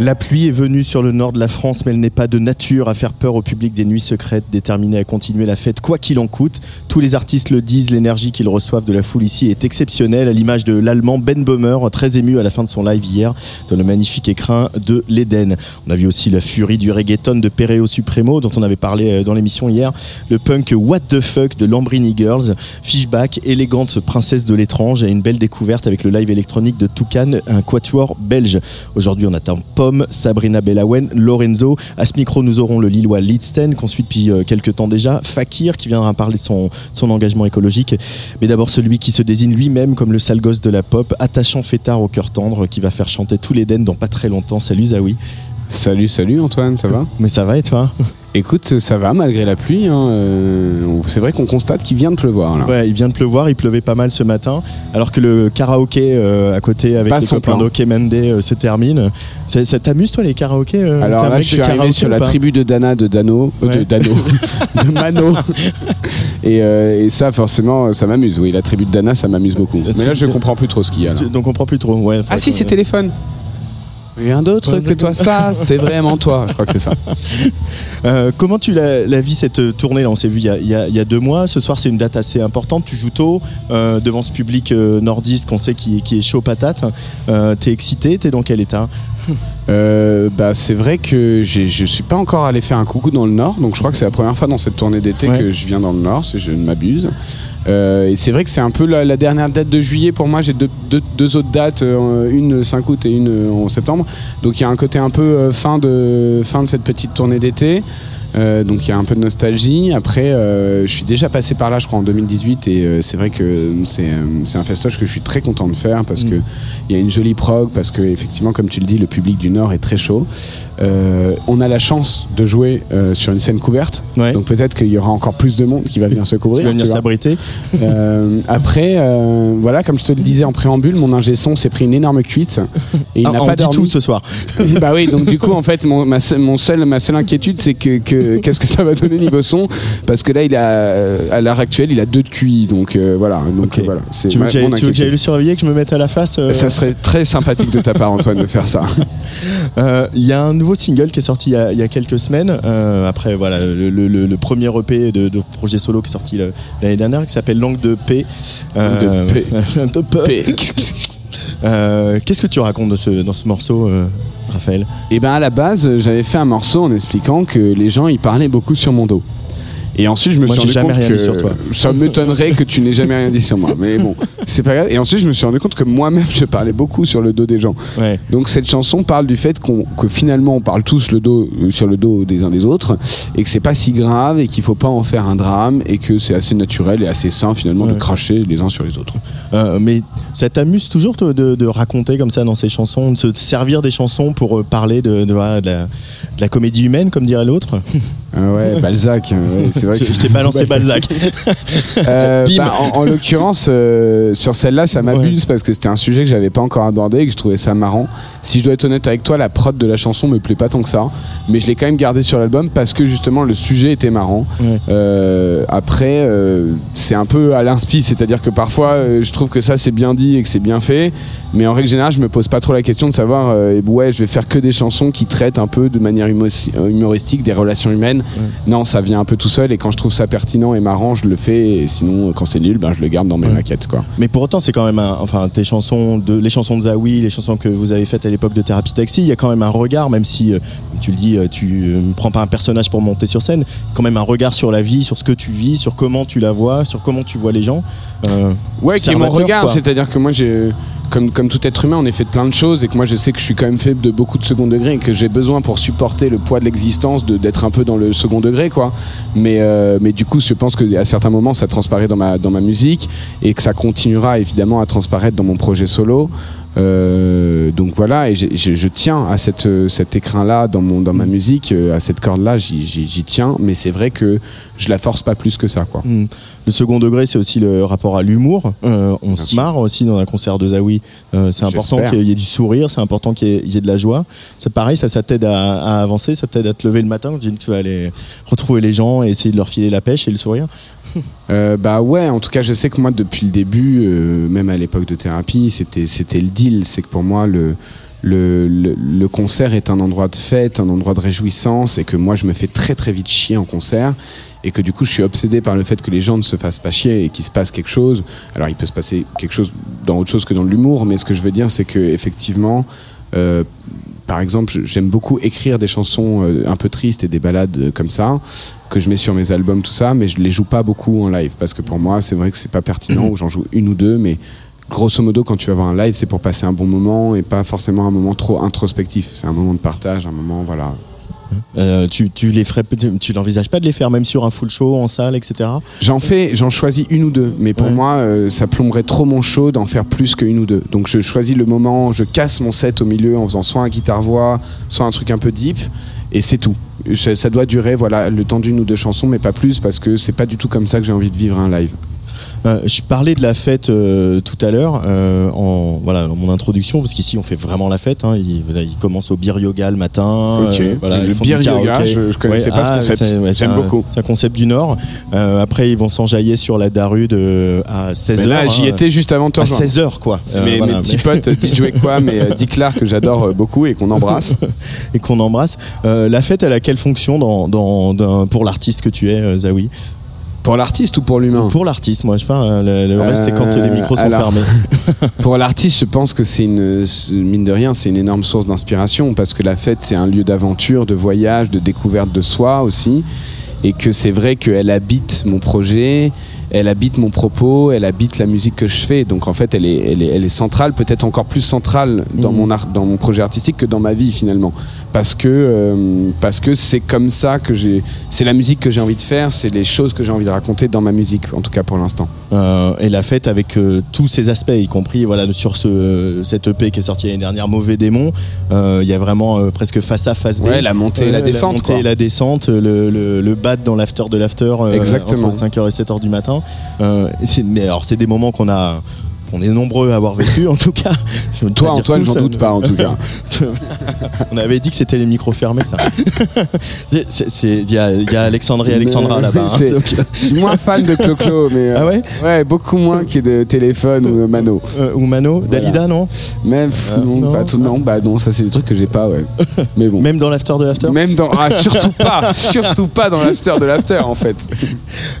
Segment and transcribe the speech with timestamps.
[0.00, 2.38] La pluie est venue sur le nord de la France, mais elle n'est pas de
[2.38, 5.98] nature à faire peur au public des nuits secrètes, déterminé à continuer la fête quoi
[5.98, 6.60] qu'il en coûte.
[6.86, 10.32] Tous les artistes le disent, l'énergie qu'ils reçoivent de la foule ici est exceptionnelle, à
[10.32, 13.34] l'image de l'allemand Ben Böhmer, très ému à la fin de son live hier,
[13.68, 15.56] dans le magnifique écrin de l'Éden.
[15.88, 19.10] On a vu aussi la furie du reggaeton de Pereo Supremo, dont on avait parlé
[19.10, 19.92] euh, dans l'émission hier,
[20.30, 25.22] le punk What the Fuck de Lambrini Girls, Fishback, élégante princesse de l'étrange, et une
[25.22, 28.60] belle découverte avec le live électronique de Toucan, un quatuor belge.
[28.94, 29.58] Aujourd'hui, on attend
[30.10, 31.76] Sabrina Belawen, Lorenzo.
[31.96, 35.20] À ce micro, nous aurons le Lillois Lidsten, qu'on suit depuis euh, quelques temps déjà,
[35.22, 37.94] Fakir, qui viendra parler de son, son engagement écologique.
[38.40, 41.62] Mais d'abord, celui qui se désigne lui-même comme le sale gosse de la pop, attachant
[41.62, 44.60] fêtard au cœur tendre, qui va faire chanter tous les den dans pas très longtemps.
[44.60, 45.16] Salut Zawi.
[45.68, 47.06] Salut, salut Antoine, ça va?
[47.18, 47.90] Mais ça va et toi?
[48.38, 49.88] Écoute, ça va malgré la pluie.
[49.88, 52.66] hein, euh, c'est vrai qu'on constate qu'il vient de pleuvoir là.
[52.66, 54.62] Ouais, il vient de pleuvoir, il pleuvait pas mal ce matin,
[54.94, 57.58] alors que le karaoké euh, à côté avec Pas les son copains plan.
[57.64, 59.10] d'Ok Mende euh, se termine.
[59.48, 62.62] Ça, ça t'amuse toi les karaokés Alors là, je suis arrivé sur la tribu de
[62.62, 63.78] Dana de Dano, Ouais.
[63.78, 64.12] de Dano,
[64.84, 65.34] de Mano.
[66.44, 68.38] Et, et ça, forcément, ça m'amuse.
[68.38, 69.82] Oui, la tribu de Dana, ça m'amuse beaucoup.
[69.84, 71.20] La Mais là, je de- comprends plus trop ce qu'il y a là.
[71.22, 71.94] Donc on comprend plus trop.
[71.96, 73.10] Ouais, Ah si, c'est téléphone.
[74.18, 76.46] Rien d'autre que toi, ça, c'est vraiment toi.
[76.48, 76.92] Je crois que c'est ça.
[78.04, 80.56] Euh, comment tu la, la vis cette tournée là On s'est vu il y, a,
[80.56, 81.48] il y a- il y a deux mois.
[81.48, 82.84] Ce soir, c'est une date assez importante.
[82.84, 83.42] Tu joues tôt
[83.72, 86.82] euh, devant ce public euh, nordiste qu'on sait qui, qui est chaud patate.
[87.28, 88.88] Euh, t'es excité T'es dans quel état?
[89.70, 93.26] Euh, bah, c'est vrai que j'ai- je suis pas encore allé faire un coucou dans
[93.26, 95.38] le Nord, donc je crois que c'est la première fois dans cette tournée d'été Ouais.
[95.38, 97.10] que je viens dans le Nord, si je ne m'abuse.
[97.68, 100.26] Euh, et c'est vrai que c'est un peu la, la dernière date de juillet pour
[100.26, 100.40] moi.
[100.40, 104.06] J'ai deux, deux- deux autres dates, euh, une 5 août et une euh, en septembre.
[104.42, 107.38] Donc il y a un côté un peu fin, de, fin de cette petite tournée
[107.38, 107.82] d'été.
[108.36, 109.92] Euh, donc il y a un peu de nostalgie.
[109.92, 113.16] Après, euh, je suis déjà passé par là, je crois, en 2018, et euh, c'est
[113.16, 116.30] vrai que c'est un festoche que je suis très content de faire parce Mm.
[116.30, 116.34] que
[116.88, 119.38] il y a une jolie prog, parce que effectivement, comme tu le dis, le public
[119.38, 120.26] du Nord est très chaud.
[120.80, 124.32] Euh, on a la chance de jouer euh, sur une scène couverte, Ouais.
[124.32, 126.64] donc peut-être qu'il y aura encore plus de monde qui va venir se couvrir.
[126.64, 126.96] vas venir tu vois.
[126.98, 127.36] s'abriter
[127.82, 128.96] Euh, après,
[129.60, 132.22] voilà, comme je te le disais en préambule, mon ingé son s'est pris une énorme
[132.22, 132.60] cuite
[133.16, 133.74] et il Ah, n'a pas dormi.
[133.74, 134.22] tout ce soir.
[134.80, 137.60] bah oui, donc du coup, en fait, mon, ma, seule, mon seul, ma seule inquiétude,
[137.60, 139.66] c'est que que- qu'est-ce que ça va donner niveau son?
[140.06, 143.40] Parce que là, il a, à l'heure actuelle, il a deux de QI, donc voilà.
[143.56, 145.10] Donc Tu veux, ma- que j'aille- mon tu veux que j'aille inquiétude.
[145.10, 147.94] le surveiller, que je me mette à la face Ça serait très sympathique de ta
[147.94, 148.82] part, Antoine, de faire ça.
[150.14, 151.88] Il y a un nouveau single qui est sorti il y a, il y a
[151.88, 152.58] quelques semaines.
[152.64, 156.12] euh, après, voilà, le, le- le- le premier EP de, de projet solo qui est
[156.12, 156.50] sorti euh,
[156.82, 158.24] l'année dernière, qui s'appelle Langue de paix.
[158.76, 159.44] Euh, de paix.
[159.86, 160.44] de paix.
[161.64, 164.06] Euh, Qu'est-ce que tu racontes dans ce, dans ce morceau, euh,
[164.50, 164.86] Raphaël?
[165.10, 168.18] Et ben à la base, j'avais fait un morceau en expliquant que les gens ils
[168.20, 169.22] parlaient beaucoup sur mon dos.
[169.98, 171.50] Et ensuite, je me Moi, suis rendu jamais compte rien que dit sur toi.
[171.72, 173.74] ça m'étonnerait que tu n'aies jamais rien dit sur moi.
[173.76, 174.14] Mais bon,
[174.46, 174.86] c'est pas grave.
[174.90, 177.46] Et ensuite, je me suis rendu compte que moi-même, je parlais beaucoup sur le dos
[177.46, 177.74] des gens.
[177.98, 178.20] Ouais.
[178.30, 181.70] Donc cette chanson parle du fait qu'on que finalement on parle tous le dos euh,
[181.70, 182.96] sur le dos des uns des autres
[183.36, 185.98] et que c'est pas si grave et qu'il faut pas en faire un drame et
[185.98, 187.92] que c'est assez naturel et assez sain finalement Ouais.
[187.92, 189.14] de cracher les uns sur les autres.
[189.52, 193.16] Euh, mais ça t'amuse toujours toi, de, de raconter comme ça dans ces chansons, de
[193.16, 195.26] se servir des chansons pour euh, parler de,
[196.40, 197.80] la, comédie humaine, comme dirait l'autre?
[198.36, 201.04] ouais, Balzac, ouais, c'est vrai Je, que je t'ai balancé Balzac.
[202.06, 206.22] Euh, bah, en, en l'occurrence, euh, sur celle-là, ça m'abuse parce que c'était un sujet
[206.22, 208.06] que j'avais pas encore abordé et que je trouvais ça marrant.
[208.42, 210.68] Si je dois être honnête avec toi, la prod de la chanson me plaît pas
[210.68, 211.04] tant que ça,
[211.48, 214.46] mais je l'ai quand même gardé sur l'album parce que justement le sujet était marrant.
[214.60, 214.78] Ouais.
[214.88, 216.26] Euh, après,
[216.94, 220.36] c'est un peu à l'inspi, c'est-à-dire que parfois je trouve que ça c'est bien dit
[220.36, 221.12] et que c'est bien fait,
[221.54, 224.12] mais en règle générale, je me pose pas trop la question de savoir, euh, ouais,
[224.12, 226.48] je vais faire que des chansons qui traitent un peu de manière humo-
[226.88, 228.17] humoristique des relations humaines.
[228.66, 231.14] Non, ça vient un peu tout seul et quand je trouve ça pertinent et marrant,
[231.14, 231.68] je le fais.
[231.78, 233.54] Et sinon, quand c'est nul, ben, je le garde dans mes Ouais.
[233.54, 233.86] maquettes.
[233.86, 234.04] Quoi.
[234.18, 237.20] Mais pour autant, c'est quand même un, enfin tes chansons, de, les chansons de Zawi,
[237.20, 239.48] les chansons que vous avez faites à l'époque de Thérapie Taxi, il y a quand
[239.50, 240.58] même un regard, même si euh,
[241.00, 244.02] tu le dis, euh, tu ne prends pas un personnage pour monter sur scène, quand
[244.02, 246.52] même un regard sur la vie, sur ce que tu vis, sur comment tu la
[246.52, 247.82] vois, sur comment tu vois les gens.
[248.26, 250.68] Euh, Ouais, qui est mon regard, c'est-à-dire que moi, j'ai,
[251.10, 253.16] comme, tout être humain, on est fait de plein de choses et que moi je
[253.16, 255.28] sais que je suis quand même fait de beaucoup de second degré et que j'ai
[255.28, 258.92] besoin pour supporter le poids de l'existence d'être un peu dans le second degré quoi.
[259.34, 263.08] Mais, euh, du coup je pense qu'à certains moments ça transparaît dans dans ma musique
[263.42, 266.28] et que ça continuera évidemment à transparaître dans mon projet solo.
[266.78, 271.72] Euh, donc voilà, et je tiens à cette, cet écrin-là dans, mon, dans ma musique,
[271.72, 274.38] euh, à cette corde-là, j'y- tiens, mais c'est vrai que
[274.76, 275.84] je la force pas plus que ça.
[275.84, 276.02] Quoi.
[276.04, 276.26] Hmm.
[276.66, 278.72] Le second degré, c'est aussi le rapport à l'humour.
[278.84, 281.00] Euh, on se marre aussi dans un concert de Zawi.
[281.34, 283.86] Euh, c'est important qu'il y ait du sourire, c'est important qu'il y, y ait de
[283.88, 284.24] la joie.
[284.56, 287.38] C'est pareil, ça, ça t'aide à, à avancer, ça t'aide à te lever le matin.
[287.40, 288.12] Tu vas aller
[288.46, 290.66] retrouver les gens et essayer de leur filer la pêche et le sourire.
[291.50, 294.68] Euh, bah ouais, en tout cas, je sais que moi, depuis le début, euh, même
[294.68, 296.84] à l'époque de thérapie, c'était c'était le deal.
[296.84, 297.74] C'est que pour moi, le,
[298.22, 302.34] le, le, concert est un endroit de fête, un endroit de réjouissance, et que moi,
[302.34, 304.14] je me fais très très vite chier en concert.
[304.64, 306.56] Et que du coup, je suis obsédé par le fait que les gens ne se
[306.56, 308.24] fassent pas chier et qu'il se passe quelque chose.
[308.54, 309.72] Alors, il peut se passer quelque chose
[310.04, 312.84] dans autre chose que dans l'humour, mais ce que je veux dire, c'est que effectivement,
[313.34, 313.64] euh,
[314.28, 317.90] par exemple, j'aime beaucoup écrire des chansons euh, un peu tristes et des ballades euh,
[317.90, 318.38] comme ça
[318.90, 321.30] que je mets sur mes albums, tout ça, mais je les joue pas beaucoup en
[321.30, 323.88] live parce que pour moi, c'est vrai que c'est pas pertinent ou j'en joue une
[323.88, 324.38] ou deux, mais
[324.90, 327.42] grosso modo, quand tu vas voir un live, c'est pour passer un bon moment et
[327.42, 329.30] pas forcément un moment trop introspectif.
[329.34, 330.94] C'est un moment de partage, un moment, voilà.
[331.76, 334.50] Euh, tu, tu les ferais, tu, tu n'envisages pas de les faire même sur un
[334.50, 335.68] full show en salle, etc.
[336.00, 337.92] J'en fais, j'en choisis une ou deux, mais pour Ouais.
[337.92, 340.82] moi, euh, ça plomberait trop mon show d'en faire plus qu'une ou deux.
[340.90, 343.88] Donc je choisis le moment, je casse mon set au milieu en faisant soit un
[343.88, 345.78] guitare-voix, soit un truc un peu deep,
[346.32, 346.74] et c'est tout.
[347.14, 349.98] Ça, ça doit durer, voilà, le temps d'une ou deux chansons, mais pas plus parce
[349.98, 351.94] que c'est pas du tout comme ça que j'ai envie de vivre un live.
[352.66, 357.00] Euh, je parlais de la fête euh, tout à l'heure euh, en voilà mon introduction
[357.00, 358.24] parce qu'ici on fait vraiment la fête.
[358.24, 358.36] Hein.
[358.36, 360.58] Il, voilà, il commence au beer yoga le matin.
[360.68, 360.82] Ok.
[361.00, 363.32] voilà, Le ils du yoga, je- je connaissais pas ce concept.
[363.40, 364.04] ouais, J'aime beaucoup.
[364.10, 364.96] C'est un concept du Nord.
[365.32, 367.32] Après ils vont s'enjailler sur la Darude
[367.86, 368.36] à 16h.
[368.38, 369.84] Mais là, j'y étais juste avant te à rejoindre.
[369.84, 370.40] 16h quoi.
[370.64, 373.94] Mes, voilà, mes petits mais- potes DJ quoi, mais Dick Clark que j'adore beaucoup et
[373.94, 374.54] qu'on embrasse.
[375.14, 375.78] et qu'on embrasse.
[376.04, 379.88] La fête elle a quelle fonction dans, dans, dans- pour l'artiste que tu es Zawi?
[380.62, 382.56] Pour l'artiste ou pour l'humain Pour l'artiste moi je pas.
[382.56, 384.66] hein, le, le reste c'est quand Euh, les micros sont alors, fermés.
[385.42, 389.32] Pour l'artiste, je pense que c'est une, mine de rien, c'est une énorme source d'inspiration
[389.34, 393.24] parce que la fête, c'est un lieu d'aventure, de voyage, de découverte de soi aussi.
[393.84, 396.32] Et que c'est vrai qu'elle habite mon projet,
[396.70, 399.24] elle habite mon propos, elle habite la musique que je fais.
[399.24, 402.50] Donc en fait, elle est, elle est, elle est centrale, peut-être encore plus centrale dans,
[402.52, 402.56] Mhm.
[402.58, 404.72] mon art, dans mon projet artistique que dans ma vie finalement.
[405.12, 408.02] Parce que euh, parce que c'est comme ça que j'ai.
[408.30, 410.50] C'est la musique que j'ai envie de faire, c'est les choses que j'ai envie de
[410.50, 412.28] raconter dans ma musique, en tout cas pour l'instant.
[412.52, 416.66] Euh, et la fête avec euh, tous ses aspects, y compris voilà sur ce cette
[416.68, 418.32] EP qui est sorti l'année dernière, Mauvais Démon.
[418.72, 420.66] euh, Il y a vraiment presque face A face B.
[420.66, 421.98] Ouais, la montée et la descente, montée quoi.
[422.00, 425.48] et la descente, le, le, le bat dans l'after de l'after Exactement.
[425.48, 426.57] entre 5h et 7h du matin.
[427.00, 427.30] Euh,
[427.64, 429.02] mais alors c'est des moments qu'on a
[429.50, 431.12] qu'on est nombreux à avoir vécu en tout cas.
[431.60, 433.16] Je veux Toi, Antoine, j'en doute pas en tout cas.
[434.52, 435.96] On avait dit que c'était les micros fermés ça.
[437.12, 437.98] Il y y
[438.36, 439.72] a Alexandre et Alexandra là-bas.
[439.74, 439.84] hein.
[439.90, 441.76] Donc, Je suis moins fan de Clo-Clo, mais.
[441.90, 442.22] euh, Ah ouais?
[442.42, 444.80] Ouais, beaucoup moins que de téléphone ou Mano.
[444.98, 446.28] euh, ou Mano, Dalida non?
[446.64, 446.90] Même,
[447.24, 447.52] non, non.
[447.52, 449.44] pas tout, non, bah non, ça c'est des trucs que j'ai pas, ouais.
[449.96, 450.20] Mais bon.
[450.20, 451.10] Même dans l'after de l'after?
[451.10, 451.50] Même dans.
[451.50, 454.56] Ah, surtout pas Surtout pas dans l'after de l'after en fait.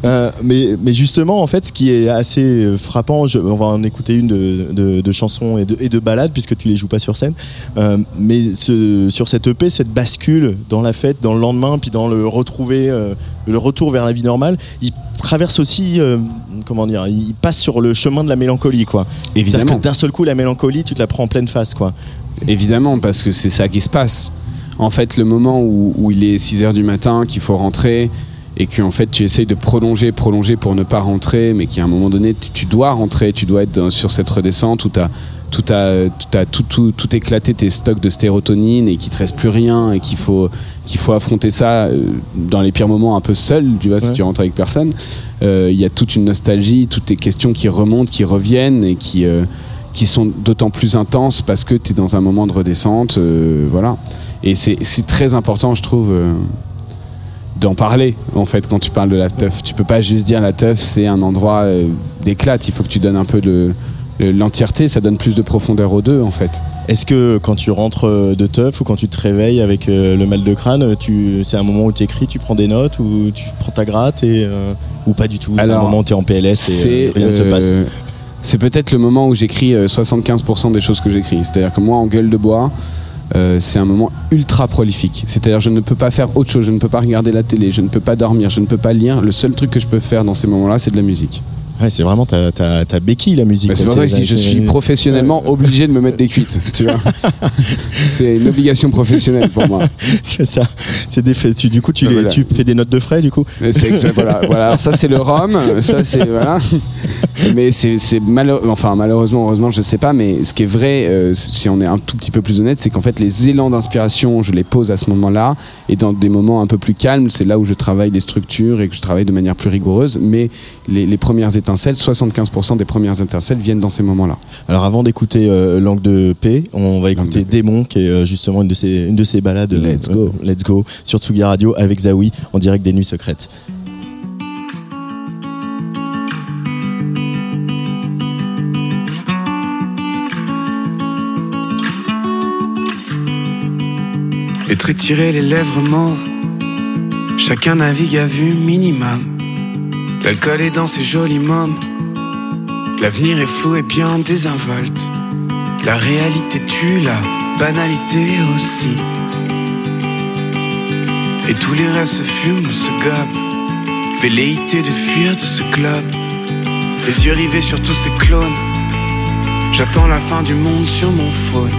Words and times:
Euh, 0.04 0.30
mais, 0.42 0.76
mais 0.82 0.92
justement, 0.92 1.42
en 1.42 1.46
fait, 1.46 1.66
ce 1.66 1.72
qui 1.72 1.90
est 1.92 2.08
assez 2.08 2.42
euh, 2.42 2.76
frappant, 2.76 3.26
je- 3.26 3.38
on 3.38 3.56
va 3.56 3.66
en 3.66 3.82
écouter 3.82 3.97
une 4.08 4.26
de, 4.26 4.66
de- 4.72 5.00
de 5.00 5.12
chansons 5.12 5.58
et 5.58 5.64
de, 5.64 5.76
et 5.80 5.88
de 5.88 5.98
ballades, 5.98 6.32
puisque 6.32 6.56
tu 6.56 6.68
les 6.68 6.76
joues 6.76 6.86
pas 6.88 6.98
sur 6.98 7.16
scène. 7.16 7.34
Euh, 7.76 7.98
mais 8.18 8.54
ce- 8.54 9.08
sur 9.10 9.28
cette 9.28 9.46
EP, 9.46 9.70
cette 9.70 9.92
bascule 9.92 10.56
dans 10.70 10.80
la 10.82 10.92
fête, 10.92 11.18
dans 11.22 11.34
le 11.34 11.40
lendemain, 11.40 11.78
puis 11.78 11.90
dans 11.90 12.08
le 12.08 12.26
retrouver, 12.26 12.88
euh, 12.90 13.14
le 13.46 13.58
retour 13.58 13.90
vers 13.90 14.04
la 14.04 14.12
vie 14.12 14.22
normale, 14.22 14.56
il 14.82 14.92
traverse 15.18 15.58
aussi, 15.58 15.98
euh, 16.00 16.18
comment 16.66 16.86
dire, 16.86 17.06
il 17.08 17.34
passe 17.34 17.58
sur 17.58 17.80
le 17.80 17.92
chemin 17.94 18.22
de 18.24 18.28
la 18.28 18.36
mélancolie, 18.36 18.84
quoi. 18.84 19.06
Évidemment. 19.34 19.76
d'un 19.76 19.92
seul 19.94 20.12
coup, 20.12 20.24
la 20.24 20.34
mélancolie, 20.34 20.84
tu 20.84 20.94
te 20.94 21.00
la 21.00 21.06
prends 21.06 21.24
en 21.24 21.28
pleine 21.28 21.48
face, 21.48 21.74
quoi. 21.74 21.92
Évidemment, 22.46 22.98
parce 23.00 23.22
que 23.22 23.32
c'est 23.32 23.50
ça 23.50 23.66
qui 23.68 23.80
se 23.80 23.88
passe. 23.88 24.30
En 24.78 24.90
fait, 24.90 25.16
le 25.16 25.24
moment 25.24 25.60
où, 25.60 25.92
où 25.98 26.10
il 26.12 26.22
est 26.22 26.38
6 26.38 26.62
h 26.62 26.72
du 26.72 26.84
matin, 26.84 27.24
qu'il 27.26 27.40
faut 27.40 27.56
rentrer, 27.56 28.10
et 28.60 28.66
que 28.66 28.82
en 28.82 28.90
fait 28.90 29.08
tu 29.10 29.22
essayes 29.22 29.46
de 29.46 29.54
prolonger, 29.54 30.12
prolonger 30.12 30.56
pour 30.56 30.74
ne 30.74 30.82
pas 30.82 30.98
rentrer, 31.00 31.54
mais 31.54 31.66
qu'à 31.66 31.84
un 31.84 31.86
moment 31.86 32.10
donné, 32.10 32.34
tu, 32.34 32.50
tu 32.50 32.66
dois 32.66 32.90
rentrer, 32.92 33.32
tu 33.32 33.46
dois 33.46 33.62
être 33.62 33.72
dans- 33.72 33.90
sur 33.90 34.10
cette 34.10 34.28
redescente 34.28 34.84
où 34.84 34.88
tu 34.90 35.00
as 35.00 35.08
tout, 35.50 35.64
a, 35.72 36.08
tout, 36.10 36.36
a- 36.36 36.44
tout, 36.44 36.62
tout, 36.64 36.92
tout 36.92 37.16
éclaté 37.16 37.54
tes 37.54 37.70
stocks 37.70 38.00
de 38.00 38.10
sérotonine 38.10 38.86
et 38.86 38.96
qu'il 38.96 39.10
te 39.10 39.16
reste 39.16 39.34
plus 39.34 39.48
rien 39.48 39.92
et 39.92 40.00
qu'il 40.00 40.18
faut, 40.18 40.50
qu'il 40.84 41.00
faut 41.00 41.12
affronter 41.12 41.48
ça 41.50 41.84
euh, 41.86 42.02
dans 42.34 42.60
les 42.60 42.70
pires 42.70 42.86
moments 42.88 43.16
un 43.16 43.22
peu 43.22 43.32
seul, 43.34 43.64
tu 43.80 43.88
vois, 43.88 44.00
si 44.00 44.12
tu 44.12 44.22
rentres 44.22 44.40
avec 44.40 44.54
personne. 44.54 44.92
Euh, 45.42 45.68
Il 45.72 45.78
y 45.80 45.86
a 45.86 45.88
toute 45.90 46.16
une 46.16 46.24
nostalgie, 46.26 46.86
toutes 46.86 47.08
les 47.08 47.16
questions 47.16 47.54
qui 47.54 47.66
remontent, 47.68 48.10
qui 48.10 48.24
reviennent 48.24 48.84
et 48.84 48.96
qui, 48.96 49.24
euh, 49.24 49.44
qui 49.94 50.06
sont 50.06 50.26
d'autant 50.26 50.68
plus 50.68 50.96
intenses 50.96 51.40
parce 51.40 51.64
que 51.64 51.74
tu 51.76 51.92
es 51.92 51.94
dans 51.94 52.14
un 52.14 52.20
moment 52.20 52.46
de 52.46 52.52
redescente. 52.52 53.16
euh, 53.16 53.66
voilà. 53.70 53.96
Et 54.42 54.54
c'est 54.54 54.76
c'est 54.82 55.06
très 55.06 55.32
important, 55.32 55.74
je 55.74 55.82
trouve, 55.82 56.10
d'en 57.60 57.74
parler, 57.74 58.16
en 58.34 58.44
fait, 58.44 58.66
quand 58.66 58.78
tu 58.78 58.90
parles 58.90 59.08
de 59.08 59.16
la 59.16 59.30
teuf. 59.30 59.62
Tu 59.62 59.74
peux 59.74 59.84
pas 59.84 60.00
juste 60.00 60.26
dire 60.26 60.40
la 60.40 60.52
teuf, 60.52 60.80
c'est 60.80 61.06
un 61.06 61.22
endroit 61.22 61.62
euh, 61.62 61.86
d'éclate. 62.22 62.68
Il 62.68 62.72
faut 62.72 62.82
que 62.82 62.88
tu 62.88 62.98
donnes 62.98 63.16
un 63.16 63.24
peu 63.24 63.40
de 63.40 63.72
l'entièreté, 64.20 64.88
ça 64.88 65.00
donne 65.00 65.16
plus 65.16 65.34
de 65.34 65.42
profondeur 65.42 65.92
aux 65.92 66.02
deux, 66.02 66.20
en 66.22 66.30
fait. 66.30 66.62
Est-ce 66.88 67.06
que 67.06 67.38
quand 67.38 67.54
tu 67.54 67.70
rentres 67.70 68.06
euh, 68.06 68.34
de 68.34 68.46
teuf 68.46 68.80
ou 68.80 68.84
quand 68.84 68.96
tu 68.96 69.08
te 69.08 69.20
réveilles 69.20 69.60
avec 69.60 69.88
euh, 69.88 70.16
le 70.16 70.26
mal 70.26 70.42
de 70.42 70.54
crâne, 70.54 70.96
tu, 70.96 71.44
c'est 71.44 71.56
un 71.56 71.62
moment 71.62 71.84
où 71.84 71.92
tu 71.92 72.02
écris, 72.02 72.26
tu 72.26 72.38
prends 72.38 72.54
des 72.54 72.66
notes 72.66 72.98
ou 72.98 73.30
tu 73.32 73.44
prends 73.60 73.72
ta 73.72 73.84
gratte 73.84 74.24
et, 74.24 74.44
euh, 74.44 74.72
ou 75.06 75.12
pas 75.12 75.28
du 75.28 75.38
tout? 75.38 75.54
C'est 75.56 75.70
un 75.70 75.82
moment 75.82 76.00
où 76.00 76.04
tu 76.04 76.12
es 76.12 76.16
en 76.16 76.22
PLS 76.22 76.68
et 76.84 77.08
euh, 77.08 77.12
rien 77.14 77.28
ne 77.28 77.34
se 77.34 77.42
euh, 77.42 77.50
passe. 77.50 77.72
C'est 78.40 78.58
peut-être 78.58 78.92
le 78.92 78.98
moment 78.98 79.26
où 79.26 79.34
j'écris 79.34 79.74
euh, 79.74 79.86
75% 79.86 80.72
des 80.72 80.80
choses 80.80 81.00
que 81.00 81.10
j'écris. 81.10 81.40
C'est-à-dire 81.42 81.72
que 81.72 81.80
moi, 81.80 81.96
en 81.96 82.06
gueule 82.06 82.30
de 82.30 82.36
bois, 82.36 82.70
euh, 83.36 83.58
c'est 83.60 83.78
un 83.78 83.84
moment 83.84 84.10
ultra 84.30 84.68
prolifique. 84.68 85.24
C'est-à-dire 85.26 85.60
je 85.60 85.70
ne 85.70 85.80
peux 85.80 85.94
pas 85.94 86.10
faire 86.10 86.36
autre 86.36 86.50
chose, 86.50 86.64
je 86.64 86.70
ne 86.70 86.78
peux 86.78 86.88
pas 86.88 87.00
regarder 87.00 87.32
la 87.32 87.42
télé, 87.42 87.70
je 87.70 87.80
ne 87.80 87.88
peux 87.88 88.00
pas 88.00 88.16
dormir, 88.16 88.50
je 88.50 88.60
ne 88.60 88.66
peux 88.66 88.76
pas 88.78 88.92
lire. 88.92 89.20
Le 89.20 89.32
seul 89.32 89.52
truc 89.52 89.70
que 89.70 89.80
je 89.80 89.86
peux 89.86 89.98
faire 89.98 90.24
dans 90.24 90.34
ces 90.34 90.46
moments-là, 90.46 90.78
c'est 90.78 90.90
de 90.90 90.96
la 90.96 91.02
musique. 91.02 91.42
Ouais, 91.80 91.90
c'est 91.90 92.02
vraiment 92.02 92.26
ta, 92.26 92.50
ta, 92.52 92.84
ta 92.84 93.00
béquille 93.00 93.36
la 93.36 93.44
musique. 93.44 93.68
Bah, 93.68 93.74
c'est 93.76 93.84
pour 93.84 93.94
ça 93.94 94.06
que 94.06 94.24
je 94.24 94.36
suis 94.36 94.60
professionnellement 94.62 95.48
obligé 95.48 95.86
de 95.86 95.92
me 95.92 96.00
mettre 96.00 96.16
des 96.16 96.26
cuites. 96.28 96.58
Tu 96.72 96.84
vois, 96.84 96.94
c'est 98.10 98.36
une 98.36 98.48
obligation 98.48 98.90
professionnelle 98.90 99.48
pour 99.50 99.66
moi. 99.68 99.80
C'est 100.22 100.44
ça. 100.44 100.62
C'est 101.06 101.22
des 101.22 101.34
faits. 101.34 101.54
Tu, 101.56 101.68
du 101.68 101.80
coup, 101.82 101.92
tu, 101.92 102.06
Ah, 102.06 102.08
les- 102.08 102.14
voilà. 102.14 102.30
tu 102.30 102.44
fais 102.54 102.64
des 102.64 102.74
notes 102.74 102.88
de 102.88 102.98
frais, 102.98 103.20
du 103.20 103.30
coup. 103.30 103.44
C'est 103.58 104.12
voilà, 104.12 104.40
voilà. 104.46 104.66
Alors 104.68 104.80
ça 104.80 104.96
c'est 104.96 105.08
le 105.08 105.18
rhum, 105.18 105.58
ça 105.80 106.02
c'est 106.04 106.26
voilà. 106.28 106.58
Mais 107.54 107.70
c'est 107.72 108.20
malheureux, 108.20 108.68
enfin 108.68 108.94
malheureusement, 108.96 109.44
heureusement, 109.46 109.70
je 109.70 109.80
sais 109.82 109.98
pas. 109.98 110.12
Mais 110.12 110.42
ce 110.44 110.52
qui 110.52 110.64
est 110.64 110.66
vrai, 110.66 111.06
euh, 111.06 111.34
si 111.34 111.68
on 111.68 111.80
est 111.80 111.86
un 111.86 111.98
tout 111.98 112.16
petit 112.16 112.30
peu 112.30 112.42
plus 112.42 112.60
honnête, 112.60 112.78
c'est 112.80 112.90
qu'en 112.90 113.00
fait 113.00 113.20
les 113.20 113.48
élans 113.48 113.70
d'inspiration, 113.70 114.42
je 114.42 114.52
les 114.52 114.64
pose 114.64 114.90
à 114.90 114.96
ce 114.96 115.08
moment-là, 115.10 115.54
et 115.88 115.96
dans 115.96 116.12
des 116.12 116.28
moments 116.28 116.60
un 116.60 116.66
peu 116.66 116.78
plus 116.78 116.94
calmes, 116.94 117.30
c'est 117.30 117.44
là 117.44 117.58
où 117.58 117.64
je 117.64 117.74
travaille 117.74 118.10
des 118.10 118.20
structures 118.20 118.80
et 118.80 118.88
que 118.88 118.94
je 118.96 119.00
travaille 119.00 119.24
de 119.24 119.32
manière 119.32 119.54
plus 119.56 119.70
rigoureuse. 119.70 120.18
Mais 120.20 120.50
les, 120.88 121.06
les 121.06 121.16
premières 121.16 121.56
étincelles, 121.68 121.94
75% 121.96 122.78
des 122.78 122.84
premières 122.86 123.20
étincelles 123.20 123.58
viennent 123.58 123.80
dans 123.80 123.90
ces 123.90 124.02
moments-là. 124.02 124.38
Alors, 124.68 124.84
avant 124.84 125.02
d'écouter 125.02 125.48
euh, 125.50 125.80
Langue 125.80 126.00
de 126.00 126.34
paix, 126.38 126.64
on 126.72 127.00
va 127.00 127.10
écouter. 127.10 127.44
Démon, 127.44 127.84
qui 127.84 127.98
est 127.98 128.08
euh, 128.08 128.24
justement 128.24 128.62
une 128.62 128.68
de 128.68 128.74
ses, 128.74 129.02
une 129.08 129.16
de 129.16 129.24
ses 129.24 129.40
balades. 129.42 129.74
euh, 129.74 129.92
Let's 129.92 130.08
go. 130.08 130.32
let's 130.42 130.62
go. 130.62 130.84
Sur 131.04 131.18
Tsugi 131.18 131.42
Radio 131.44 131.74
avec 131.76 132.00
Zawi 132.00 132.32
en 132.54 132.58
direct 132.58 132.82
des 132.84 132.92
Nuits 132.94 133.04
Secrètes. 133.04 133.48
Être 144.70 144.90
étiré, 144.90 145.32
les 145.32 145.42
lèvres 145.42 145.82
mauves. 145.82 146.24
Chacun 147.36 147.76
navigue 147.76 148.16
à 148.16 148.26
vue 148.26 148.54
minimum. 148.54 149.38
L'alcool 150.22 150.60
est 150.60 150.70
dans 150.70 150.86
ses 150.86 151.02
jolis 151.02 151.38
mômes. 151.38 151.78
L'avenir 153.00 153.38
est 153.38 153.46
flou 153.46 153.76
et 153.76 153.82
bien 153.82 154.18
désinvolte. 154.18 155.00
La 155.84 155.96
réalité 155.96 156.60
tue, 156.66 157.00
la 157.00 157.16
banalité 157.58 158.26
aussi. 158.54 158.90
Et 161.48 161.54
tous 161.54 161.74
les 161.74 161.88
rêves 161.88 162.06
se 162.06 162.22
fument, 162.22 162.70
se 162.72 162.90
gobent. 162.90 164.20
Velléité 164.22 164.82
de 164.82 164.90
fuir 164.90 165.32
de 165.34 165.40
ce 165.40 165.62
club. 165.72 166.04
Les 167.06 167.26
yeux 167.26 167.32
rivés 167.32 167.62
sur 167.62 167.80
tous 167.80 167.94
ces 167.94 168.10
clones. 168.18 168.52
J'attends 169.72 170.08
la 170.08 170.18
fin 170.18 170.42
du 170.42 170.54
monde 170.54 170.84
sur 170.84 171.10
mon 171.12 171.30
phone. 171.30 171.72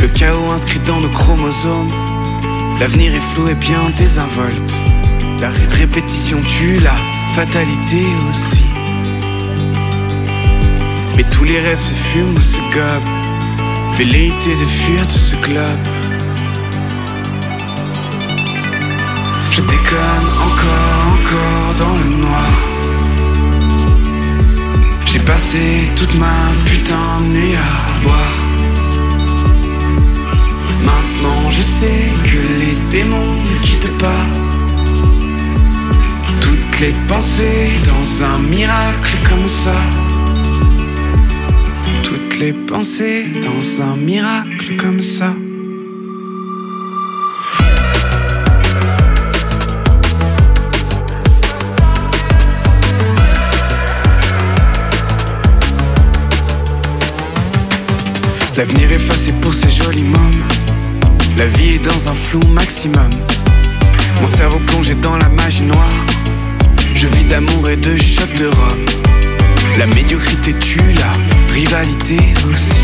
Le 0.00 0.06
chaos 0.08 0.52
inscrit 0.52 0.78
dans 0.80 1.00
nos 1.00 1.10
chromosomes. 1.10 1.90
L'avenir 2.80 3.12
est 3.14 3.32
flou 3.34 3.48
et 3.48 3.56
bien 3.56 3.90
désinvolte. 3.96 4.72
La 5.40 5.50
ré- 5.50 5.66
répétition 5.70 6.40
tue 6.40 6.78
la 6.78 6.94
fatalité 7.28 8.04
aussi. 8.30 8.64
Mais 11.16 11.24
tous 11.24 11.44
les 11.44 11.60
rêves 11.60 11.78
se 11.78 11.92
fument 11.92 12.40
se 12.40 12.60
gobent. 12.74 13.12
Velléité 13.96 14.54
de 14.54 14.66
fuir 14.66 15.06
de 15.06 15.12
ce 15.12 15.36
globe. 15.36 15.86
Je 19.50 19.60
déconne 19.62 20.28
encore, 20.48 20.94
encore 21.14 21.74
dans 21.78 21.96
le 22.02 22.16
noir. 22.24 22.52
J'ai 25.04 25.20
passé 25.20 25.90
toute 25.96 26.14
ma 26.18 26.36
putain 26.64 27.20
de 27.20 27.26
nuit 27.26 27.56
à 27.56 28.02
boire. 28.04 28.38
Maintenant 30.84 31.50
je 31.50 31.62
sais 31.62 32.04
que 32.24 32.38
les 32.60 32.76
démons 32.90 33.34
ne 33.50 33.58
quittent 33.60 33.98
pas 33.98 34.47
Toutes 36.78 36.86
les 36.86 37.08
pensées 37.08 37.70
dans 37.86 38.24
un 38.24 38.38
miracle 38.38 39.16
comme 39.28 39.48
ça 39.48 39.74
Toutes 42.04 42.38
les 42.38 42.52
pensées 42.52 43.26
dans 43.42 43.82
un 43.82 43.96
miracle 43.96 44.76
comme 44.76 45.02
ça 45.02 45.34
L'avenir 58.56 58.92
effacé 58.92 59.32
pour 59.40 59.52
ces 59.52 59.68
jolis 59.68 60.04
mômes 60.04 60.44
La 61.36 61.46
vie 61.46 61.74
est 61.74 61.84
dans 61.84 62.08
un 62.08 62.14
flou 62.14 62.46
maximum. 62.46 63.10
Mon 64.20 64.28
cerveau 64.28 64.60
plongé 64.60 64.94
dans 64.94 65.18
la 65.18 65.28
magie 65.28 65.64
noire. 65.64 66.06
Je 67.00 67.06
vis 67.06 67.24
d'amour 67.26 67.70
et 67.70 67.76
de 67.76 67.96
shot 67.96 68.26
de 68.36 68.46
rhum. 68.46 68.84
La 69.78 69.86
médiocrité 69.86 70.52
tue, 70.54 70.80
la 70.98 71.54
rivalité 71.54 72.16
aussi. 72.50 72.82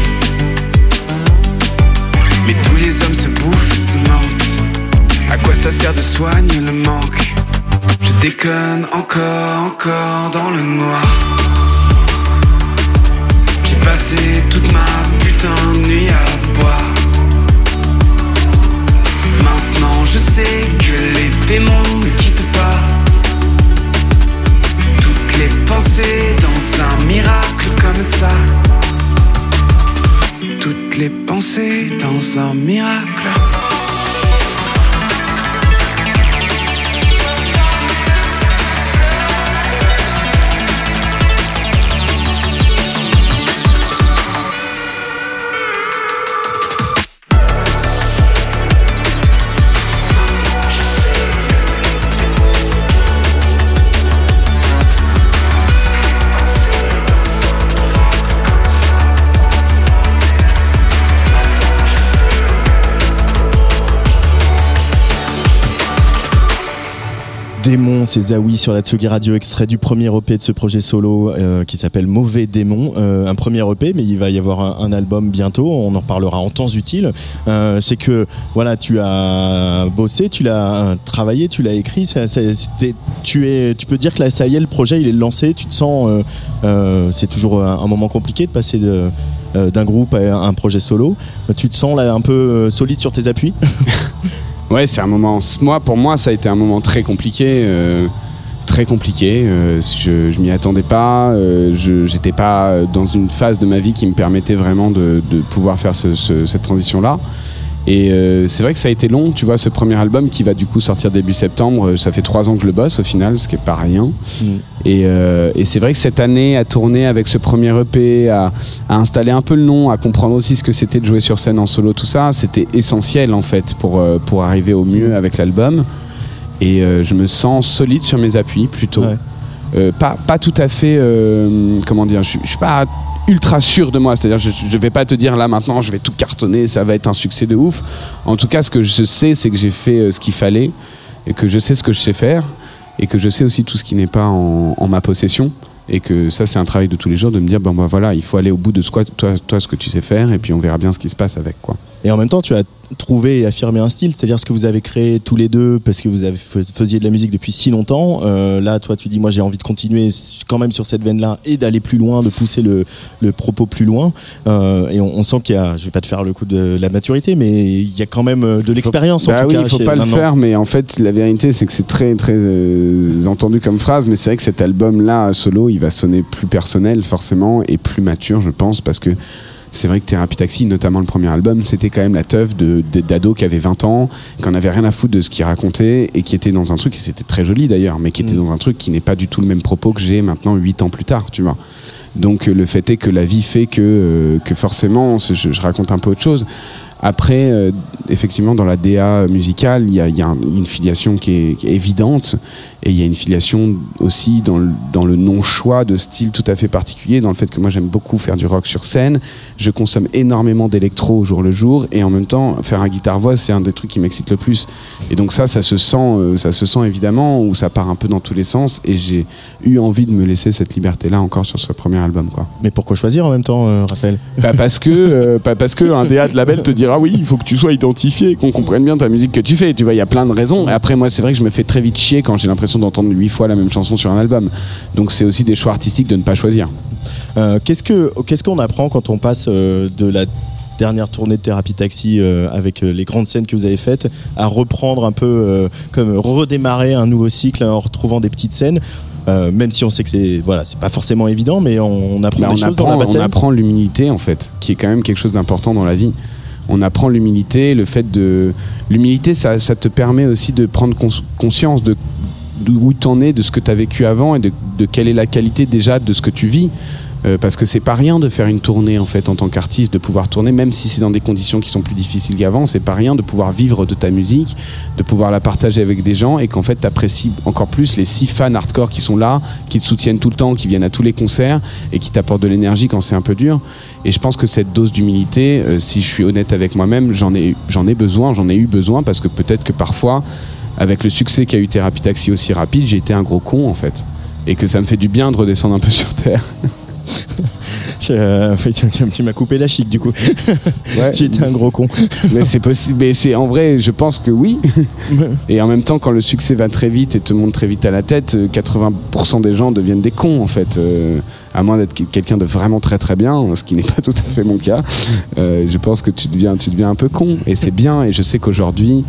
Mais 2.47 2.55
tous 2.63 2.77
les 2.77 3.03
hommes 3.03 3.13
se 3.13 3.27
bouffent 3.27 3.75
et 3.75 3.77
se 3.77 3.99
mentent. 4.09 5.31
À 5.33 5.37
quoi 5.39 5.53
ça 5.53 5.73
sert 5.73 5.93
de 5.93 6.01
soigner 6.01 6.61
le 6.61 6.71
manque? 6.71 7.35
Je 8.01 8.13
déconne 8.21 8.87
encore, 8.93 9.65
encore 9.67 10.31
dans 10.31 10.51
le 10.51 10.61
noir. 10.61 11.03
J'ai 13.65 13.81
passé 13.81 14.17
toute 14.49 14.73
ma 14.73 14.87
putain 15.19 15.73
de 15.73 15.89
nuit 15.89 16.09
à 16.09 16.61
boire. 16.61 16.95
Maintenant 19.43 20.05
je 20.05 20.19
sais 20.19 20.69
que 20.79 20.93
les 21.17 21.31
démons 21.49 21.83
ne 22.01 22.11
quittent 22.11 22.53
pas 22.53 22.84
Toutes 25.45 25.53
les 25.53 25.65
pensées 25.67 26.37
dans 26.41 26.85
un 26.85 27.05
miracle 27.05 27.69
comme 27.83 28.03
ça. 28.03 28.29
Toutes 30.61 30.97
les 30.97 31.11
pensées 31.11 31.91
dans 32.01 32.39
un 32.39 32.55
miracle 32.55 33.29
Démon, 67.65 68.05
c'est 68.05 68.21
Zawi 68.21 68.59
sur 68.59 68.75
la 68.75 68.81
Tsugi 68.81 69.09
Radio, 69.09 69.35
extrait 69.35 69.67
du 69.67 69.79
premier 69.79 70.15
EP 70.15 70.37
de 70.37 70.43
ce 70.43 70.53
projet 70.53 70.83
solo 70.83 71.31
euh, 71.31 71.65
qui 71.65 71.79
s'appelle 71.79 72.07
Mauvais 72.07 72.47
Démon. 72.47 72.93
Euh, 72.99 73.27
un 73.27 73.35
premier 73.35 73.61
EP, 73.71 73.95
mais 73.95 74.05
il 74.05 74.19
va 74.19 74.29
y 74.29 74.37
avoir 74.37 74.83
un, 74.83 74.93
album 74.93 75.31
bientôt. 75.31 75.67
On 75.67 75.95
en 75.95 76.01
reparlera 76.01 76.37
en 76.37 76.51
temps 76.51 76.69
utile. 76.69 77.13
Euh, 77.49 77.81
c'est 77.81 77.97
que 77.97 78.27
voilà, 78.53 78.77
tu 78.77 78.99
as 79.01 79.87
bossé, 79.97 80.29
tu 80.29 80.43
l'as 80.43 80.97
travaillé, 81.07 81.49
tu 81.49 81.63
l'as 81.63 81.73
écrit. 81.73 82.05
ça- 82.05 82.27
ça- 82.27 82.43
tu 83.23 83.49
es, 83.49 83.75
tu 83.75 83.87
peux 83.87 83.97
dire 83.97 84.13
que 84.13 84.23
là, 84.23 84.29
ça 84.29 84.47
y 84.47 84.57
est, 84.57 84.61
le 84.61 84.67
projet, 84.67 85.01
il 85.01 85.09
est 85.09 85.13
lancé. 85.13 85.55
Tu 85.55 85.65
te 85.65 85.73
sens, 85.73 86.23
c'est 87.13 87.31
toujours 87.31 87.65
un, 87.65 87.87
moment 87.87 88.09
compliqué 88.09 88.47
de 88.47 88.53
passer 88.53 88.79
de 88.79 89.11
d'un 89.55 89.85
groupe 89.85 90.13
à 90.15 90.37
un 90.37 90.53
projet 90.53 90.81
solo. 90.81 91.17
Tu 91.57 91.71
te 91.71 91.77
sens 91.77 91.97
là 91.97 92.13
un 92.13 92.21
peu 92.21 92.69
solide 92.69 93.01
sur 93.01 93.11
tes 93.13 93.27
appuis? 93.27 93.55
Ouais, 94.75 94.89
c'est 94.89 95.01
un 95.01 95.07
moment. 95.07 95.39
Moi, 95.61 95.79
pour 95.79 95.97
moi, 95.97 96.17
ça 96.17 96.31
a 96.31 96.33
été 96.33 96.49
un 96.49 96.57
moment 96.57 96.81
très 96.81 97.05
compliqué. 97.05 97.63
euh, 97.65 98.09
très 98.67 98.87
compliqué. 98.87 99.45
euh, 99.47 99.81
je 99.81 100.33
je 100.33 100.41
m'y 100.41 100.51
attendais 100.51 100.83
pas. 100.83 101.29
euh, 101.31 101.71
je 101.73 102.07
j'étais 102.07 102.33
pas 102.33 102.81
dans 102.93 103.07
une 103.07 103.31
phase 103.31 103.61
de 103.61 103.67
ma 103.67 103.79
vie 103.79 103.93
qui 103.93 104.05
me 104.05 104.15
permettait 104.15 104.57
vraiment 104.57 104.91
de, 104.91 105.23
pouvoir 105.51 105.79
faire 105.79 105.95
ce- 105.95 106.15
ce- 106.17 106.45
cette 106.45 106.63
transition-là. 106.63 107.21
Et 107.87 108.11
euh, 108.13 108.49
c'est 108.49 108.63
vrai 108.63 108.73
que 108.73 108.79
ça 108.79 108.89
a 108.89 108.91
été 108.91 109.09
long, 109.09 109.31
tu 109.31 109.45
vois, 109.45 109.59
ce 109.59 109.69
premier 109.69 109.95
album 109.97 110.31
qui 110.31 110.43
va 110.43 110.55
du 110.55 110.65
coup 110.65 110.81
sortir 110.81 111.11
début 111.11 111.35
septembre. 111.35 111.89
euh, 111.91 111.97
Ça 111.99 112.13
fait 112.13 112.23
trois 112.23 112.49
ans 112.49 112.55
que 112.55 112.63
je 112.63 112.67
le 112.67 112.73
bosse 112.73 112.99
au 112.99 113.03
final, 113.03 113.39
ce 113.39 113.47
qui 113.47 113.57
est 113.57 113.65
pas 113.65 113.75
rien. 113.75 114.11
Et, 114.87 115.03
euh, 115.05 115.53
et 115.55 115.67
c'est 115.67 115.81
vrai 115.81 115.93
que 115.93 115.99
cette 115.99 116.19
année, 116.19 116.57
à 116.57 116.65
tourner 116.65 117.07
avec 117.07 117.29
ce 117.29 117.37
premier 117.37 117.79
EP, 117.79 118.31
à, 118.31 118.53
à 118.89 118.97
installer 118.97 119.33
un 119.33 119.43
peu 119.43 119.55
le 119.55 119.65
nom, 119.65 119.91
à 119.91 119.99
comprendre 119.99 120.35
aussi 120.35 120.57
ce 120.57 120.63
que 120.65 120.73
c'était 120.73 120.99
de 120.99 121.05
jouer 121.05 121.21
sur 121.21 121.39
scène 121.39 121.59
en 121.59 121.67
solo, 121.67 121.93
tout 121.93 122.07
ça, 122.07 122.31
c'était 122.33 122.67
essentiel 122.73 123.35
en 123.35 123.43
fait 123.43 123.75
pour, 123.75 124.03
pour 124.25 124.45
arriver 124.45 124.73
au 124.73 124.85
mieux 124.87 125.15
avec 125.15 125.37
l'album. 125.37 125.85
Et 126.63 126.81
euh, 126.83 127.03
je 127.03 127.13
me 127.15 127.27
sens 127.27 127.67
solide 127.67 128.01
sur 128.01 128.17
mes 128.17 128.37
appuis 128.37 128.67
plutôt. 128.67 129.03
Ouais. 129.03 129.91
Pas, 129.99 130.17
pas 130.27 130.39
tout 130.39 130.55
à 130.57 130.69
fait, 130.69 130.97
comment 131.85 132.07
dire, 132.07 132.23
je 132.23 132.39
suis 132.45 132.59
pas 132.61 132.85
ultra 133.27 133.61
sûr 133.61 133.91
de 133.91 133.99
moi, 133.99 134.17
c'est-à-dire 134.17 134.39
je, 134.39 134.51
je 134.69 134.79
vais 134.79 134.91
pas 134.91 135.05
te 135.05 135.15
dire 135.15 135.37
là 135.37 135.49
maintenant 135.49 135.81
je 135.81 135.91
vais 135.91 135.99
tout 135.99 136.13
cartonner, 136.13 136.67
ça 136.67 136.85
va 136.85 136.95
être 136.95 137.07
un 137.07 137.13
succès 137.13 137.47
de 137.47 137.57
ouf. 137.57 137.83
En 138.25 138.37
tout 138.37 138.49
cas, 138.49 138.63
ce 138.63 138.71
que 138.71 138.83
je 138.83 139.05
sais, 139.05 139.35
c'est 139.35 139.51
que 139.51 139.57
j'ai 139.57 139.71
fait 139.71 139.99
euh, 139.99 140.11
ce 140.11 140.21
qu'il 140.21 140.35
fallait 140.35 140.71
et 141.27 141.33
que 141.33 141.47
je 141.47 141.59
sais 141.59 141.75
ce 141.75 141.83
que 141.83 141.93
je 141.93 142.01
sais 142.01 142.13
faire 142.13 142.45
et 142.99 143.07
que 143.07 143.19
je 143.19 143.29
sais 143.29 143.45
aussi 143.45 143.65
tout 143.65 143.77
ce 143.77 143.85
qui 143.85 143.95
n'est 143.95 144.07
pas 144.07 144.27
en, 144.27 144.89
ma 144.89 145.01
possession. 145.01 145.51
Et 145.89 146.01
que 146.01 146.31
ça, 146.31 146.47
c'est 146.47 146.59
un 146.59 146.65
travail 146.65 146.89
de 146.89 146.97
tous 146.97 147.11
les 147.11 147.17
jours 147.17 147.31
de 147.31 147.39
me 147.39 147.47
dire, 147.47 147.61
bon, 147.61 147.75
bah 147.75 147.87
voilà, 147.87 148.15
il 148.15 148.23
faut 148.23 148.39
aller 148.39 148.51
au 148.51 148.57
bout 148.57 148.73
de 148.73 148.81
ce 148.81 148.91
toi, 148.91 149.35
toi, 149.47 149.61
ce 149.61 149.69
que 149.69 149.77
tu 149.77 149.91
sais 149.91 150.01
faire, 150.01 150.33
et 150.33 150.39
puis 150.39 150.55
on 150.55 150.59
verra 150.59 150.79
bien 150.79 150.93
ce 150.93 150.99
qui 150.99 151.11
se 151.11 151.17
passe 151.17 151.37
avec, 151.37 151.61
quoi. 151.61 151.77
Et 152.05 152.11
en 152.11 152.17
même 152.19 152.29
temps, 152.29 152.43
tu 152.43 152.55
as 152.55 152.63
trouvé 152.99 153.41
et 153.41 153.47
affirmé 153.47 153.81
un 153.81 153.89
style, 153.89 154.13
c'est-à-dire 154.15 154.39
ce 154.39 154.45
que 154.45 154.53
vous 154.53 154.67
avez 154.67 154.83
créé 154.83 155.19
tous 155.21 155.37
les 155.37 155.49
deux 155.49 155.79
parce 155.83 156.03
que 156.03 156.09
vous 156.11 156.23
avez 156.23 156.37
faisiez 156.37 156.99
de 156.99 157.05
la 157.05 157.09
musique 157.11 157.31
depuis 157.31 157.51
si 157.51 157.71
longtemps. 157.71 158.21
Euh, 158.25 158.61
là, 158.61 158.79
toi, 158.79 158.95
tu 158.95 159.09
dis, 159.09 159.19
moi, 159.19 159.31
j'ai 159.31 159.41
envie 159.41 159.57
de 159.57 159.63
continuer 159.63 160.11
quand 160.47 160.59
même 160.59 160.71
sur 160.71 160.85
cette 160.85 161.03
veine-là 161.03 161.39
et 161.47 161.57
d'aller 161.57 161.81
plus 161.81 161.97
loin, 161.97 162.23
de 162.23 162.29
pousser 162.29 162.61
le, 162.61 162.85
le 163.23 163.33
propos 163.33 163.65
plus 163.65 163.87
loin. 163.87 164.13
Euh, 164.47 164.89
et 164.91 165.01
on, 165.01 165.17
on 165.17 165.23
sent 165.23 165.39
qu'il 165.43 165.55
y 165.55 165.59
a, 165.59 165.79
je 165.79 165.87
vais 165.87 165.91
pas 165.91 166.03
te 166.03 166.07
faire 166.07 166.25
le 166.25 166.35
coup 166.35 166.45
de 166.45 166.77
la 166.79 166.91
maturité, 166.91 167.37
mais 167.37 167.65
il 167.81 167.99
y 167.99 168.03
a 168.03 168.07
quand 168.07 168.23
même 168.23 168.45
euh, 168.45 168.61
de 168.63 168.75
l'expérience 168.75 169.27
en 169.27 169.33
Bah 169.33 169.43
tout 169.45 169.49
oui, 169.49 169.55
cas. 169.55 169.63
il 169.63 169.69
faut 169.71 169.79
pas 169.79 169.95
le 169.95 170.01
maintenant. 170.01 170.17
faire, 170.17 170.37
mais 170.37 170.55
en 170.57 170.67
fait, 170.67 170.99
la 170.99 171.11
vérité, 171.11 171.55
c'est 171.55 171.65
que 171.65 171.73
c'est 171.73 171.87
très, 171.87 172.15
très 172.17 172.35
euh, 172.37 173.25
entendu 173.27 173.61
comme 173.61 173.79
phrase, 173.79 174.07
mais 174.07 174.17
c'est 174.17 174.29
vrai 174.29 174.37
que 174.37 174.43
cet 174.43 174.61
album-là, 174.61 175.33
solo, 175.33 175.71
il 175.71 175.79
va 175.79 175.89
sonner 175.89 176.23
plus 176.23 176.47
personnel, 176.47 177.03
forcément, 177.03 177.63
et 177.67 177.79
plus 177.79 178.03
mature, 178.03 178.41
je 178.43 178.51
pense, 178.51 178.83
parce 178.83 178.99
que 178.99 179.11
c'est 179.75 179.89
vrai 179.89 180.01
que 180.01 180.05
Thérapie 180.07 180.37
Taxi, 180.37 180.67
notamment 180.67 181.01
le 181.01 181.05
premier 181.05 181.29
album, 181.29 181.61
c'était 181.63 181.91
quand 181.91 182.01
même 182.01 182.15
la 182.15 182.25
teuf 182.25 182.55
d'ados 182.57 183.37
qui 183.37 183.45
avaient 183.45 183.59
20 183.59 183.85
ans, 183.85 184.09
qui 184.41 184.49
en 184.49 184.55
avaient 184.55 184.71
rien 184.71 184.85
à 184.85 184.91
foutre 184.91 185.13
de 185.15 185.21
ce 185.21 185.29
qu'ils 185.31 185.45
racontaient, 185.45 186.11
et 186.15 186.23
qui 186.23 186.35
était 186.37 186.53
dans 186.53 186.73
un 186.73 186.77
truc, 186.77 186.95
et 186.95 186.99
c'était 186.99 187.25
très 187.25 187.45
joli 187.45 187.67
d'ailleurs, 187.69 187.99
mais 187.99 188.11
qui 188.13 188.23
était 188.23 188.35
Mm. 188.35 188.37
dans 188.47 188.53
un 188.53 188.59
truc 188.59 188.79
qui 188.79 188.91
n'est 188.91 189.01
pas 189.01 189.17
du 189.17 189.29
tout 189.29 189.41
le 189.41 189.47
même 189.47 189.63
propos 189.63 189.93
que 189.93 190.01
j'ai 190.01 190.23
maintenant 190.23 190.55
8 190.57 190.83
ans 190.83 190.89
plus 190.91 191.05
tard, 191.05 191.31
tu 191.31 191.43
vois. 191.43 191.57
Donc 192.17 192.49
euh, 192.49 192.55
le 192.55 192.65
fait 192.65 192.89
est 192.91 192.97
que 192.97 193.11
la 193.11 193.25
vie 193.25 193.43
fait 193.43 193.67
que, 193.67 193.81
euh, 193.83 194.39
que 194.39 194.55
forcément, 194.55 195.19
je, 195.19 195.35
je 195.35 195.61
raconte 195.61 195.91
un 195.91 195.99
peu 195.99 196.11
autre 196.11 196.23
chose. 196.23 196.47
Après, 197.03 197.51
euh, 197.51 197.71
effectivement, 198.09 198.55
dans 198.55 198.65
la 198.65 198.77
DA 198.77 199.27
musicale, 199.27 199.85
il 199.89 199.95
y 199.95 200.01
a, 200.01 200.09
il 200.09 200.17
y 200.17 200.23
a 200.23 200.27
un- 200.29 200.39
une 200.41 200.65
filiation 200.65 201.17
qui 201.17 201.33
est, 201.33 201.55
qui 201.59 201.67
est 201.67 201.73
évidente, 201.75 202.37
et 202.85 202.91
il 202.91 202.97
y 202.97 203.03
a 203.03 203.07
une 203.07 203.15
filiation 203.15 203.77
aussi 203.99 204.43
dans 204.43 204.59
le, 204.59 204.69
dans 204.93 205.07
le 205.07 205.17
non-choix 205.17 205.85
de 205.85 205.97
style 205.97 206.31
tout 206.31 206.45
à 206.47 206.55
fait 206.55 206.69
particulier, 206.69 207.21
dans 207.21 207.31
le 207.31 207.35
fait 207.35 207.51
que 207.51 207.61
moi 207.61 207.71
j'aime 207.71 207.87
beaucoup 207.87 208.19
faire 208.19 208.37
du 208.37 208.47
rock 208.47 208.67
sur 208.67 208.85
scène, 208.85 209.21
je 209.57 209.71
consomme 209.71 210.07
énormément 210.13 210.69
d'électro 210.69 211.19
au 211.19 211.25
jour 211.25 211.43
le 211.43 211.51
jour, 211.51 211.87
et 211.93 212.05
en 212.05 212.11
même 212.11 212.27
temps, 212.27 212.59
faire 212.63 212.83
un 212.83 212.89
guitare-voix, 212.89 213.37
c'est 213.37 213.53
un 213.53 213.63
des 213.63 213.73
trucs 213.73 213.91
qui 213.91 214.01
m'excite 214.01 214.31
le 214.31 214.37
plus. 214.37 214.67
Et 215.11 215.17
donc 215.17 215.33
ça, 215.33 215.47
ça 215.47 215.63
se 215.63 215.77
sent, 215.79 215.97
euh, 215.97 216.37
ça 216.37 216.53
se 216.53 216.67
sent 216.67 216.81
évidemment, 216.87 217.43
où 217.43 217.55
ça 217.55 217.71
part 217.71 217.89
un 217.89 217.95
peu 217.95 218.07
dans 218.07 218.21
tous 218.21 218.35
les 218.35 218.43
sens, 218.43 218.83
et 218.85 218.97
j'ai 218.97 219.25
eu 219.65 219.79
envie 219.79 220.05
de 220.05 220.13
me 220.13 220.25
laisser 220.25 220.53
cette 220.53 220.75
liberté-là 220.75 221.21
encore 221.21 221.47
sur 221.47 221.59
ce 221.59 221.73
premier 221.73 221.99
album, 221.99 222.29
quoi. 222.29 222.47
Mais 222.63 222.71
pourquoi 222.71 222.97
choisir 222.97 223.25
en 223.25 223.31
même 223.31 223.45
temps, 223.45 223.67
euh, 223.67 223.87
Raphaël? 223.89 224.19
Pas 224.43 224.53
parce 224.53 224.79
que, 224.79 224.91
euh, 224.91 225.39
pas 225.39 225.55
parce 225.55 225.75
que 225.75 225.85
un 225.91 226.05
DA 226.05 226.29
de 226.29 226.37
label 226.37 226.63
te 226.63 226.71
dira 226.71 226.99
oui, 226.99 227.13
il 227.15 227.25
faut 227.25 227.39
que 227.39 227.45
tu 227.45 227.57
sois 227.57 227.73
identifié, 227.73 228.37
qu'on 228.37 228.53
comprenne 228.53 228.85
bien 228.85 228.99
ta 228.99 229.09
musique 229.09 229.33
que 229.33 229.41
tu 229.41 229.57
fais. 229.57 229.73
Tu 229.73 229.85
vois, 229.85 229.95
il 229.95 229.99
y 229.99 230.03
a 230.03 230.07
plein 230.07 230.27
de 230.27 230.33
raisons. 230.33 230.69
Et 230.69 230.73
après, 230.73 230.97
moi, 230.97 231.09
c'est 231.09 231.23
vrai 231.23 231.33
que 231.33 231.39
je 231.39 231.45
me 231.45 231.51
fais 231.51 231.65
très 231.65 231.81
vite 231.81 231.97
chier 231.97 232.23
quand 232.23 232.37
j'ai 232.37 232.49
l'impression 232.49 232.74
d'entendre 232.79 233.11
huit 233.13 233.29
fois 233.29 233.49
la 233.49 233.57
même 233.57 233.71
chanson 233.71 233.97
sur 233.97 234.11
un 234.11 234.19
album. 234.19 234.51
Donc, 234.95 235.13
c'est 235.13 235.25
aussi 235.25 235.45
des 235.45 235.55
choix 235.55 235.73
artistiques 235.73 236.07
de 236.09 236.17
ne 236.17 236.23
pas 236.23 236.35
choisir. 236.35 236.69
Euh, 237.37 237.59
qu'est-ce 237.63 237.83
que 237.83 238.13
qu'est-ce 238.27 238.45
qu'on 238.45 238.59
apprend 238.59 238.89
quand 238.89 239.11
on 239.11 239.19
passe 239.19 239.47
euh, 239.49 239.89
de 239.97 240.07
la 240.07 240.25
dernière 240.79 241.09
tournée 241.09 241.37
de 241.37 241.43
Thérapie 241.43 241.75
Taxi 241.75 242.19
euh, 242.19 242.49
avec 242.51 242.81
les 242.81 243.05
grandes 243.05 243.27
scènes 243.27 243.47
que 243.47 243.55
vous 243.55 243.65
avez 243.65 243.77
faites 243.77 244.09
à 244.37 244.47
reprendre 244.47 245.05
un 245.05 245.13
peu 245.13 245.69
comme 245.93 246.17
redémarrer 246.19 246.95
un 246.95 247.07
nouveau 247.07 247.29
cycle 247.29 247.63
en 247.63 247.79
retrouvant 247.79 248.21
des 248.21 248.29
petites 248.31 248.53
scènes 248.53 248.81
même 249.29 249.71
si 249.71 249.85
on 249.85 249.91
sait 249.91 250.03
que 250.03 250.11
c'est 250.11 250.39
voilà 250.45 250.65
c'est 250.65 250.79
pas 250.79 250.89
forcément 250.89 251.29
évident 251.29 251.61
mais 251.61 251.79
on, 251.79 252.17
on 252.17 252.25
apprend 252.25 252.41
Bah, 252.43 252.55
des 252.55 252.63
on, 252.65 252.67
choses 252.67 252.77
dans 252.77 252.99
la 252.99 253.07
on 253.07 253.21
apprend 253.21 253.51
l'humilité 253.53 254.11
en 254.11 254.19
fait, 254.19 254.53
qui 254.61 254.73
est 254.73 254.75
quand 254.75 254.89
même 254.89 255.03
quelque 255.05 255.17
chose 255.19 255.33
d'important 255.33 255.75
dans 255.75 255.85
la 255.85 255.95
vie. 255.95 256.13
On 256.69 256.83
apprend 256.83 257.09
l'humilité, 257.09 257.75
le 257.75 257.85
fait 257.85 258.11
de 258.11 258.53
l'humilité, 258.91 259.35
ça, 259.35 259.59
ça 259.59 259.77
te 259.77 259.87
permet 259.89 260.27
aussi 260.27 260.53
de 260.53 260.67
prendre 260.67 260.97
cons- 260.97 261.23
conscience 261.39 261.83
de 261.85 261.95
d'où 262.61 262.93
t'en 262.93 263.21
es, 263.21 263.33
de 263.33 263.43
ce 263.43 263.51
que 263.51 263.61
tu 263.61 263.71
as 263.71 263.75
vécu 263.75 264.07
avant 264.07 264.35
et 264.35 264.39
de, 264.39 264.53
quelle 264.91 265.09
est 265.09 265.15
la 265.15 265.27
qualité 265.27 265.67
déjà 265.67 265.99
de 265.99 266.13
ce 266.13 266.23
que 266.23 266.31
tu 266.31 266.47
vis. 266.47 266.71
Euh, 267.27 267.39
parce 267.39 267.57
que 267.57 267.65
c'est 267.65 267.81
pas 267.81 267.95
rien 267.95 268.19
de 268.19 268.29
faire 268.29 268.49
une 268.49 268.61
tournée 268.61 268.99
en 268.99 269.07
fait 269.07 269.31
en 269.31 269.35
tant 269.35 269.49
qu'artiste, 269.49 269.95
de 269.95 269.99
pouvoir 269.99 270.29
tourner, 270.29 270.53
même 270.53 270.73
si 270.73 270.91
c'est 270.91 271.01
dans 271.01 271.11
des 271.11 271.21
conditions 271.21 271.59
qui 271.59 271.71
sont 271.71 271.81
plus 271.81 271.95
difficiles 271.95 272.37
qu'avant, 272.37 272.67
c'est 272.67 272.81
pas 272.81 272.93
rien 272.93 273.15
de 273.15 273.23
pouvoir 273.23 273.51
vivre 273.51 273.87
de 273.87 273.95
ta 273.95 274.11
musique, 274.11 274.55
de 274.99 275.03
pouvoir 275.03 275.31
la 275.31 275.41
partager 275.41 275.81
avec 275.81 276.03
des 276.03 276.15
gens 276.15 276.39
et 276.39 276.49
qu'en 276.49 276.61
fait 276.61 276.75
t'apprécies 276.75 277.33
encore 277.47 277.69
plus 277.69 277.97
les 277.97 278.05
six 278.05 278.27
fans 278.27 278.55
hardcore 278.55 278.91
qui 278.91 279.01
sont 279.01 279.17
là, 279.17 279.41
qui 279.71 279.81
te 279.81 279.87
soutiennent 279.87 280.19
tout 280.19 280.29
le 280.29 280.37
temps, 280.37 280.55
qui 280.55 280.69
viennent 280.69 280.83
à 280.83 280.91
tous 280.91 281.03
les 281.03 281.15
concerts 281.15 281.63
et 281.95 281.99
qui 281.99 282.11
t'apportent 282.11 282.43
de 282.43 282.49
l'énergie 282.49 282.89
quand 282.89 283.01
c'est 283.01 283.15
un 283.15 283.23
peu 283.23 283.35
dur. 283.35 283.59
Et 284.05 284.13
je 284.13 284.19
pense 284.19 284.37
que 284.37 284.47
cette 284.47 284.75
dose 284.75 284.93
d'humilité, 284.93 285.63
euh, 285.63 285.79
si 285.79 286.03
je 286.03 286.07
suis 286.07 286.25
honnête 286.25 286.53
avec 286.53 286.75
moi-même, 286.75 287.11
j'en 287.15 287.35
ai 287.35 287.95
besoin, 287.95 288.35
j'en 288.35 288.51
ai 288.51 288.55
eu 288.55 288.67
besoin 288.67 289.03
parce 289.03 289.21
que 289.21 289.29
peut-être 289.29 289.65
que 289.65 289.73
parfois, 289.73 290.23
avec 290.79 291.05
le 291.05 291.11
succès 291.11 291.47
qu'a 291.47 291.59
eu 291.59 291.69
Thérapie 291.69 292.01
Taxi 292.01 292.31
aussi 292.31 292.53
rapide, 292.53 292.87
j'ai 292.87 292.97
été 292.99 293.13
un 293.15 293.23
gros 293.23 293.41
con 293.41 293.69
en 293.69 293.75
fait. 293.75 294.05
Et 294.47 294.55
que 294.57 294.67
ça 294.67 294.81
me 294.81 294.85
fait 294.85 294.97
du 294.99 295.09
bien 295.09 295.33
de 295.33 295.37
redescendre 295.37 295.75
un 295.75 295.79
peu 295.81 295.91
sur 295.91 296.13
terre. 296.15 296.45
Euh, 298.11 298.55
tu, 298.63 298.73
tu- 298.91 299.09
tu 299.11 299.23
m'as 299.23 299.33
coupé 299.33 299.57
la 299.57 299.67
chic 299.67 299.89
du 299.89 299.99
coup 299.99 300.13
Ouais. 300.99 301.11
j'ai 301.15 301.25
été 301.25 301.43
un 301.43 301.51
gros 301.51 301.71
con 301.71 301.89
mais 302.33 302.45
c'est 302.45 302.61
possible. 302.61 302.99
Mais 303.01 303.15
c'est 303.15 303.35
en 303.35 303.47
vrai, 303.47 303.79
je 303.79 303.91
pense 303.91 304.19
que 304.19 304.31
oui. 304.31 304.59
Et 305.49 305.61
en 305.63 305.67
même 305.67 305.83
temps, 305.83 305.99
quand 305.99 306.11
le 306.11 306.21
succès 306.21 306.55
va 306.55 306.69
très 306.69 306.91
vite 306.91 307.17
et 307.17 307.21
te 307.21 307.33
monte 307.33 307.53
très 307.55 307.67
vite 307.67 307.85
à 307.87 307.91
la 307.91 308.03
tête, 308.03 308.35
euh, 308.35 308.47
80% 308.49 309.41
des 309.41 309.55
gens 309.55 309.73
deviennent 309.73 310.03
des 310.03 310.11
cons 310.11 310.43
en 310.43 310.47
fait. 310.47 310.77
Euh, 310.77 311.19
à 311.55 311.63
moins 311.63 311.79
d'être 311.79 311.95
que- 311.95 312.05
quelqu'un 312.05 312.37
de 312.37 312.45
vraiment 312.45 312.79
très 312.81 312.99
très 312.99 313.17
bien, 313.17 313.43
ce 313.55 313.65
qui 313.65 313.75
n'est 313.75 313.83
pas 313.83 314.03
tout 314.03 314.13
à 314.17 314.23
fait 314.35 314.45
mon 314.45 314.59
cas. 314.59 314.83
Euh, 315.39 315.65
je 315.67 315.79
pense 315.79 316.03
que 316.03 316.11
tu 316.11 316.29
deviens, 316.29 316.57
tu 316.59 316.69
deviens 316.69 316.91
un 316.91 316.95
peu 316.97 317.09
con. 317.09 317.39
Et 317.47 317.55
c'est 317.57 317.71
bien. 317.71 318.03
Et 318.05 318.13
je 318.13 318.23
sais 318.23 318.39
qu'aujourd'hui, 318.39 319.03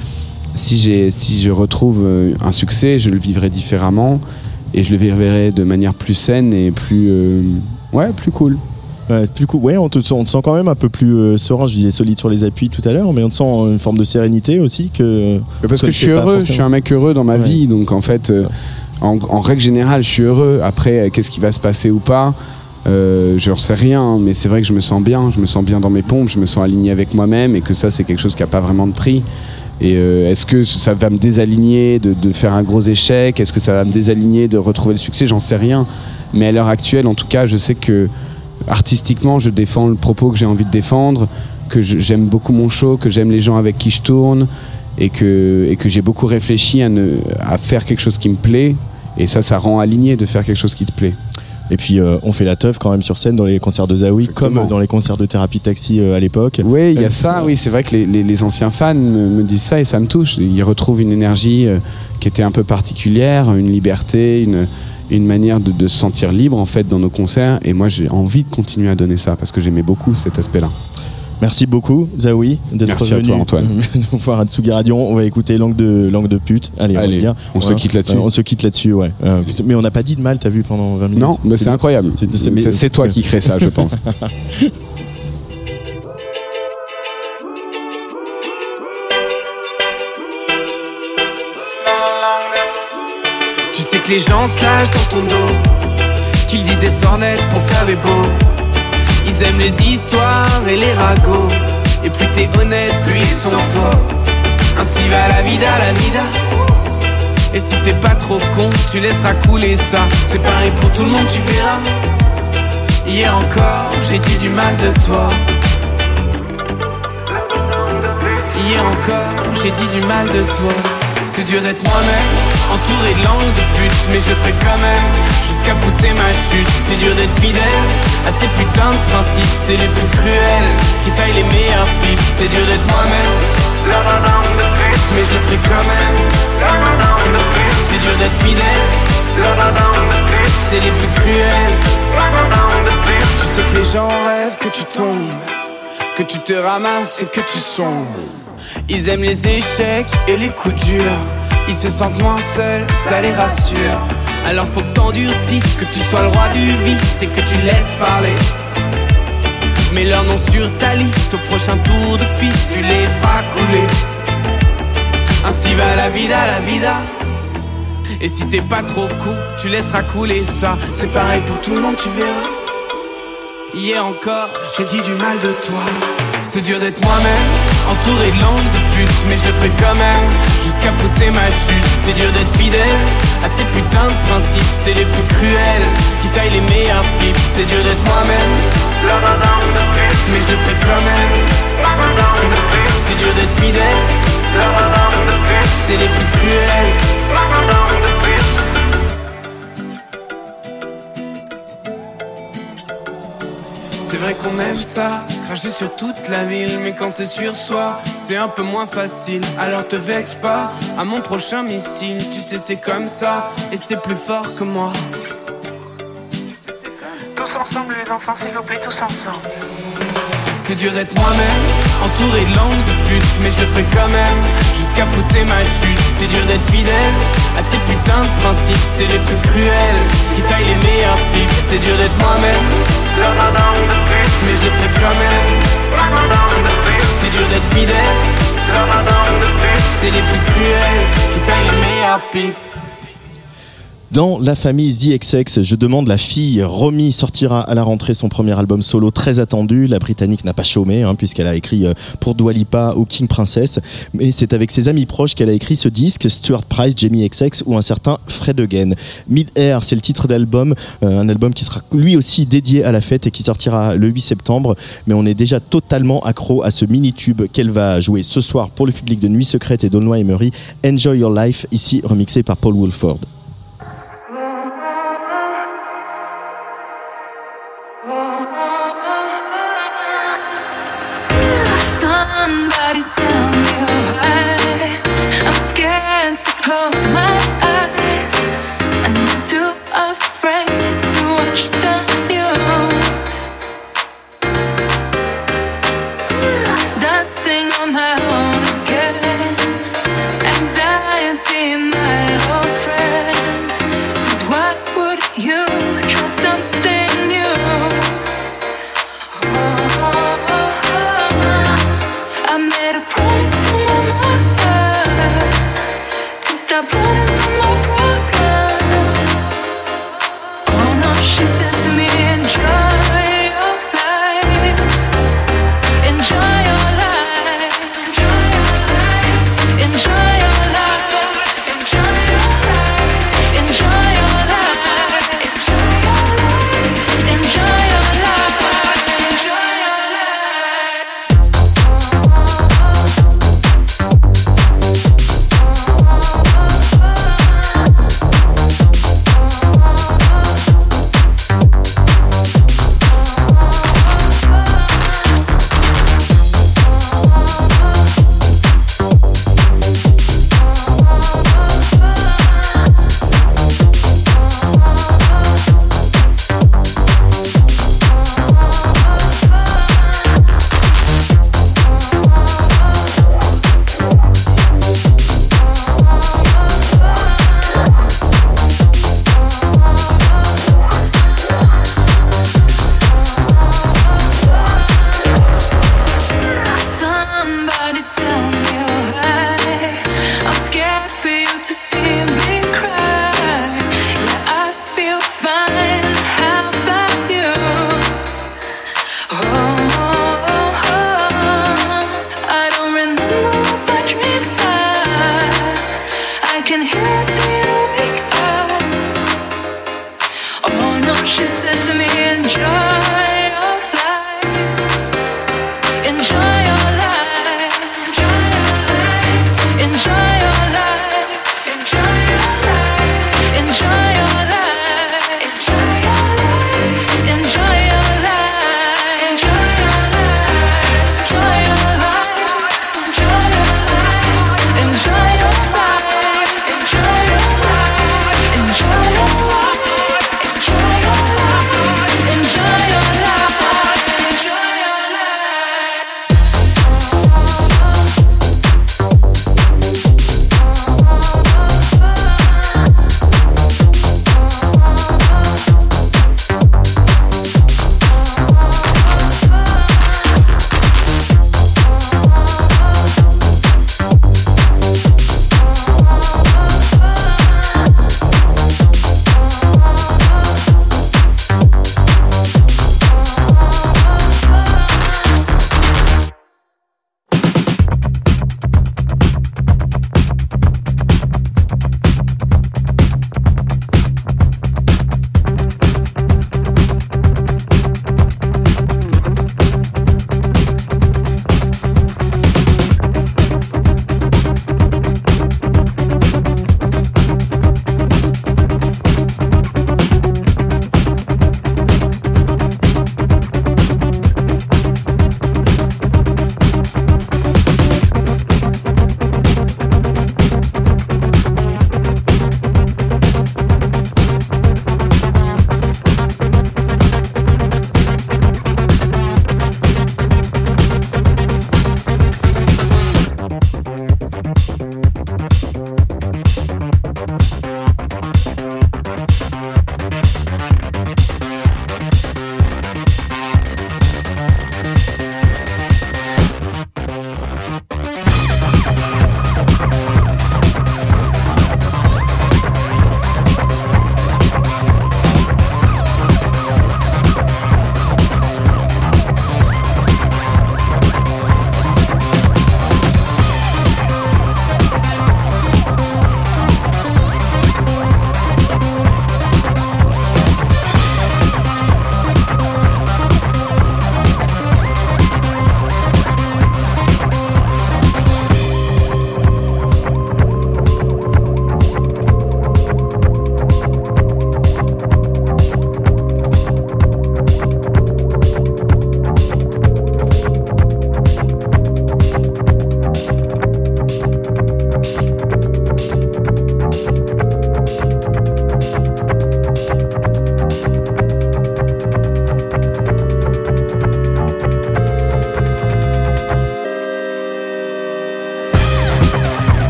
si 0.56 0.78
j'ai, 0.78 1.12
si 1.12 1.42
je 1.42 1.52
retrouve 1.52 2.00
euh, 2.04 2.34
un 2.44 2.52
succès, 2.52 2.98
je 3.00 3.10
le 3.10 3.18
vivrai 3.18 3.50
différemment 3.50 4.20
et 4.74 4.84
je 4.84 4.92
le 4.92 4.98
vivrai 4.98 5.52
de 5.52 5.64
manière 5.64 5.94
plus 5.94 6.14
saine 6.16 6.54
et 6.54 6.72
plus, 6.72 7.08
euh, 7.10 7.42
ouais, 7.94 8.10
plus 8.16 8.32
cool. 8.32 8.58
Ouais, 9.10 9.28
plus 9.28 9.46
cool. 9.46 9.62
Ouais, 9.62 9.78
on 9.78 9.88
te, 9.88 10.00
sent- 10.00 10.14
on 10.16 10.24
te 10.24 10.30
sent 10.30 10.40
quand 10.44 10.56
même 10.56 10.68
un 10.68 10.74
peu 10.76 10.90
plus 10.90 11.14
euh, 11.14 11.38
serein. 11.38 11.68
Je 11.68 11.76
disais 11.76 11.92
solide 11.92 12.18
sur 12.18 12.28
les 12.30 12.44
appuis 12.44 12.70
tout 12.70 12.82
à 12.90 12.92
l'heure, 12.92 13.14
mais 13.14 13.24
on 13.24 13.30
te 13.30 13.36
sent 13.36 13.44
une 13.44 13.78
forme 13.78 13.98
de 14.00 14.04
sérénité 14.04 14.60
aussi 14.60 14.90
que. 14.90 15.40
Parce 15.68 15.82
que 15.82 15.86
que 15.88 15.92
je 15.92 15.98
suis 15.98 16.10
heureux, 16.10 16.40
je 16.40 16.52
suis 16.52 16.62
un 16.62 16.70
mec 16.70 16.92
heureux 16.92 17.14
dans 17.14 17.24
ma 17.24 17.38
Ouais. 17.38 17.44
vie, 17.48 17.68
donc 17.68 17.92
en 17.92 18.02
fait, 18.02 18.32
euh, 18.32 18.46
en, 19.02 19.20
en 19.30 19.40
règle 19.42 19.62
générale, 19.62 20.02
je 20.04 20.10
suis 20.10 20.24
heureux. 20.24 20.60
Après, 20.64 21.12
qu'est-ce 21.14 21.30
qui 21.30 21.40
va 21.40 21.52
se 21.52 21.60
passer 21.60 21.92
ou 21.92 22.00
pas 22.00 22.34
euh, 22.88 23.36
Je 23.38 23.52
n'en 23.52 23.56
sais 23.56 23.76
rien, 23.76 24.02
hein, 24.02 24.20
mais 24.20 24.34
c'est 24.34 24.50
vrai 24.50 24.62
que 24.62 24.68
je 24.68 24.74
me 24.74 24.80
sens 24.80 25.04
bien, 25.04 25.30
je 25.30 25.40
me 25.40 25.46
sens 25.46 25.64
bien 25.64 25.80
dans 25.80 25.92
mes 25.92 26.02
pompes, 26.02 26.30
je 26.30 26.40
me 26.40 26.48
sens 26.48 26.64
aligné 26.64 26.90
avec 26.90 27.14
moi-même 27.14 27.56
et 27.56 27.62
que 27.62 27.76
ça, 27.76 27.92
c'est 27.92 28.04
quelque 28.06 28.22
chose 28.22 28.34
qui 28.36 28.42
n'a 28.42 28.48
pas 28.48 28.60
vraiment 28.62 28.88
de 28.88 28.94
prix. 28.94 29.22
Et 29.82 29.96
euh, 29.96 30.32
est-ce 30.32 30.46
que 30.46 30.64
ça 30.64 30.94
va 30.94 31.10
me 31.10 31.18
désaligner 31.18 32.00
de, 32.00 32.14
de 32.14 32.32
faire 32.32 32.54
un 32.54 32.64
gros 32.64 32.82
échec? 32.82 33.40
Est-ce 33.40 33.52
que 33.52 33.60
ça 33.60 33.74
va 33.74 33.84
me 33.84 33.92
désaligner 33.92 34.48
de 34.48 34.58
retrouver 34.58 34.94
le 34.96 35.00
succès? 35.00 35.28
J'en 35.28 35.40
sais 35.40 35.58
rien. 35.58 35.86
Mais 36.34 36.48
à 36.48 36.52
l'heure 36.52 36.70
actuelle, 36.70 37.08
en 37.08 37.14
tout 37.14 37.28
cas, 37.28 37.46
je 37.46 37.58
sais 37.58 37.76
que 37.76 38.08
artistiquement, 38.68 39.38
je 39.40 39.50
défends 39.50 39.88
le 39.88 39.96
propos 39.96 40.32
que 40.32 40.38
j'ai 40.38 40.46
envie 40.46 40.66
de 40.66 40.72
défendre, 40.72 41.28
que 41.70 41.82
j'aime 41.82 42.26
beaucoup 42.26 42.54
mon 42.54 42.70
show, 42.70 42.98
que 42.98 43.10
j'aime 43.10 43.32
les 43.32 43.42
gens 43.42 43.58
avec 43.58 43.78
qui 43.78 43.90
je 43.90 44.02
tourne, 44.02 44.48
et 44.98 45.10
que, 45.10 45.68
et 45.70 45.76
que 45.76 45.90
j'ai 45.90 46.02
beaucoup 46.02 46.26
réfléchi 46.26 46.82
à, 46.82 46.90
ne- 46.90 47.18
à 47.42 47.58
faire 47.58 47.84
quelque 47.84 48.02
chose 48.02 48.18
qui 48.18 48.30
me 48.30 48.36
plaît. 48.36 48.76
Et 49.18 49.28
ça, 49.28 49.42
ça 49.42 49.58
rend 49.58 49.80
aligné 49.80 50.16
de 50.16 50.26
faire 50.26 50.44
quelque 50.44 50.58
chose 50.58 50.76
qui 50.76 50.86
te 50.86 50.92
plaît. 50.92 51.14
Et 51.72 51.78
puis 51.78 52.00
euh, 52.00 52.18
on 52.24 52.32
fait 52.32 52.46
la 52.46 52.56
teuf 52.56 52.78
quand 52.78 52.92
même 52.92 53.02
sur 53.02 53.18
scène 53.18 53.36
dans 53.36 53.44
les 53.46 53.58
concerts 53.60 53.88
de 53.88 53.96
Zawi, 53.96 54.26
Exactement. 54.26 54.62
comme 54.62 54.68
dans 54.70 54.78
les 54.80 54.86
concerts 54.88 55.18
de 55.18 55.26
Thérapie 55.26 55.60
Taxi 55.60 56.00
euh, 56.00 56.16
à 56.16 56.20
l'époque. 56.20 56.62
Oui, 56.64 56.94
il 56.94 57.02
y 57.02 57.06
a 57.06 57.10
ça, 57.10 57.44
oui, 57.44 57.58
c'est 57.58 57.70
vrai 57.72 57.84
que 57.84 57.92
les, 57.96 58.06
les- 58.06 58.24
les 58.24 58.44
anciens 58.44 58.70
fans 58.70 58.94
me, 58.94 59.30
me 59.30 59.44
disent 59.44 59.64
ça 59.64 59.80
et 59.80 59.84
ça 59.84 60.00
me 60.00 60.06
touche. 60.06 60.38
Ils 60.38 60.62
retrouvent 60.64 61.02
une 61.02 61.12
énergie 61.12 61.66
euh, 61.68 61.80
qui 62.20 62.28
était 62.28 62.44
un 62.44 62.52
peu 62.52 62.64
particulière, 62.64 63.54
une 63.56 63.72
liberté, 63.72 64.44
une, 64.44 64.68
une 65.10 65.26
manière 65.26 65.60
de, 65.60 65.72
de 65.72 65.88
se 65.88 65.98
sentir 65.98 66.32
libre 66.32 66.58
en 66.58 66.66
fait 66.66 66.88
dans 66.88 67.00
nos 67.00 67.10
concerts. 67.10 67.60
Et 67.64 67.74
moi, 67.74 67.90
j'ai 67.90 68.10
envie 68.10 68.44
de 68.44 68.50
continuer 68.50 68.90
à 68.90 68.96
donner 68.96 69.18
ça 69.18 69.36
parce 69.36 69.52
que 69.52 69.60
j'aimais 69.60 69.84
beaucoup 69.84 70.14
cet 70.14 70.38
aspect-là. 70.38 70.70
Merci 71.42 71.66
beaucoup 71.66 72.08
Zawi 72.18 72.60
d'être 72.72 72.88
Merci 72.90 73.14
à 73.14 73.18
venu 73.18 73.28
toi, 73.30 73.38
Antoine. 73.38 73.68
nous 74.12 74.18
voir 74.18 74.40
à 74.40 74.46
Tsugi 74.46 74.72
Radio. 74.72 74.96
On 74.98 75.16
va 75.16 75.26
écouter 75.26 75.58
langue 75.58 75.76
de 75.76 76.10
langue 76.12 76.28
de 76.28 76.38
pute. 76.38 76.72
Allez, 76.78 76.98
on, 76.98 77.02
Allez, 77.02 77.32
on 77.54 77.62
se 77.62 77.74
quitte 77.74 77.94
là-dessus. 77.94 78.16
Euh, 78.16 78.22
on 78.22 78.30
se 78.30 78.42
quitte 78.42 78.64
là-dessus, 78.64 78.94
ouais. 78.94 79.12
Euh, 79.24 79.42
mais 79.66 79.76
on 79.76 79.82
n'a 79.82 79.92
pas 79.92 80.04
dit 80.04 80.16
de 80.16 80.22
mal, 80.22 80.38
t'as 80.40 80.50
vu 80.50 80.64
pendant 80.64 80.96
20 80.96 81.08
minutes. 81.08 81.20
Non, 81.22 81.38
mais 81.44 81.58
c'est 81.58 81.68
incroyable. 81.70 82.12
C'est- 82.16 82.90
toi 82.90 83.08
qui 83.08 83.22
crée 83.24 83.42
ça, 83.42 83.60
je 83.60 83.68
pense. 83.68 83.96
Tu 93.74 93.82
sais 93.82 93.98
que 94.00 94.10
les 94.10 94.20
gens 94.20 94.48
se 94.48 94.64
lâchent 94.64 94.92
dans 94.92 95.18
ton 95.18 95.24
dos 95.24 95.54
Qu'ils 96.48 96.64
disent 96.64 96.80
des 96.80 96.90
sornettes 96.90 97.42
pour 97.50 97.60
faire 97.62 97.86
les 97.86 97.96
beaux 97.96 98.55
Ils 99.26 99.44
aiment 99.44 99.60
les 99.60 99.82
histoires 99.82 100.62
et 100.68 100.78
les 100.78 100.94
ragots. 100.94 101.48
Et 102.04 102.10
plus 102.10 102.28
t'es 102.32 102.50
honnête, 102.60 102.94
plus 103.04 103.18
ils 103.18 103.26
sont 103.26 103.50
forts. 103.50 104.06
Ainsi 104.80 105.08
va 105.10 105.28
la 105.36 105.42
vida, 105.42 105.68
la 105.80 105.92
vida. 105.94 106.24
Et 107.54 107.60
si 107.60 107.76
t'es 107.82 107.94
pas 107.94 108.16
trop 108.16 108.40
con, 108.56 108.70
tu 108.92 109.00
laisseras 109.00 109.34
couler 109.48 109.78
ça. 109.78 110.02
C'est 110.26 110.44
pareil 110.44 110.72
pour 110.80 110.92
tout 110.92 111.04
le 111.04 111.10
monde, 111.10 111.28
tu 111.32 111.40
verras. 111.52 111.80
Hier 113.08 113.36
encore, 113.36 113.92
j'ai 114.10 114.20
dit 114.20 114.38
du 114.38 114.50
mal 114.50 114.76
de 114.78 114.92
toi. 115.06 115.30
Hier 118.68 118.84
encore, 118.84 119.54
j'ai 119.62 119.72
dit 119.72 119.88
du 119.88 120.02
mal 120.06 120.28
de 120.28 120.42
toi. 120.58 120.74
C'est 121.24 121.46
dur 121.46 121.62
d'être 121.62 121.84
moi-même, 121.84 122.55
entouré 122.74 123.14
de 123.14 123.24
langues 123.24 123.54
de 123.56 123.66
pute, 123.78 124.02
mais 124.12 124.20
je 124.20 124.30
le 124.30 124.36
ferai 124.36 124.54
quand 124.62 124.80
même, 124.80 125.08
jusqu'à 125.48 125.76
pousser 125.76 126.12
ma 126.14 126.32
chute. 126.34 126.70
C'est 126.88 126.98
dur 126.98 127.14
d'être 127.16 127.38
fidèle 127.40 127.88
à 128.28 128.32
ces 128.32 128.48
putains 128.58 128.94
de 128.94 129.02
principes, 129.12 129.56
c'est 129.66 129.78
les 129.78 129.88
plus 129.88 130.10
cruels, 130.18 130.70
qui 131.04 131.12
taillent 131.12 131.34
les 131.34 131.44
meilleurs 131.44 131.90
pipes. 132.02 132.26
C'est 132.38 132.50
dur 132.50 132.66
d'être 132.66 132.88
moi-même, 132.90 133.36
mais 135.14 135.24
je 135.24 135.32
le 135.34 135.40
ferai 135.40 135.60
quand 135.70 135.86
même. 135.94 136.18
C'est 137.90 138.00
dur 138.00 138.16
d'être 138.20 138.40
fidèle, 138.44 138.86
c'est 140.70 140.80
les 140.80 140.92
plus 140.92 141.12
cruels. 141.22 141.76
Tu 143.42 143.48
sais 143.48 143.62
que 143.62 143.78
les 143.78 143.86
gens 143.86 144.08
rêvent 144.08 144.58
que 144.60 144.70
tu 144.70 144.84
tombes, 144.96 145.32
que 146.18 146.24
tu 146.24 146.40
te 146.40 146.54
ramasses 146.54 147.22
et 147.22 147.26
que 147.26 147.42
tu 147.42 147.60
sombres. 147.60 148.06
Ils 148.90 149.10
aiment 149.10 149.24
les 149.24 149.48
échecs 149.48 150.08
et 150.28 150.38
les 150.38 150.50
coups 150.50 150.76
durs. 150.86 151.22
Ils 151.68 151.76
se 151.76 151.90
sentent 151.90 152.22
moins 152.22 152.42
seuls, 152.42 152.86
ça 152.92 153.22
les 153.22 153.32
rassure. 153.34 154.00
Alors 154.46 154.68
faut 154.68 154.82
que 154.82 154.94
t'endurcisses, 154.94 155.74
que 155.80 155.86
tu 155.86 156.00
sois 156.00 156.22
le 156.22 156.28
roi 156.30 156.48
du 156.54 156.66
vice 156.84 157.22
et 157.22 157.28
que 157.28 157.42
tu 157.42 157.58
laisses 157.64 157.96
parler. 158.00 158.36
Mets 159.94 160.06
leur 160.06 160.24
nom 160.24 160.38
sur 160.38 160.72
ta 160.78 160.94
liste, 160.96 161.34
au 161.34 161.38
prochain 161.50 161.78
tour 161.78 162.18
de 162.18 162.26
piste, 162.40 162.68
tu 162.72 162.82
les 162.82 163.08
feras 163.08 163.44
couler. 163.56 163.88
Ainsi 165.48 165.74
va 165.76 165.96
la 165.96 166.10
vida, 166.10 166.36
la 166.48 166.60
vida. 166.60 166.94
Et 168.22 168.28
si 168.28 168.46
t'es 168.48 168.62
pas 168.62 168.84
trop 168.84 169.08
con, 169.08 169.36
tu 169.58 169.70
laisseras 169.70 170.04
couler 170.04 170.44
ça. 170.44 170.78
C'est 170.92 171.12
pareil 171.12 171.42
pour 171.46 171.60
tout 171.62 171.76
le 171.76 171.82
monde, 171.82 171.96
tu 171.98 172.10
verras. 172.10 172.50
Hier 173.74 174.06
encore, 174.06 174.50
j'ai 174.78 174.86
dit 174.86 175.02
du 175.02 175.14
mal 175.14 175.38
de 175.40 175.52
toi. 175.66 175.82
C'est 176.42 176.62
dur 176.62 176.80
d'être 176.80 177.04
moi-même, 177.04 177.48
entouré 177.90 178.32
de 178.32 178.40
langues 178.42 178.72
de 178.74 178.82
pute, 178.96 179.18
mais 179.28 179.38
je 179.38 179.46
le 179.48 179.54
ferai 179.54 179.72
quand 179.80 179.96
même, 179.96 180.28
jusqu'à 180.64 180.92
pousser 181.00 181.30
ma 181.32 181.48
chute. 181.50 181.86
C'est 182.04 182.14
dur 182.14 182.32
d'être 182.34 182.56
fidèle 182.58 183.00
à 183.44 183.48
ces 183.48 183.66
putains 183.66 184.10
de 184.10 184.20
principes, 184.28 184.72
c'est 184.84 184.94
les 184.94 185.06
plus 185.06 185.26
cruels, 185.36 185.88
qui 186.22 186.28
taillent 186.30 186.52
les 186.52 186.62
meilleurs 186.62 187.06
pipes. 187.20 187.38
C'est 187.38 187.66
dur 187.66 187.82
d'être 187.84 188.06
moi-même, 188.06 188.54
mais 190.32 190.40
je 190.42 190.52
le 190.52 190.58
ferai 190.58 190.76
quand 190.82 191.04
même. 191.10 191.34
C'est 193.06 193.18
dur 193.18 193.34
d'être 193.36 193.56
fidèle, 193.62 194.02
c'est 195.88 195.98
les 195.98 196.10
plus 196.10 196.28
cruels. 196.38 196.94
C'est 204.16 204.22
vrai 204.22 204.34
qu'on 204.36 204.58
aime 204.62 204.78
ça, 204.78 205.26
cracher 205.46 205.70
sur 205.70 205.94
toute 205.98 206.30
la 206.30 206.46
ville, 206.46 206.80
mais 206.82 206.96
quand 206.98 207.12
c'est 207.12 207.26
sur 207.26 207.54
soi, 207.54 208.00
c'est 208.18 208.38
un 208.38 208.48
peu 208.48 208.64
moins 208.64 208.86
facile. 208.86 209.42
Alors 209.60 209.86
te 209.86 209.98
vexe 209.98 210.36
pas, 210.36 210.72
à 210.98 211.04
mon 211.04 211.20
prochain 211.20 211.64
missile, 211.64 212.18
tu 212.32 212.40
sais 212.40 212.58
c'est 212.58 212.78
comme 212.78 213.08
ça, 213.08 213.50
et 213.74 213.78
c'est 213.78 214.02
plus 214.02 214.16
fort 214.16 214.48
que 214.58 214.64
moi. 214.64 214.94
Tous 217.36 217.56
ensemble 217.58 217.94
les 218.02 218.10
enfants 218.10 218.36
s'il 218.36 218.52
vous 218.56 218.64
plaît, 218.64 218.80
tous 218.82 219.02
ensemble. 219.02 219.36
C'est 220.56 220.76
dur 220.76 220.94
d'être 220.94 221.14
moi-même, 221.20 221.64
entouré 222.02 222.46
de 222.46 222.56
langues 222.56 222.86
de 222.88 223.10
pute, 223.10 223.32
mais 223.44 223.52
je 223.52 223.60
le 223.60 223.68
ferai 223.68 223.86
quand 223.94 224.08
même, 224.08 224.42
jusqu'à 224.80 225.06
pousser 225.08 225.44
ma 225.44 225.60
chute. 225.60 226.00
C'est 226.18 226.28
dur 226.28 226.46
d'être 226.48 226.72
fidèle 226.72 227.16
à 227.60 227.62
ces 227.62 227.78
putains 227.80 228.24
de 228.24 228.42
principes, 228.42 228.88
c'est 228.96 229.08
les 229.12 229.20
plus 229.20 229.50
cruels, 229.50 230.02
qui 230.34 230.42
taillent 230.44 230.64
les 230.64 230.88
meilleurs 230.88 231.22
pipes. 231.34 231.52
C'est 231.68 231.80
dur 231.80 231.98
d'être 231.98 232.18
moi-même, 232.18 232.66
mais 234.46 234.56
je 234.56 234.64
le 234.66 234.72
ferai 234.72 234.90
quand 235.00 235.16
même. 235.24 235.50
C'est 237.20 237.30
dur 237.30 237.48
d'être 237.50 237.70
fidèle, 237.74 237.96
c'est 240.00 240.12
les 240.12 240.22
plus 240.22 240.40
cruels, 240.52 241.06
qui 241.34 241.40
taillent 241.40 241.70
les 241.72 241.78
meilleurs 241.78 242.22
pipes. 242.32 242.75
Dans 244.16 244.40
la 244.40 244.56
famille 244.56 244.94
ZXX, 244.94 245.62
je 245.62 245.76
demande 245.76 246.08
la 246.08 246.18
fille 246.18 246.64
Romy 246.64 247.12
sortira 247.12 247.60
à 247.60 247.76
la 247.76 247.84
rentrée 247.84 248.14
son 248.14 248.30
premier 248.30 248.58
album 248.58 248.82
solo 248.82 249.12
très 249.12 249.42
attendu. 249.42 249.88
La 249.88 250.00
Britannique 250.00 250.46
n'a 250.46 250.54
pas 250.54 250.64
chômé 250.64 251.04
hein, 251.04 251.16
puisqu'elle 251.16 251.48
a 251.48 251.56
écrit 251.58 251.86
euh, 251.86 251.92
pour 252.22 252.34
Dua 252.34 252.54
Lipa 252.54 252.94
ou 252.96 253.04
King 253.04 253.28
Princess, 253.28 253.78
mais 254.14 254.32
c'est 254.32 254.54
avec 254.54 254.72
ses 254.72 254.88
amis 254.88 255.06
proches 255.06 255.36
qu'elle 255.36 255.50
a 255.50 255.52
écrit 255.52 255.76
ce 255.76 255.90
disque, 255.90 256.30
Stuart 256.30 256.64
Price, 256.64 256.94
Jamie 256.96 257.28
XX 257.28 257.64
ou 257.66 257.76
un 257.76 257.82
certain 257.82 258.18
Fred 258.26 258.58
Again. 258.62 258.92
Mid 259.28 259.50
Air, 259.56 259.84
c'est 259.84 259.96
le 259.96 260.02
titre 260.02 260.30
d'album, 260.30 260.74
euh, 261.04 261.20
un 261.20 261.28
album 261.28 261.54
qui 261.54 261.66
sera 261.66 261.82
lui 261.92 262.16
aussi 262.16 262.46
dédié 262.46 262.86
à 262.86 262.94
la 262.94 263.02
fête 263.02 263.28
et 263.28 263.32
qui 263.32 263.44
sortira 263.44 263.96
le 263.96 264.08
8 264.08 264.22
septembre. 264.22 264.78
Mais 265.08 265.14
on 265.14 265.26
est 265.26 265.34
déjà 265.34 265.60
totalement 265.60 266.22
accro 266.22 266.64
à 266.64 266.72
ce 266.72 266.86
mini 266.86 267.12
tube 267.12 267.42
qu'elle 267.52 267.70
va 267.70 268.00
jouer 268.00 268.24
ce 268.24 268.40
soir 268.40 268.70
pour 268.70 268.86
le 268.86 268.94
public 268.94 269.20
de 269.20 269.28
Nuit 269.28 269.44
Secrète 269.44 269.84
et 269.84 269.90
d'Aulnoy 269.90 270.22
Emery. 270.22 270.52
Enjoy 270.86 271.20
Your 271.20 271.34
Life, 271.34 271.66
ici 271.72 272.00
remixé 272.06 272.44
par 272.44 272.56
Paul 272.56 272.76
Wolford. 272.76 273.20
So. 283.06 283.55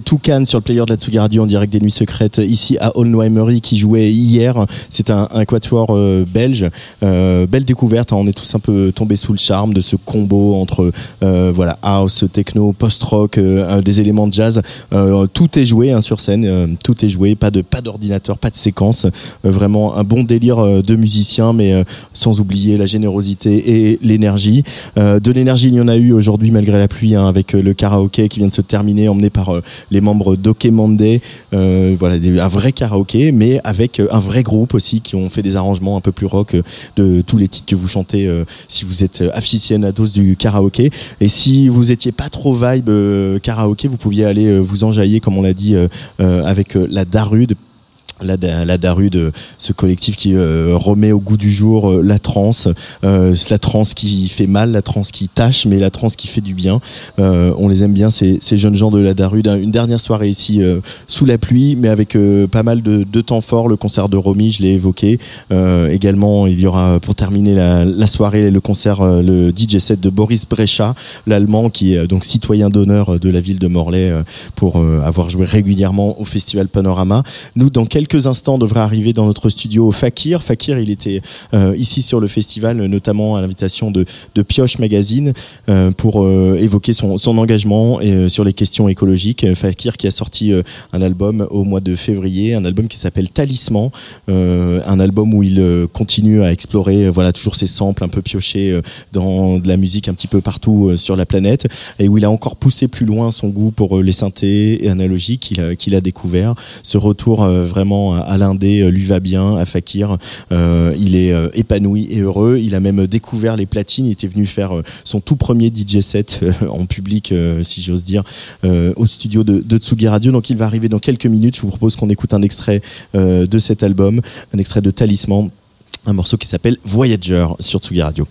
Toucan 0.00 0.44
sur 0.44 0.58
le 0.58 0.62
player 0.62 0.82
de 0.86 0.90
la 0.92 0.96
Tsugi 0.96 1.18
Radio 1.18 1.42
en 1.42 1.46
direct 1.46 1.72
des 1.72 1.80
Nuits 1.80 1.90
Secrètes 1.90 2.38
ici 2.38 2.76
à 2.80 2.96
Aulnoy-Emery 2.96 3.60
qui 3.60 3.78
jouait 3.78 4.10
hier. 4.10 4.66
C'est 4.90 5.10
un, 5.10 5.28
un 5.30 5.44
quatuor 5.44 5.88
euh, 5.90 6.24
belge. 6.26 6.66
Euh, 7.02 7.46
belle 7.46 7.64
découverte. 7.64 8.12
hein. 8.12 8.16
On 8.18 8.26
est 8.26 8.32
tous 8.32 8.54
un 8.54 8.58
peu 8.58 8.92
tombés 8.94 9.16
sous 9.16 9.32
le 9.32 9.38
charme 9.38 9.74
de 9.74 9.80
ce 9.80 9.96
entre 10.24 10.90
euh, 11.22 11.52
voilà 11.54 11.78
house, 11.82 12.24
techno, 12.32 12.72
post-rock, 12.72 13.38
euh, 13.38 13.80
des 13.82 14.00
éléments 14.00 14.26
de 14.26 14.32
jazz. 14.32 14.62
Euh, 14.92 15.26
tout 15.26 15.58
est 15.58 15.66
joué 15.66 15.92
hein, 15.92 16.00
sur 16.00 16.20
scène. 16.20 16.76
tout 16.82 17.04
est 17.04 17.08
joué. 17.08 17.34
Pas 17.34 17.50
de 17.50 17.62
pas 17.62 17.80
d'ordinateur, 17.80 18.38
pas 18.38 18.50
de 18.50 18.56
séquence. 18.56 19.06
Vraiment 19.44 19.96
un 19.96 20.04
bon 20.04 20.22
délire 20.22 20.82
de 20.82 20.96
musiciens, 20.96 21.52
mais 21.52 21.84
sans 22.12 22.40
oublier 22.40 22.76
la 22.76 22.86
générosité 22.86 23.90
et 23.90 23.98
l'énergie. 24.02 24.62
De 24.96 25.30
l'énergie, 25.32 25.68
il 25.68 25.74
y 25.74 25.80
en 25.80 25.88
a 25.88 25.96
eu 25.96 26.12
aujourd'hui 26.12 26.50
malgré 26.50 26.78
la 26.78 26.88
pluie, 26.88 27.14
hein, 27.14 27.26
avec 27.26 27.52
le 27.52 27.74
karaoké 27.74 28.28
qui 28.28 28.38
vient 28.38 28.48
de 28.48 28.52
se 28.52 28.62
terminer, 28.62 29.08
emmené 29.08 29.30
par 29.30 29.60
les 29.90 30.00
membres 30.00 30.36
d'Ok 30.36 30.66
Monday. 30.66 31.20
Euh, 31.52 31.96
voilà, 31.98 32.16
un 32.16 32.48
vrai 32.48 32.72
karaoké, 32.72 33.32
mais 33.32 33.60
avec 33.64 34.00
un 34.10 34.18
vrai 34.18 34.42
groupe 34.42 34.74
aussi 34.74 35.00
qui 35.00 35.16
ont 35.16 35.28
fait 35.28 35.42
des 35.42 35.56
arrangements 35.56 35.96
un 35.96 36.00
peu 36.00 36.12
plus 36.12 36.26
rock 36.26 36.56
de 36.96 37.20
tous 37.20 37.36
les 37.36 37.48
titres 37.48 37.66
que 37.66 37.76
vous 37.76 37.88
chantez 37.88 38.28
si 38.68 38.84
vous 38.84 39.02
êtes 39.02 39.22
euh, 39.22 39.30
du 40.12 40.36
karaoké. 40.36 40.90
Et 41.20 41.28
si 41.28 41.68
vous 41.68 41.90
étiez 41.90 42.12
pas 42.12 42.28
trop 42.28 42.54
vibe 42.54 42.88
euh, 42.88 43.38
karaoké, 43.38 43.88
vous 43.88 43.96
pouviez 43.96 44.24
aller 44.24 44.46
euh, 44.46 44.58
vous 44.58 44.84
enjailler, 44.84 45.20
comme 45.20 45.36
on 45.38 45.42
l'a 45.42 45.54
dit, 45.54 45.74
euh, 45.74 45.88
avec 46.44 46.74
la 46.74 47.04
Darude 47.04 47.54
la, 48.22 48.36
la 48.64 48.78
de 48.78 49.32
ce 49.58 49.72
collectif 49.72 50.16
qui 50.16 50.34
euh, 50.34 50.74
remet 50.74 51.12
au 51.12 51.20
goût 51.20 51.36
du 51.36 51.52
jour 51.52 51.90
euh, 51.90 52.02
la 52.02 52.18
trance, 52.18 52.68
euh, 53.04 53.34
la 53.50 53.58
trance 53.58 53.94
qui 53.94 54.28
fait 54.28 54.46
mal, 54.46 54.70
la 54.70 54.82
trance 54.82 55.10
qui 55.10 55.28
tâche, 55.28 55.66
mais 55.66 55.78
la 55.78 55.90
trance 55.90 56.16
qui 56.16 56.28
fait 56.28 56.40
du 56.40 56.54
bien. 56.54 56.80
Euh, 57.18 57.52
on 57.58 57.68
les 57.68 57.82
aime 57.82 57.92
bien 57.92 58.10
ces, 58.10 58.38
jeunes 58.56 58.74
gens 58.74 58.90
de 58.90 59.00
la 59.00 59.14
Daru. 59.14 59.40
Une 59.40 59.70
dernière 59.70 60.00
soirée 60.00 60.28
ici 60.28 60.62
euh, 60.62 60.80
sous 61.08 61.26
la 61.26 61.36
pluie, 61.36 61.76
mais 61.76 61.88
avec 61.88 62.16
euh, 62.16 62.46
pas 62.46 62.62
mal 62.62 62.82
de, 62.82 63.04
de 63.04 63.20
temps 63.20 63.40
fort. 63.40 63.68
Le 63.68 63.76
concert 63.76 64.08
de 64.08 64.16
Romy, 64.16 64.52
je 64.52 64.62
l'ai 64.62 64.72
évoqué. 64.72 65.18
Euh, 65.52 65.88
également, 65.88 66.46
il 66.46 66.60
y 66.60 66.66
aura 66.66 66.98
pour 67.00 67.14
terminer 67.14 67.54
la, 67.54 68.06
soirée 68.06 68.50
le 68.50 68.60
concert, 68.60 69.00
euh, 69.02 69.22
le 69.22 69.50
DJ 69.50 69.78
set 69.78 70.00
de 70.00 70.10
Boris 70.10 70.46
Brecha, 70.46 70.94
l'allemand 71.26 71.70
qui 71.70 71.94
est 71.94 71.98
euh, 71.98 72.06
donc 72.06 72.24
citoyen 72.24 72.70
d'honneur 72.70 73.14
euh, 73.14 73.18
de 73.18 73.28
la 73.28 73.40
ville 73.40 73.58
de 73.58 73.66
Morlaix 73.66 74.10
euh, 74.10 74.22
pour 74.54 74.78
euh, 74.78 75.00
avoir 75.04 75.28
joué 75.28 75.44
régulièrement 75.44 76.20
au 76.20 76.24
festival 76.24 76.68
Panorama. 76.68 77.22
Nous, 77.54 77.70
dans 77.70 77.84
instants, 78.14 78.54
on 78.54 78.58
devrait 78.58 78.80
arriver 78.80 79.12
dans 79.12 79.26
notre 79.26 79.50
studio 79.50 79.90
Fakir. 79.90 80.42
Fakir, 80.42 80.78
il 80.78 80.90
était 80.90 81.20
euh, 81.54 81.74
ici 81.76 82.02
sur 82.02 82.20
le 82.20 82.28
festival, 82.28 82.76
notamment 82.76 83.36
à 83.36 83.40
l'invitation 83.40 83.90
de, 83.90 84.04
Pioche 84.42 84.78
Magazine, 84.78 85.32
euh, 85.68 85.90
pour 85.90 86.24
euh, 86.24 86.56
évoquer 86.60 86.92
son, 86.92 87.16
engagement 87.38 88.00
et, 88.00 88.28
sur 88.28 88.44
les 88.44 88.52
questions 88.52 88.88
écologiques. 88.88 89.54
Fakir 89.54 89.96
qui 89.96 90.06
a 90.06 90.10
sorti 90.10 90.52
un 90.92 91.02
album 91.02 91.46
au 91.50 91.64
mois 91.64 91.80
de 91.80 91.96
février, 91.96 92.54
un 92.54 92.64
album 92.64 92.88
qui 92.88 92.96
s'appelle 92.96 93.28
Talisman, 93.28 93.90
un 94.28 95.00
album 95.00 95.34
où 95.34 95.42
il 95.42 95.86
continue 95.92 96.42
à 96.42 96.52
explorer, 96.52 97.10
voilà, 97.10 97.32
toujours 97.32 97.56
ses 97.56 97.66
samples 97.66 98.04
un 98.04 98.08
peu 98.08 98.22
piochés 98.22 98.80
dans 99.12 99.58
de 99.58 99.68
la 99.68 99.76
musique 99.76 100.08
un 100.08 100.14
petit 100.14 100.28
peu 100.28 100.40
partout 100.40 100.96
sur 100.96 101.16
la 101.16 101.26
planète, 101.26 101.66
et 101.98 102.08
où 102.08 102.16
il 102.16 102.24
a 102.24 102.30
encore 102.30 102.56
poussé 102.56 102.88
plus 102.88 103.06
loin 103.06 103.30
son 103.30 103.48
goût 103.48 103.72
pour 103.72 104.00
les 104.00 104.12
synthés 104.12 104.84
et 104.84 104.88
analogiques 104.88 105.40
qu'il 105.40 105.60
a, 105.60 105.74
qu'il 105.74 105.94
a 105.94 106.00
découvert. 106.00 106.54
Ce 106.82 106.96
retour 106.96 107.44
vraiment 107.46 107.95
à, 108.14 108.20
à 108.20 108.38
l'indé 108.38 108.80
euh, 108.82 108.88
lui 108.88 109.04
va 109.04 109.20
bien, 109.20 109.56
à 109.56 109.64
Fakir. 109.66 110.18
Euh, 110.52 110.94
il 110.98 111.16
est 111.16 111.32
euh, 111.32 111.48
épanoui 111.54 112.08
et 112.10 112.20
heureux. 112.20 112.58
Il 112.62 112.74
a 112.74 112.80
même 112.80 113.06
découvert 113.06 113.56
les 113.56 113.66
platines. 113.66 114.06
Il 114.06 114.12
était 114.12 114.26
venu 114.26 114.46
faire 114.46 114.76
euh, 114.76 114.82
son 115.04 115.20
tout 115.20 115.36
premier 115.36 115.72
DJ 115.74 116.00
set 116.00 116.40
euh, 116.42 116.52
en 116.68 116.86
public, 116.86 117.32
euh, 117.32 117.62
si 117.62 117.82
j'ose 117.82 118.04
dire, 118.04 118.22
euh, 118.64 118.92
au 118.96 119.06
studio 119.06 119.44
de, 119.44 119.60
de 119.60 119.78
Tsugi 119.78 120.08
Radio. 120.08 120.32
Donc 120.32 120.50
il 120.50 120.56
va 120.56 120.66
arriver 120.66 120.88
dans 120.88 120.98
quelques 120.98 121.26
minutes. 121.26 121.56
Je 121.56 121.62
vous 121.62 121.68
propose 121.68 121.96
qu'on 121.96 122.10
écoute 122.10 122.34
un 122.34 122.42
extrait 122.42 122.82
euh, 123.14 123.46
de 123.46 123.58
cet 123.58 123.82
album, 123.82 124.20
un 124.54 124.58
extrait 124.58 124.80
de 124.80 124.90
Talisman, 124.90 125.50
un 126.06 126.12
morceau 126.12 126.36
qui 126.36 126.46
s'appelle 126.46 126.76
Voyager 126.84 127.46
sur 127.60 127.80
Tsugi 127.80 128.02
Radio. 128.02 128.26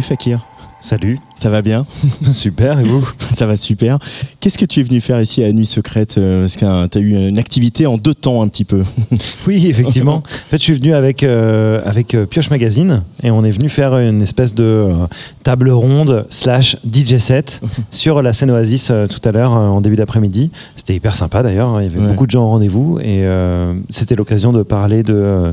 Salut 0.00 0.08
Fakir. 0.08 0.40
Salut. 0.80 1.18
Ça 1.34 1.50
va 1.50 1.60
bien 1.60 1.84
Super, 2.32 2.80
et 2.80 2.84
vous 2.84 3.06
Ça 3.34 3.44
va 3.44 3.58
super. 3.58 3.98
Qu'est-ce 4.40 4.56
que 4.56 4.64
tu 4.64 4.80
es 4.80 4.82
venu 4.82 5.02
faire 5.02 5.20
ici 5.20 5.44
à 5.44 5.52
Nuit 5.52 5.66
Secrète 5.66 6.16
euh, 6.16 6.42
Parce 6.44 6.56
que 6.56 6.86
tu 6.86 6.96
as 6.98 7.00
eu 7.02 7.28
une 7.28 7.38
activité 7.38 7.86
en 7.86 7.98
deux 7.98 8.14
temps 8.14 8.40
un 8.42 8.48
petit 8.48 8.64
peu. 8.64 8.82
Oui, 9.46 9.66
effectivement. 9.66 10.16
en 10.16 10.22
fait, 10.48 10.56
je 10.56 10.62
suis 10.62 10.72
venu 10.72 10.94
avec, 10.94 11.22
euh, 11.22 11.82
avec 11.84 12.14
euh, 12.14 12.24
Pioche 12.24 12.48
Magazine 12.48 13.02
et 13.22 13.30
on 13.30 13.44
est 13.44 13.50
venu 13.50 13.68
faire 13.68 13.98
une 13.98 14.22
espèce 14.22 14.54
de 14.54 14.64
euh, 14.64 14.92
table 15.42 15.68
ronde 15.70 16.24
slash 16.30 16.76
DJ 16.90 17.18
set 17.18 17.60
sur 17.90 18.22
la 18.22 18.32
scène 18.32 18.50
Oasis 18.50 18.88
euh, 18.90 19.06
tout 19.06 19.20
à 19.28 19.32
l'heure 19.32 19.52
en 19.52 19.82
début 19.82 19.96
d'après-midi. 19.96 20.50
C'était 20.76 20.94
hyper 20.94 21.14
sympa 21.14 21.42
d'ailleurs. 21.42 21.68
hein. 21.68 21.82
Il 21.82 21.84
y 21.84 21.94
avait 21.94 22.00
Ouais. 22.00 22.06
beaucoup 22.08 22.24
de 22.26 22.30
gens 22.30 22.44
au 22.44 22.48
rendez-vous 22.48 22.98
et 23.00 23.26
c'était 23.90 24.14
l'occasion 24.14 24.52
de 24.54 24.62
parler 24.62 25.02
de. 25.02 25.52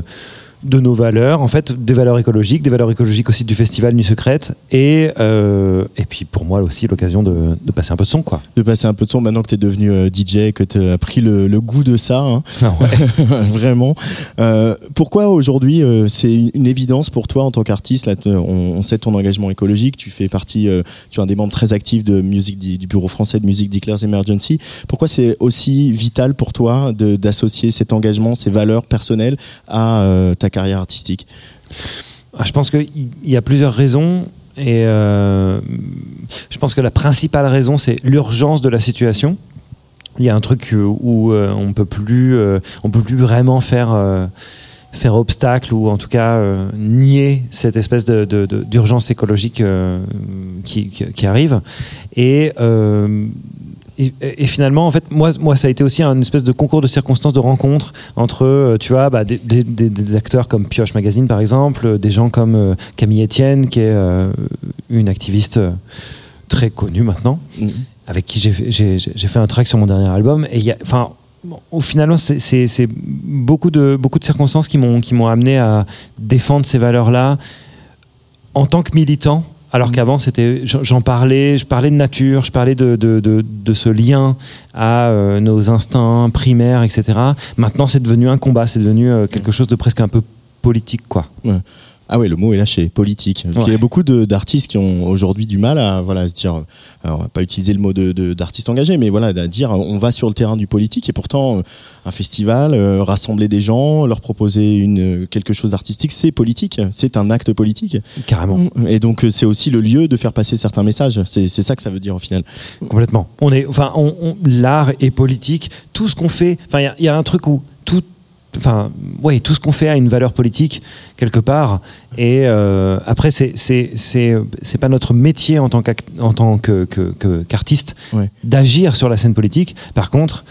De 0.64 0.80
nos 0.80 0.94
valeurs, 0.94 1.40
en 1.40 1.48
fait, 1.48 1.72
des 1.84 1.92
valeurs 1.92 2.18
écologiques, 2.18 2.62
des 2.62 2.70
valeurs 2.70 2.90
écologiques 2.90 3.28
aussi 3.28 3.44
du 3.44 3.54
festival 3.54 3.94
Nuit 3.94 4.04
Secrète, 4.04 4.54
et, 4.72 5.10
euh, 5.20 5.84
et 5.96 6.04
puis 6.04 6.24
pour 6.24 6.44
moi 6.44 6.60
aussi 6.62 6.86
l'occasion 6.88 7.22
de, 7.22 7.56
de 7.64 7.72
passer 7.72 7.92
un 7.92 7.96
peu 7.96 8.04
de 8.04 8.08
son, 8.08 8.22
quoi. 8.22 8.42
De 8.56 8.62
passer 8.62 8.86
un 8.86 8.94
peu 8.94 9.04
de 9.04 9.10
son 9.10 9.20
maintenant 9.20 9.42
que 9.42 9.48
tu 9.48 9.54
es 9.54 9.58
devenu 9.58 9.90
euh, 9.90 10.08
DJ, 10.08 10.52
que 10.52 10.64
tu 10.64 10.82
as 10.82 10.98
pris 10.98 11.20
le, 11.20 11.46
le 11.46 11.60
goût 11.60 11.84
de 11.84 11.96
ça. 11.96 12.20
hein. 12.20 12.42
Ah 12.62 12.72
ouais. 12.80 13.24
Vraiment. 13.52 13.94
Euh, 14.40 14.74
pourquoi 14.94 15.28
aujourd'hui 15.28 15.82
c'est 16.08 16.50
une, 16.54 16.66
évidence 16.66 17.08
pour 17.08 17.28
toi 17.28 17.44
en 17.44 17.50
tant 17.50 17.62
qu'artiste 17.62 18.06
là, 18.06 18.14
on, 18.26 18.38
on 18.76 18.82
sait 18.82 18.98
ton 18.98 19.14
engagement 19.14 19.50
écologique. 19.50 19.96
Tu 19.96 20.10
fais 20.10 20.28
partie, 20.28 20.68
tu 21.10 21.20
es 21.20 21.22
un 21.22 21.26
des 21.26 21.36
membres 21.36 21.52
très 21.52 21.72
actifs 21.72 22.04
de 22.04 22.20
musique 22.20 22.58
du, 22.58 22.86
bureau 22.86 23.08
français 23.08 23.40
de 23.40 23.46
musique 23.46 23.70
Declares 23.70 24.02
Emergency. 24.04 24.58
Pourquoi 24.88 25.08
c'est 25.08 25.36
aussi 25.40 25.92
vital 25.92 26.34
pour 26.34 26.52
toi 26.52 26.92
de- 26.92 27.16
d'associer 27.16 27.70
cet 27.70 27.92
engagement, 27.92 28.34
ces 28.34 28.50
valeurs 28.50 28.84
personnelles 28.86 29.36
à 29.66 30.00
euh, 30.02 30.34
carrière 30.50 30.78
artistique 30.78 31.26
Ah, 32.38 32.44
Je 32.44 32.52
pense 32.52 32.70
qu'il 32.70 32.88
y 33.24 33.36
a 33.36 33.42
plusieurs 33.42 33.72
raisons. 33.72 34.26
Et 34.58 34.84
euh, 34.86 35.60
je 36.50 36.58
pense 36.58 36.74
que 36.74 36.80
la 36.80 36.90
principale 36.90 37.46
raison, 37.46 37.78
c'est 37.78 37.96
l'urgence 38.02 38.60
de 38.60 38.68
la 38.68 38.80
situation. 38.80 39.36
Il 40.18 40.24
y 40.24 40.28
a 40.28 40.34
un 40.34 40.40
truc 40.40 40.74
où 40.74 41.32
euh, 41.32 41.52
on 41.52 41.72
peut 41.72 41.86
euh, 42.10 42.58
on 42.82 42.90
peut 42.90 43.02
plus 43.02 43.16
vraiment 43.16 43.60
faire 43.60 43.96
faire 44.90 45.14
obstacle 45.14 45.72
ou 45.74 45.88
en 45.88 45.96
tout 45.96 46.08
cas 46.08 46.42
nier 46.74 47.44
cette 47.50 47.76
espèce 47.76 48.04
d'urgence 48.04 49.10
écologique 49.10 49.62
qui, 50.64 51.26
arrive. 51.26 51.60
Et 52.16 52.52
et, 53.98 54.12
et 54.20 54.46
finalement, 54.46 54.86
en 54.86 54.90
fait, 54.90 55.04
moi, 55.10 55.30
moi, 55.40 55.56
ça 55.56 55.66
a 55.68 55.70
été 55.70 55.82
aussi 55.82 56.02
un 56.02 56.20
espèce 56.20 56.44
de 56.44 56.52
concours 56.52 56.80
de 56.80 56.86
circonstances, 56.86 57.32
de 57.32 57.40
rencontres 57.40 57.92
entre, 58.16 58.44
euh, 58.44 58.76
tu 58.78 58.92
vois, 58.92 59.10
bah, 59.10 59.24
des, 59.24 59.38
des- 59.38 59.64
des- 59.64 59.90
des 59.90 60.16
acteurs 60.16 60.46
comme 60.48 60.66
Pioche 60.68 60.94
Magazine, 60.94 61.26
par 61.26 61.40
exemple, 61.40 61.86
euh, 61.86 61.98
des 61.98 62.10
gens 62.10 62.30
comme 62.30 62.54
euh, 62.54 62.74
Camille 62.96 63.22
Etienne, 63.24 63.68
qui 63.68 63.80
est 63.80 63.84
euh, 63.90 64.30
une 64.90 65.08
activiste 65.08 65.58
très 66.48 66.70
connue 66.70 67.02
maintenant, 67.02 67.40
Mhm. 67.60 67.70
avec 68.06 68.24
qui 68.24 68.38
j'ai 68.40 68.52
fait- 68.52 69.38
un 69.38 69.46
track 69.46 69.66
sur 69.66 69.78
mon 69.78 69.86
dernier 69.86 70.08
album. 70.08 70.46
Et 70.50 70.58
il 70.58 70.64
y 70.64 70.70
a, 70.70 70.76
enfin, 70.82 71.10
bon, 71.44 71.58
au 71.72 71.80
final, 71.80 72.16
c'est- 72.18 72.88
beaucoup 72.88 73.70
de, 73.70 73.96
beaucoup 74.00 74.18
de 74.20 74.24
circonstances 74.24 74.68
qui 74.68 74.78
m'ont 74.78 75.26
amené 75.26 75.58
à 75.58 75.84
défendre 76.18 76.64
ces 76.64 76.78
valeurs-là 76.78 77.36
en 78.54 78.64
tant 78.66 78.82
que 78.82 78.90
militant. 78.94 79.44
Alors 79.72 79.92
qu'avant, 79.92 80.18
c'était, 80.18 80.62
j'en 80.64 81.02
parlais, 81.02 81.58
je 81.58 81.66
parlais 81.66 81.90
de 81.90 81.94
nature, 81.94 82.44
je 82.44 82.50
parlais 82.50 82.74
de, 82.74 82.96
de, 82.96 83.20
de, 83.20 83.44
de 83.46 83.72
ce 83.74 83.90
lien 83.90 84.36
à 84.72 85.08
euh, 85.08 85.40
nos 85.40 85.68
instincts 85.68 86.30
primaires, 86.32 86.82
etc. 86.82 87.18
Maintenant, 87.58 87.86
c'est 87.86 88.02
devenu 88.02 88.28
un 88.28 88.38
combat, 88.38 88.66
c'est 88.66 88.78
devenu 88.78 89.10
euh, 89.10 89.26
quelque 89.26 89.52
chose 89.52 89.66
de 89.66 89.76
presque 89.76 90.00
un 90.00 90.08
peu 90.08 90.22
politique, 90.62 91.06
quoi. 91.06 91.26
Ah 92.08 92.18
ouais, 92.18 92.28
le 92.28 92.36
mot 92.36 92.52
est 92.54 92.56
lâché, 92.56 92.88
politique. 92.88 93.42
Parce 93.44 93.56
Ouais. 93.58 93.64
qu'il 93.64 93.72
y 93.72 93.76
a 93.76 93.78
beaucoup 93.78 94.02
de- 94.02 94.24
d'artistes 94.24 94.66
qui 94.68 94.78
ont 94.78 95.06
aujourd'hui 95.06 95.46
du 95.46 95.58
mal 95.58 95.78
à, 95.78 96.00
voilà, 96.00 96.22
à 96.22 96.28
se 96.28 96.32
dire, 96.32 96.62
alors 97.04 97.18
on 97.18 97.22
va 97.22 97.28
pas 97.28 97.42
utiliser 97.42 97.72
le 97.74 97.80
mot 97.80 97.92
de- 97.92 98.12
de- 98.12 98.32
d'artiste 98.34 98.68
engagé, 98.70 98.96
mais 98.96 99.10
voilà, 99.10 99.26
à 99.28 99.46
dire 99.46 99.70
on 99.72 99.98
va 99.98 100.10
sur 100.10 100.26
le 100.28 100.34
terrain 100.34 100.56
du 100.56 100.66
politique 100.66 101.08
et 101.08 101.12
pourtant 101.12 101.58
euh, 101.58 101.62
un 102.06 102.10
festival, 102.10 102.72
euh, 102.74 103.02
rassembler 103.02 103.48
des 103.48 103.60
gens, 103.60 104.06
leur 104.06 104.20
proposer 104.22 104.76
une, 104.76 105.26
quelque 105.26 105.52
chose 105.52 105.72
d'artistique, 105.72 106.12
c'est 106.12 106.32
politique, 106.32 106.80
c'est 106.90 107.16
un 107.18 107.30
acte 107.30 107.52
politique. 107.52 107.98
Carrément. 108.26 108.58
Et 108.86 109.00
donc 109.00 109.24
euh, 109.24 109.30
c'est 109.30 109.46
aussi 109.46 109.70
le 109.70 109.80
lieu 109.80 110.08
de 110.08 110.16
faire 110.16 110.32
passer 110.32 110.56
certains 110.56 110.82
messages. 110.82 111.20
C'est 111.26 111.48
ça 111.48 111.76
que 111.76 111.82
ça 111.82 111.90
veut 111.90 112.00
dire 112.00 112.14
au 112.14 112.18
final. 112.18 112.42
Complètement. 112.88 113.28
On 113.40 113.52
est, 113.52 113.66
enfin, 113.66 113.92
on- 113.94 114.14
on- 114.22 114.36
l'art 114.46 114.92
et 115.00 115.10
politique, 115.10 115.70
tout 115.92 116.08
ce 116.08 116.14
qu'on 116.14 116.28
fait. 116.30 116.56
Enfin, 116.68 116.80
il 116.80 117.02
y 117.02 117.04
y, 117.04 117.08
a 117.08 117.16
un 117.16 117.22
truc 117.22 117.46
où 117.46 117.62
tout, 117.84 118.02
enfin, 118.56 118.90
ouais, 119.22 119.40
tout 119.40 119.54
ce 119.54 119.60
qu'on 119.60 119.72
fait 119.72 119.88
a 119.88 119.96
une 119.96 120.08
valeur 120.08 120.32
politique 120.32 120.82
quelque 121.16 121.38
part. 121.40 121.80
Et 122.16 122.42
euh, 122.46 122.98
après, 123.06 123.30
c'est, 123.30 123.52
c'est, 123.54 123.90
c'est, 123.94 124.34
c'est 124.62 124.78
pas 124.78 124.88
notre 124.88 125.14
métier 125.14 125.58
en 125.58 125.68
tant 125.68 125.82
qu'ac- 125.82 126.02
en 126.18 126.32
tant 126.32 126.58
que, 126.58 126.84
que- 126.84 127.12
que- 127.18 127.42
qu'artiste 127.42 127.94
Ouais. 128.12 128.30
d'agir 128.44 128.96
sur 128.96 129.08
la 129.08 129.16
scène 129.16 129.34
politique. 129.34 129.76
Par 129.94 130.10
contre. 130.10 130.44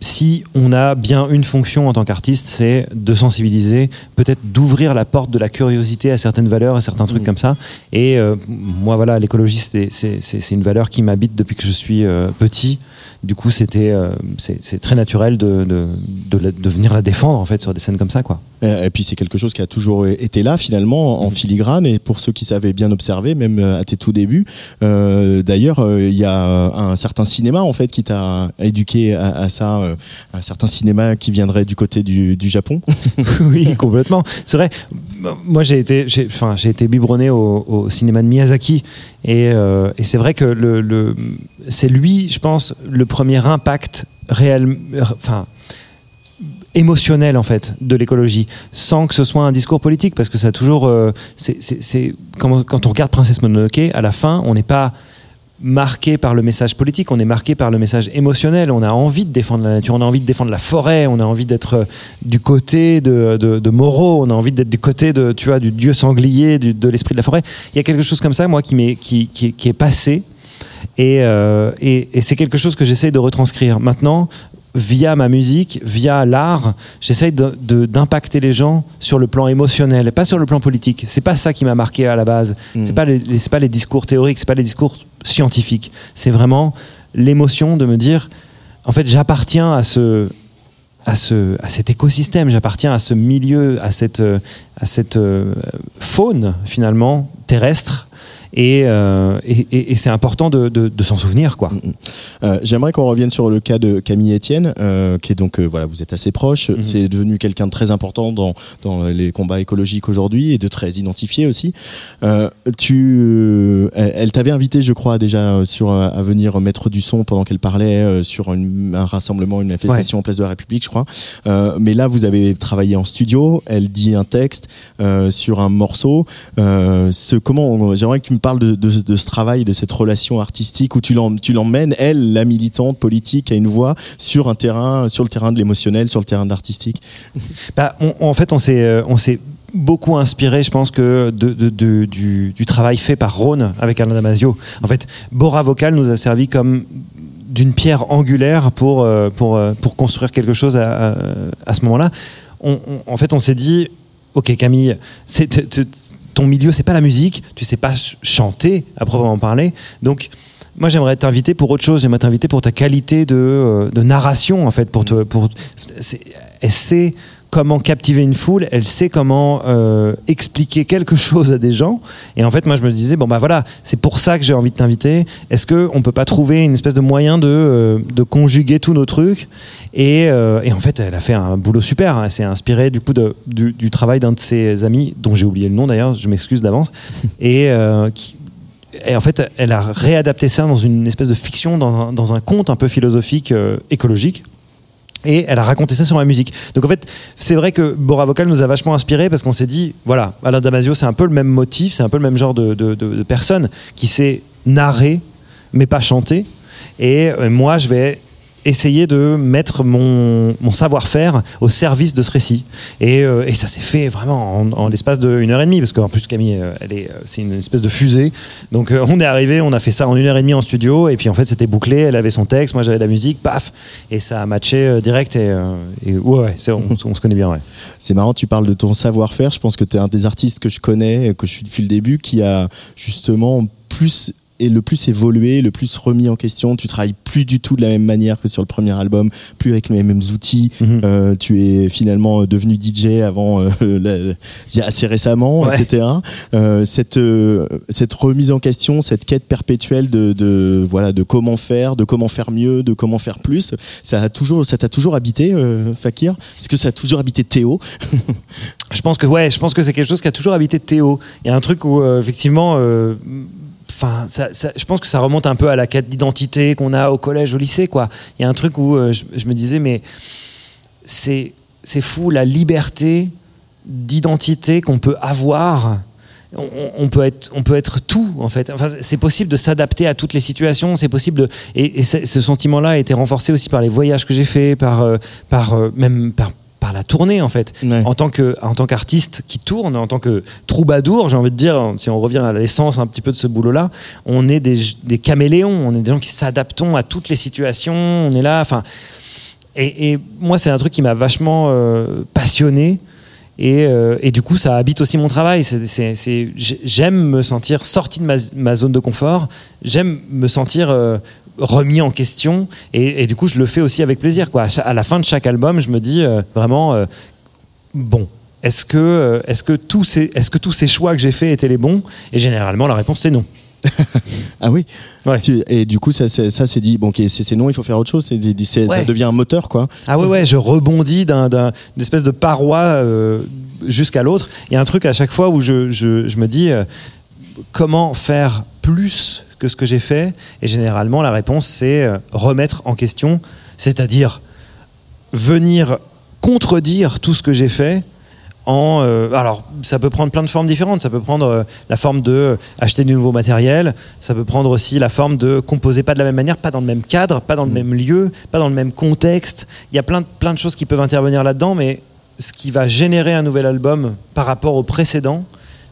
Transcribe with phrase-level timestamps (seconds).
[0.00, 5.04] Si on a bien une fonction en tant qu'artiste, c'est de sensibiliser, peut-être d'ouvrir la
[5.04, 7.26] porte de la curiosité à certaines valeurs, à certains trucs Mhm.
[7.26, 7.56] comme ça.
[7.92, 12.28] Et euh, moi, voilà, l'écologie, c'est une valeur qui m'habite depuis que je suis euh,
[12.38, 12.78] petit.
[13.24, 15.88] Du coup, c'était euh, c'est très naturel de, de,
[16.30, 18.40] de, la- de venir la défendre en fait sur des scènes comme ça, quoi.
[18.62, 21.98] Euh, Et puis c'est quelque chose qui a toujours été là finalement en filigrane et
[21.98, 24.44] pour ceux qui savaient bien observer même euh, à tes tout débuts
[24.82, 29.48] euh, d'ailleurs il y a un certain cinéma en fait qui t'a éduqué à, à
[29.48, 29.94] ça euh,
[30.34, 32.80] un certain cinéma qui viendrait du côté du, du Japon
[33.40, 34.22] oui, complètement.
[34.46, 34.70] C'est vrai.
[35.44, 38.82] Moi, j'ai été, j'ai, enfin, j'ai été biberonné au, au cinéma de Miyazaki,
[39.24, 41.14] et, euh, et c'est vrai que
[41.68, 44.78] c'est lui, je pense, le premier impact réel,
[45.16, 45.46] enfin
[46.74, 48.46] émotionnel en fait de l'écologie.
[48.72, 52.62] Sans que ce soit un discours politique parce que ça a toujours euh, c'est, quand,
[52.62, 54.92] quand on regarde Princesse Mononoke à la fin on n'est pas
[55.60, 58.70] marqué par le message politique, on est marqué par le message émotionnel.
[58.70, 61.18] On a envie de défendre la nature, on a envie de défendre la forêt, on
[61.18, 61.84] a envie d'être euh,
[62.22, 65.58] du côté de, de, de Moreau, on a envie d'être du côté de, tu vois,
[65.58, 67.42] du dieu sanglier, du- de l'esprit de la forêt.
[67.74, 70.22] Il y a quelque chose comme ça, moi, qui, m'est, qui, qui, qui est passé.
[70.96, 73.80] Et, euh, et, et c'est quelque chose que j'essaie de retranscrire.
[73.80, 74.28] Maintenant,
[74.74, 80.06] via ma musique, via l'art, j'essaie de- de- d'impacter les gens sur le plan émotionnel,
[80.06, 81.04] et pas sur le plan politique.
[81.06, 82.54] C'est pas ça qui m'a marqué à la base.
[82.76, 82.84] Mhm.
[82.84, 83.18] C'est pas les,
[83.50, 85.92] pas les discours théoriques, c'est pas les discours scientifiques.
[86.14, 86.74] C'est vraiment
[87.14, 88.28] l'émotion de me dire,
[88.84, 90.28] en fait, j'appartiens à ce
[91.06, 94.38] à, ce, à cet écosystème, j'appartiens à ce milieu, à cette, euh,
[94.76, 95.54] à cette euh,
[95.98, 98.08] faune finalement terrestre.
[98.54, 101.70] Et, euh, et, et- et c'est important de, de- de s'en souvenir, quoi.
[102.42, 105.86] Euh, J'aimerais qu'on revienne sur le cas de Camille Etienne, euh, qui est donc, voilà,
[105.86, 106.70] vous êtes assez proche.
[106.70, 106.82] Mhm.
[106.82, 110.90] C'est devenu quelqu'un de très important dans, dans les combats écologiques aujourd'hui et de très
[110.92, 111.72] identifié aussi.
[112.76, 117.44] Tu, elle, elle t'avait invité, je crois, déjà sur à venir mettre du son pendant
[117.44, 121.04] qu'elle parlait sur une- un rassemblement, une manifestation en place de la République, je crois.
[121.78, 123.62] Mais là, vous avez travaillé en studio.
[123.66, 124.68] Elle dit un texte
[125.30, 126.26] sur un morceau.
[126.56, 131.00] Ce comment J'aimerais que tu me parles de, ce travail, de cette relation artistique où
[131.00, 135.24] tu l'em- tu l'emmènes, elle, la militante politique, à une voix sur un terrain, sur
[135.24, 137.02] le terrain de l'émotionnel, sur le terrain de l'artistique?
[137.76, 139.40] Bah, en fait, on s'est, euh, on s'est
[139.74, 144.56] beaucoup inspiré, je pense, que du, travail fait par Rhône avec Alain Damasio.
[144.82, 146.84] En fait, Bora Vocal nous a servi comme
[147.48, 151.14] d'une pierre angulaire pour, euh, euh, pour construire quelque chose à,
[151.72, 152.10] ce moment-là.
[152.62, 153.88] En fait, on s'est dit,
[154.34, 155.48] ok Camille, c'est,
[156.38, 159.72] ton milieu, c'est pas la musique, tu sais pas ch- chanter à proprement parler,
[160.04, 160.28] donc
[160.78, 164.64] moi j'aimerais t'inviter pour autre chose, j'aimerais t'inviter pour ta qualité de, euh, de narration
[164.64, 165.48] en fait, pour te, pour,
[167.50, 172.00] comment captiver une foule, elle sait comment euh, expliquer quelque chose à des gens.
[172.36, 174.54] Et en fait, moi, je me disais, bon, bah voilà, c'est pour ça que j'ai
[174.54, 175.24] envie de t'inviter.
[175.50, 179.06] Est-ce qu'on peut pas trouver une espèce de moyen de, euh, de conjuguer tous nos
[179.06, 179.48] trucs?
[179.94, 182.16] Et, euh, et en fait, elle a fait un boulot super.
[182.16, 182.24] hein.
[182.24, 185.46] Elle s'est inspirée du coup de- du, du travail d'un de ses amis, dont j'ai
[185.46, 186.92] oublié le nom d'ailleurs, je m'excuse d'avance,
[187.40, 187.70] et
[188.14, 188.36] qui,
[189.06, 192.32] et en fait, elle a réadapté ça dans une espèce de fiction, dans un, dans
[192.32, 194.42] un conte un peu philosophique, euh, écologique.
[195.24, 196.52] Et elle a raconté ça sur la musique.
[196.74, 197.06] Donc en fait,
[197.36, 200.60] c'est vrai que Bora Vocal nous a vachement inspiré parce qu'on s'est dit, voilà, Alain
[200.60, 202.94] Damasio, c'est un peu le même motif, c'est un peu le même genre de, de-
[202.94, 205.20] de- personne qui sait narrer,
[205.72, 206.46] mais pas chanter.
[207.00, 208.20] Et euh, moi, je vais
[208.68, 212.64] essayer de mettre mon, mon savoir-faire au service de ce récit.
[213.00, 215.92] Et, euh, et ça s'est fait vraiment en, en l'espace d'une heure et demie, parce
[215.92, 218.32] qu'en plus Camille, euh, elle est, euh, c'est une espèce de fusée.
[218.72, 220.62] Donc euh, on est arrivé, on a fait ça en une heure et demie en
[220.62, 223.42] studio, et puis en fait c'était bouclé, elle avait son texte, moi j'avais la musique,
[223.42, 223.72] paf,
[224.10, 225.54] et ça a matché euh, direct, et,
[226.06, 227.58] et ouais, ouais, c'est- on, on se connaît bien, ouais.
[227.98, 229.50] C'est marrant, tu parles de ton savoir-faire.
[229.50, 231.82] Je pense que tu es un des artistes que je connais, que je suis depuis
[231.82, 236.76] le début, qui a justement plus et le plus évolué, le plus remis en question.
[236.76, 239.72] Tu travailles plus du tout de la même manière que sur le premier album, plus
[239.72, 240.70] avec les mêmes outils.
[240.80, 241.00] Mhm.
[241.04, 245.80] Euh, tu es finalement devenu DJ avant, euh, la- il y a assez récemment, Ouais.
[245.80, 246.04] etc.
[246.54, 251.56] Euh, cette euh, cette remise en question, cette quête perpétuelle de, de voilà de comment
[251.56, 255.14] faire, de comment faire mieux, de comment faire plus, ça a toujours ça t'a toujours
[255.14, 256.32] habité, euh, Fakir?
[256.58, 257.78] Est-ce que ça a toujours habité Théo?
[258.92, 261.18] Je pense que ouais, je pense que c'est quelque chose qui a toujours habité Théo.
[261.44, 263.14] Il y a un truc où euh, effectivement, euh,
[264.00, 267.18] enfin, je pense que ça remonte un peu à la quête d'identité qu'on a au
[267.18, 268.08] collège, au lycée, quoi.
[268.38, 270.02] Il y a un truc où euh, je, me disais, mais
[271.04, 273.28] c'est c'est fou la liberté
[273.86, 275.98] d'identité qu'on peut avoir.
[276.56, 278.70] On, peut être, on peut être tout en fait.
[278.70, 280.96] Enfin, c'est possible de s'adapter à toutes les situations.
[280.96, 284.32] C'est possible de, et, et ce sentiment-là a été renforcé aussi par les voyages que
[284.32, 285.18] j'ai faits, par, euh,
[285.50, 286.50] par euh, même par,
[286.88, 288.02] par la tournée en fait Ouais.
[288.06, 291.56] en tant que en tant qu'artiste qui tourne, en tant que troubadour, j'ai envie de
[291.56, 293.90] dire, si on revient à l'essence un petit peu de ce boulot-là,
[294.24, 297.92] on est des, des caméléons, on est des gens qui s'adaptons à toutes les situations,
[297.94, 298.82] on est là, enfin.
[299.76, 303.00] Et, et moi, c'est un truc qui m'a vachement euh, passionné.
[303.58, 305.62] Et, euh, et du coup, ça habite aussi mon travail.
[306.84, 309.48] J'aime me sentir sorti de ma, ma zone de confort.
[309.82, 311.18] J'aime me sentir euh,
[311.58, 312.68] remis en question.
[312.92, 314.50] Et, et du coup, je le fais aussi avec plaisir.
[314.50, 314.66] Quoi.
[314.84, 317.06] À, la fin de chaque album, je me dis euh, vraiment, euh,
[317.94, 318.28] bon,
[318.62, 321.52] est-ce que, euh, est-ce, que tous ces, est-ce que tous ces choix que j'ai faits
[321.52, 322.02] étaient les bons?
[322.32, 323.44] Et généralement, la réponse, c'est non.
[324.60, 324.84] Ah oui?
[325.24, 325.40] Ouais.
[325.68, 327.96] Et du coup, ça, ça c'est dit, bon, ok, c'est c'est non, il faut faire
[327.98, 329.04] autre chose, c'est- ça Ouais.
[329.04, 329.86] devient un moteur, quoi.
[330.08, 333.40] Ah ouais, ouais, je rebondis d'un, d'un- d'une espèce de paroi euh,
[333.86, 334.48] jusqu'à l'autre.
[334.68, 336.82] Il y a un truc à chaque fois où je, je- je me dis euh,
[337.70, 340.34] comment faire plus que ce que j'ai fait.
[340.62, 343.40] Et généralement, la réponse, c'est euh, remettre en question,
[343.76, 344.40] c'est-à-dire
[345.32, 345.98] venir
[346.40, 348.04] contredire tout ce que j'ai fait.
[348.68, 351.00] En, euh, alors, ça peut prendre plein de formes différentes.
[351.00, 353.94] Ça peut prendre euh, la forme de euh, acheter du nouveau matériel.
[354.20, 356.80] Ça peut prendre aussi la forme de composer pas de la même manière, pas dans
[356.80, 359.66] le même cadre, pas dans le même lieu, pas dans le même contexte.
[359.90, 362.02] Il y a plein de, plein de choses qui peuvent intervenir là-dedans, mais
[362.38, 365.46] ce qui va générer un nouvel album par rapport au précédent,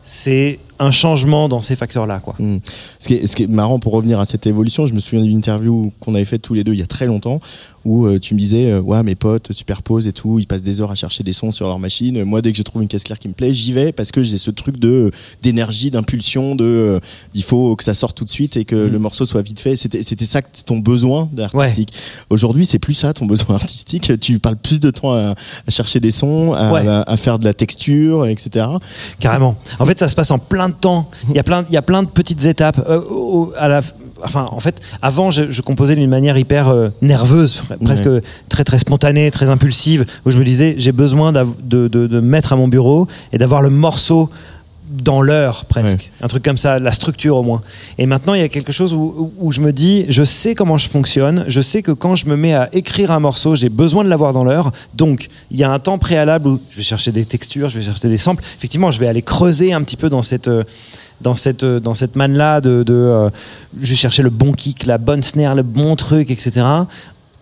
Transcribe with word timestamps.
c'est 0.08 0.60
un 0.78 0.92
changement 0.92 1.48
dans 1.48 1.62
ces 1.62 1.74
facteurs-là. 1.74 2.20
Quoi. 2.20 2.36
Mm. 2.38 2.58
Ce, 3.00 3.26
ce 3.26 3.34
qui 3.34 3.42
est 3.42 3.48
marrant 3.48 3.80
pour 3.80 3.92
revenir 3.92 4.20
à 4.20 4.24
cette 4.24 4.46
évolution, 4.46 4.86
je 4.86 4.94
me 4.94 5.00
souviens 5.00 5.24
d'une 5.24 5.36
interview 5.36 5.92
qu'on 5.98 6.14
avait 6.14 6.24
faite 6.24 6.42
tous 6.42 6.54
les 6.54 6.62
deux 6.62 6.74
il 6.74 6.78
y 6.78 6.82
a 6.82 6.86
très 6.86 7.06
longtemps 7.06 7.40
où 7.86 8.06
euh, 8.06 8.18
tu 8.18 8.34
me 8.34 8.38
disais 8.38 8.70
euh, 8.72 8.80
ouais 8.80 9.02
mes 9.02 9.14
potes 9.14 9.52
superposent 9.52 10.06
et 10.08 10.12
tout, 10.12 10.38
ils 10.38 10.46
passent 10.46 10.62
des 10.62 10.80
heures 10.80 10.90
à 10.90 10.94
chercher 10.94 11.22
des 11.22 11.32
sons 11.32 11.52
sur 11.52 11.66
leur 11.68 11.78
machine. 11.78 12.24
Moi 12.24 12.42
dès 12.42 12.50
que 12.52 12.58
je 12.58 12.62
trouve 12.62 12.82
une 12.82 12.88
caisse 12.88 13.04
claire 13.04 13.18
qui 13.18 13.28
me 13.28 13.32
plaît, 13.34 13.52
j'y 13.54 13.72
vais 13.72 13.92
parce 13.92 14.10
que 14.10 14.22
j'ai 14.22 14.36
ce 14.38 14.50
truc 14.50 14.78
de 14.78 14.88
euh, 14.88 15.10
d'énergie, 15.42 15.90
d'impulsion, 15.90 16.54
de 16.56 17.00
il 17.34 17.42
faut 17.44 17.76
que 17.76 17.84
ça 17.84 17.94
sorte 17.94 18.16
tout 18.16 18.24
de 18.24 18.30
suite 18.30 18.56
et 18.56 18.64
que 18.64 18.76
Mm. 18.76 18.92
le 18.92 18.98
morceau 18.98 19.24
soit 19.24 19.42
vite 19.42 19.60
fait. 19.60 19.76
C'était 19.76 20.02
c'était 20.02 20.26
ça 20.26 20.42
que 20.42 20.48
ton 20.66 20.78
besoin 20.78 21.28
artistique. 21.38 21.92
Aujourd'hui 22.30 22.66
c'est 22.66 22.78
plus 22.80 22.94
ça 22.94 23.12
ton 23.14 23.26
besoin 23.26 23.54
artistique. 23.62 24.12
Tu 24.20 24.38
parles 24.40 24.56
plus 24.56 24.80
de 24.80 24.90
temps 24.90 25.12
à, 25.14 25.30
à 25.66 25.70
chercher 25.70 26.00
des 26.00 26.10
sons, 26.10 26.52
à, 26.52 26.72
Ouais. 26.72 26.86
à- 26.86 27.02
à 27.02 27.16
faire 27.16 27.38
de 27.38 27.44
la 27.44 27.54
texture, 27.54 28.26
etc. 28.26 28.66
Carrément. 29.20 29.56
En 29.78 29.86
fait, 29.86 29.98
ça 29.98 30.08
se 30.08 30.14
passe 30.16 30.30
en 30.32 30.38
plein 30.38 30.68
de 30.68 30.74
temps. 30.74 31.08
Il 31.30 31.36
y 31.36 31.38
a 31.38 31.42
plein, 31.44 31.64
il 31.68 31.72
y 31.72 31.76
a 31.76 31.82
plein 31.82 32.02
de 32.02 32.08
petites 32.08 32.44
étapes. 32.44 32.84
Euh, 32.88 33.00
au- 33.08 33.52
à 33.56 33.68
la, 33.68 33.80
enfin, 34.24 34.46
en 34.50 34.60
fait, 34.60 34.80
avant, 35.02 35.30
je, 35.30 35.50
je 35.50 35.62
composais 35.62 35.94
d'une 35.96 36.10
manière 36.10 36.36
hyper 36.38 36.68
euh, 36.68 36.88
nerveuse, 37.02 37.62
pre- 37.62 37.76
presque 37.84 38.08
très 38.48 38.64
très 38.64 38.78
spontanée, 38.78 39.30
très 39.30 39.48
impulsive, 39.50 40.04
où 40.24 40.30
je 40.30 40.38
me 40.38 40.44
disais, 40.44 40.74
j'ai 40.78 40.92
besoin 40.92 41.32
de, 41.32 41.44
de, 41.62 41.88
de 41.88 42.06
me 42.20 42.20
mettre 42.26 42.52
à 42.52 42.56
mon 42.56 42.68
bureau 42.68 43.06
et 43.32 43.38
d'avoir 43.38 43.62
le 43.62 43.70
morceau 43.70 44.28
dans 44.88 45.20
l'heure 45.20 45.64
presque, 45.64 46.10
un 46.20 46.28
truc 46.28 46.44
comme 46.44 46.58
ça, 46.58 46.78
la 46.78 46.92
structure 46.92 47.36
au 47.36 47.42
moins. 47.42 47.60
Et 47.98 48.06
maintenant, 48.06 48.34
il 48.34 48.40
y 48.40 48.44
a 48.44 48.48
quelque 48.48 48.72
chose 48.72 48.94
où, 48.94 49.50
je 49.50 49.60
me 49.60 49.72
dis, 49.72 50.06
je 50.08 50.22
sais 50.24 50.54
comment 50.54 50.78
je 50.78 50.88
fonctionne, 50.88 51.44
je 51.48 51.60
sais 51.60 51.82
que 51.82 51.92
quand 51.92 52.14
je 52.14 52.26
me 52.26 52.36
mets 52.36 52.54
à 52.54 52.68
écrire 52.72 53.10
un 53.10 53.20
morceau, 53.20 53.54
j'ai 53.54 53.68
besoin 53.68 54.04
de 54.04 54.08
l'avoir 54.08 54.32
dans 54.32 54.44
l'heure. 54.44 54.72
Donc, 54.94 55.28
il 55.50 55.58
y 55.58 55.64
a 55.64 55.72
un 55.72 55.78
temps 55.78 55.98
préalable 55.98 56.48
où 56.48 56.60
je 56.70 56.76
vais 56.76 56.82
chercher 56.82 57.12
des 57.12 57.24
textures, 57.24 57.68
je 57.68 57.78
vais 57.78 57.84
chercher 57.84 58.08
des 58.08 58.16
samples. 58.16 58.44
Effectivement, 58.56 58.90
je 58.90 59.00
vais 59.00 59.08
aller 59.08 59.22
creuser 59.22 59.72
un 59.72 59.82
petit 59.82 59.96
peu 59.96 60.08
dans 60.08 60.22
cette 60.22 60.48
euh, 60.48 60.64
dans 61.20 61.34
cette 61.34 61.64
euh, 61.64 61.80
dans 61.80 61.94
cette 61.94 62.16
manne 62.16 62.34
là 62.34 62.60
de, 62.60 62.82
de 62.82 62.94
euh, 62.94 63.30
je 63.80 63.90
vais 63.90 63.96
chercher 63.96 64.22
le 64.22 64.30
bon 64.30 64.52
kick, 64.52 64.86
la 64.86 64.98
bonne 64.98 65.22
snare, 65.22 65.54
le 65.54 65.62
bon 65.62 65.96
truc, 65.96 66.30
etc. 66.30 66.64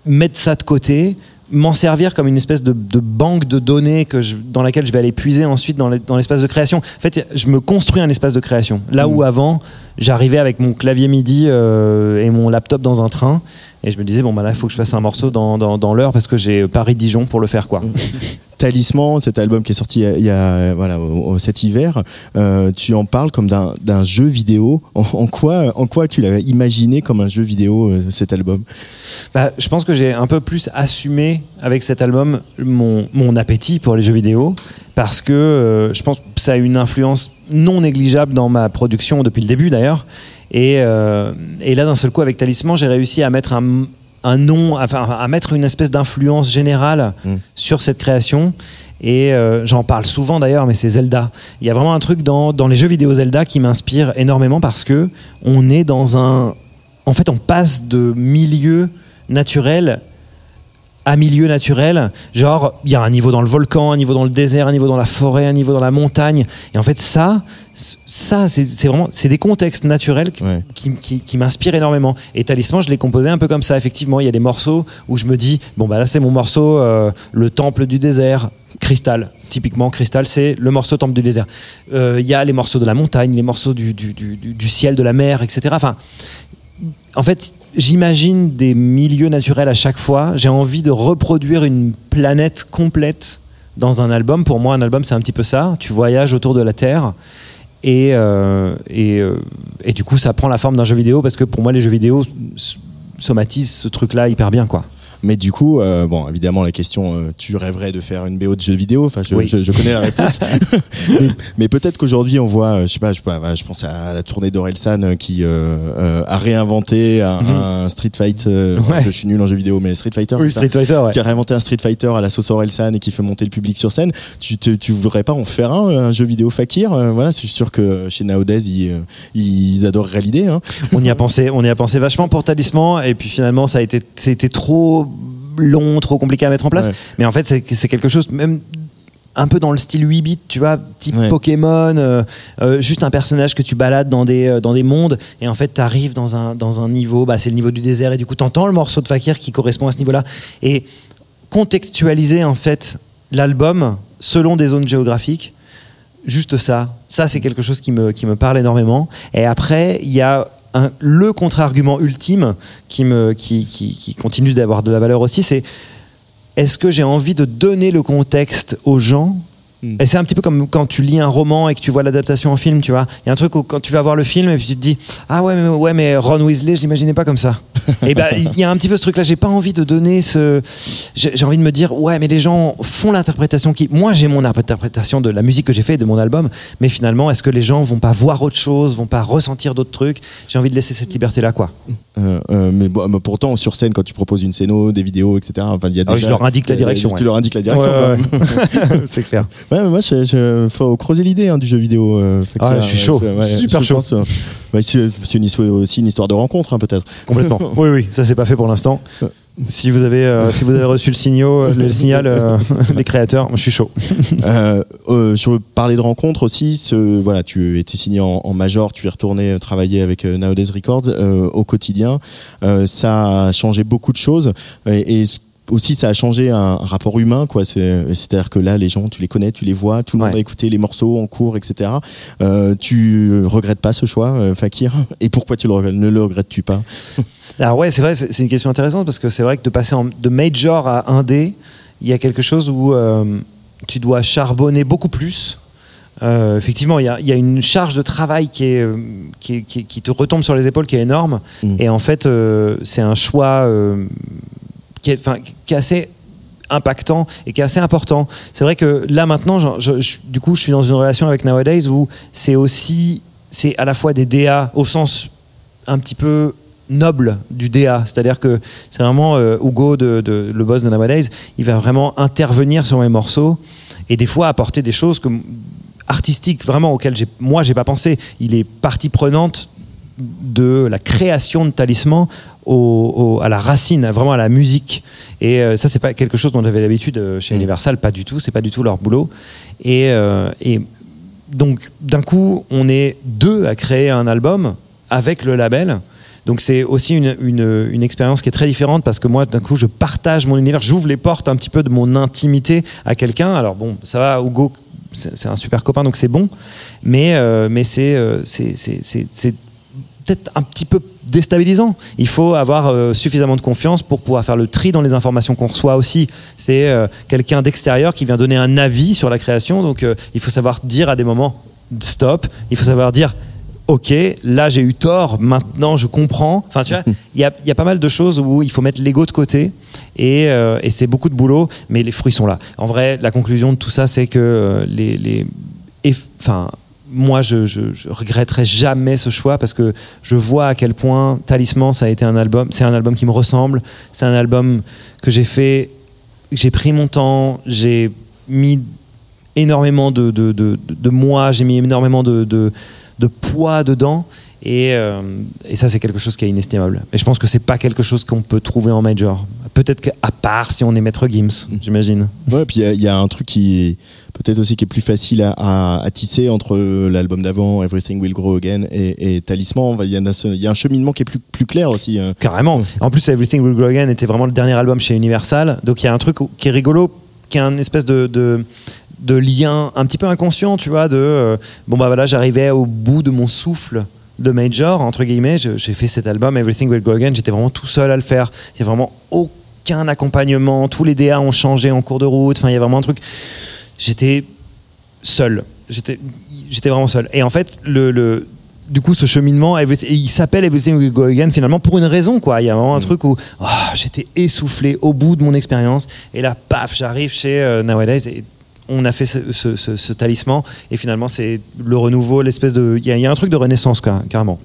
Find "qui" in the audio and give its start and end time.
19.62-19.72, 53.44-53.60, 70.32-70.42, 70.74-70.94, 70.94-71.20, 71.20-71.36, 115.16-115.42, 121.12-121.18, 122.98-123.10, 149.38-149.52, 157.80-157.92, 158.12-158.26, 162.88-163.04, 163.32-163.66, 163.66-163.94, 163.94-164.14, 183.72-183.88, 248.48-248.64, 249.40-249.84, 250.86-250.96, 255.04-255.10, 257.52-257.60, 298.42-298.50, 318.14-318.24, 343.14-343.26, 356.36-356.44, 363.46-363.82, 364.76-364.84, 371.12-371.22, 376.56-376.68, 377.50-377.58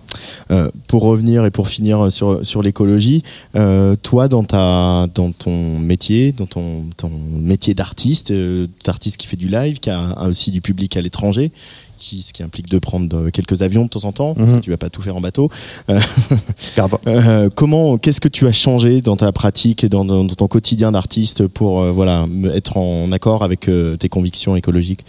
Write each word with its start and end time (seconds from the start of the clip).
Euh, 0.51 0.69
pour 0.87 1.03
revenir 1.03 1.45
et 1.45 1.51
pour 1.51 1.67
finir 1.67 2.11
sur, 2.11 2.45
sur 2.45 2.61
l'écologie, 2.63 3.23
euh, 3.55 3.95
toi, 4.01 4.27
dans, 4.27 4.43
ta, 4.43 5.07
dans 5.13 5.31
ton 5.31 5.77
métier, 5.79 6.31
dans 6.31 6.45
ton, 6.47 6.85
ton 6.97 7.11
métier 7.31 7.73
d'artiste, 7.73 8.31
euh, 8.31 8.67
d'artiste 8.85 9.17
qui 9.17 9.27
fait 9.27 9.37
du 9.37 9.47
live, 9.47 9.79
qui 9.79 9.89
a, 9.89 10.09
a 10.11 10.27
aussi 10.27 10.51
du 10.51 10.61
public 10.61 10.97
à 10.97 11.01
l'étranger, 11.01 11.51
qui, 11.97 12.21
ce 12.21 12.31
qui 12.33 12.43
implique 12.43 12.69
de 12.69 12.79
prendre 12.79 13.15
euh, 13.15 13.29
quelques 13.29 13.61
avions 13.61 13.83
de 13.83 13.89
temps 13.89 14.05
en 14.05 14.11
temps, 14.13 14.33
Mhm. 14.37 14.61
tu 14.61 14.69
vas 14.69 14.77
pas 14.77 14.89
tout 14.89 15.01
faire 15.01 15.15
en 15.17 15.21
bateau. 15.21 15.49
Comment, 17.55 17.97
qu'est-ce 17.97 18.21
que 18.21 18.27
tu 18.27 18.47
as 18.47 18.51
changé 18.51 19.01
dans 19.01 19.15
ta 19.15 19.31
pratique 19.31 19.85
dans, 19.85 20.05
dans- 20.05 20.23
dans 20.23 20.35
ton 20.35 20.47
quotidien 20.47 20.91
d'artiste 20.91 21.47
pour 21.47 21.83
voilà, 21.91 22.25
être 22.53 22.77
en 22.77 23.11
accord 23.11 23.43
avec 23.43 23.69
tes 23.99 24.09
convictions 24.09 24.55
écologiques? 24.55 25.05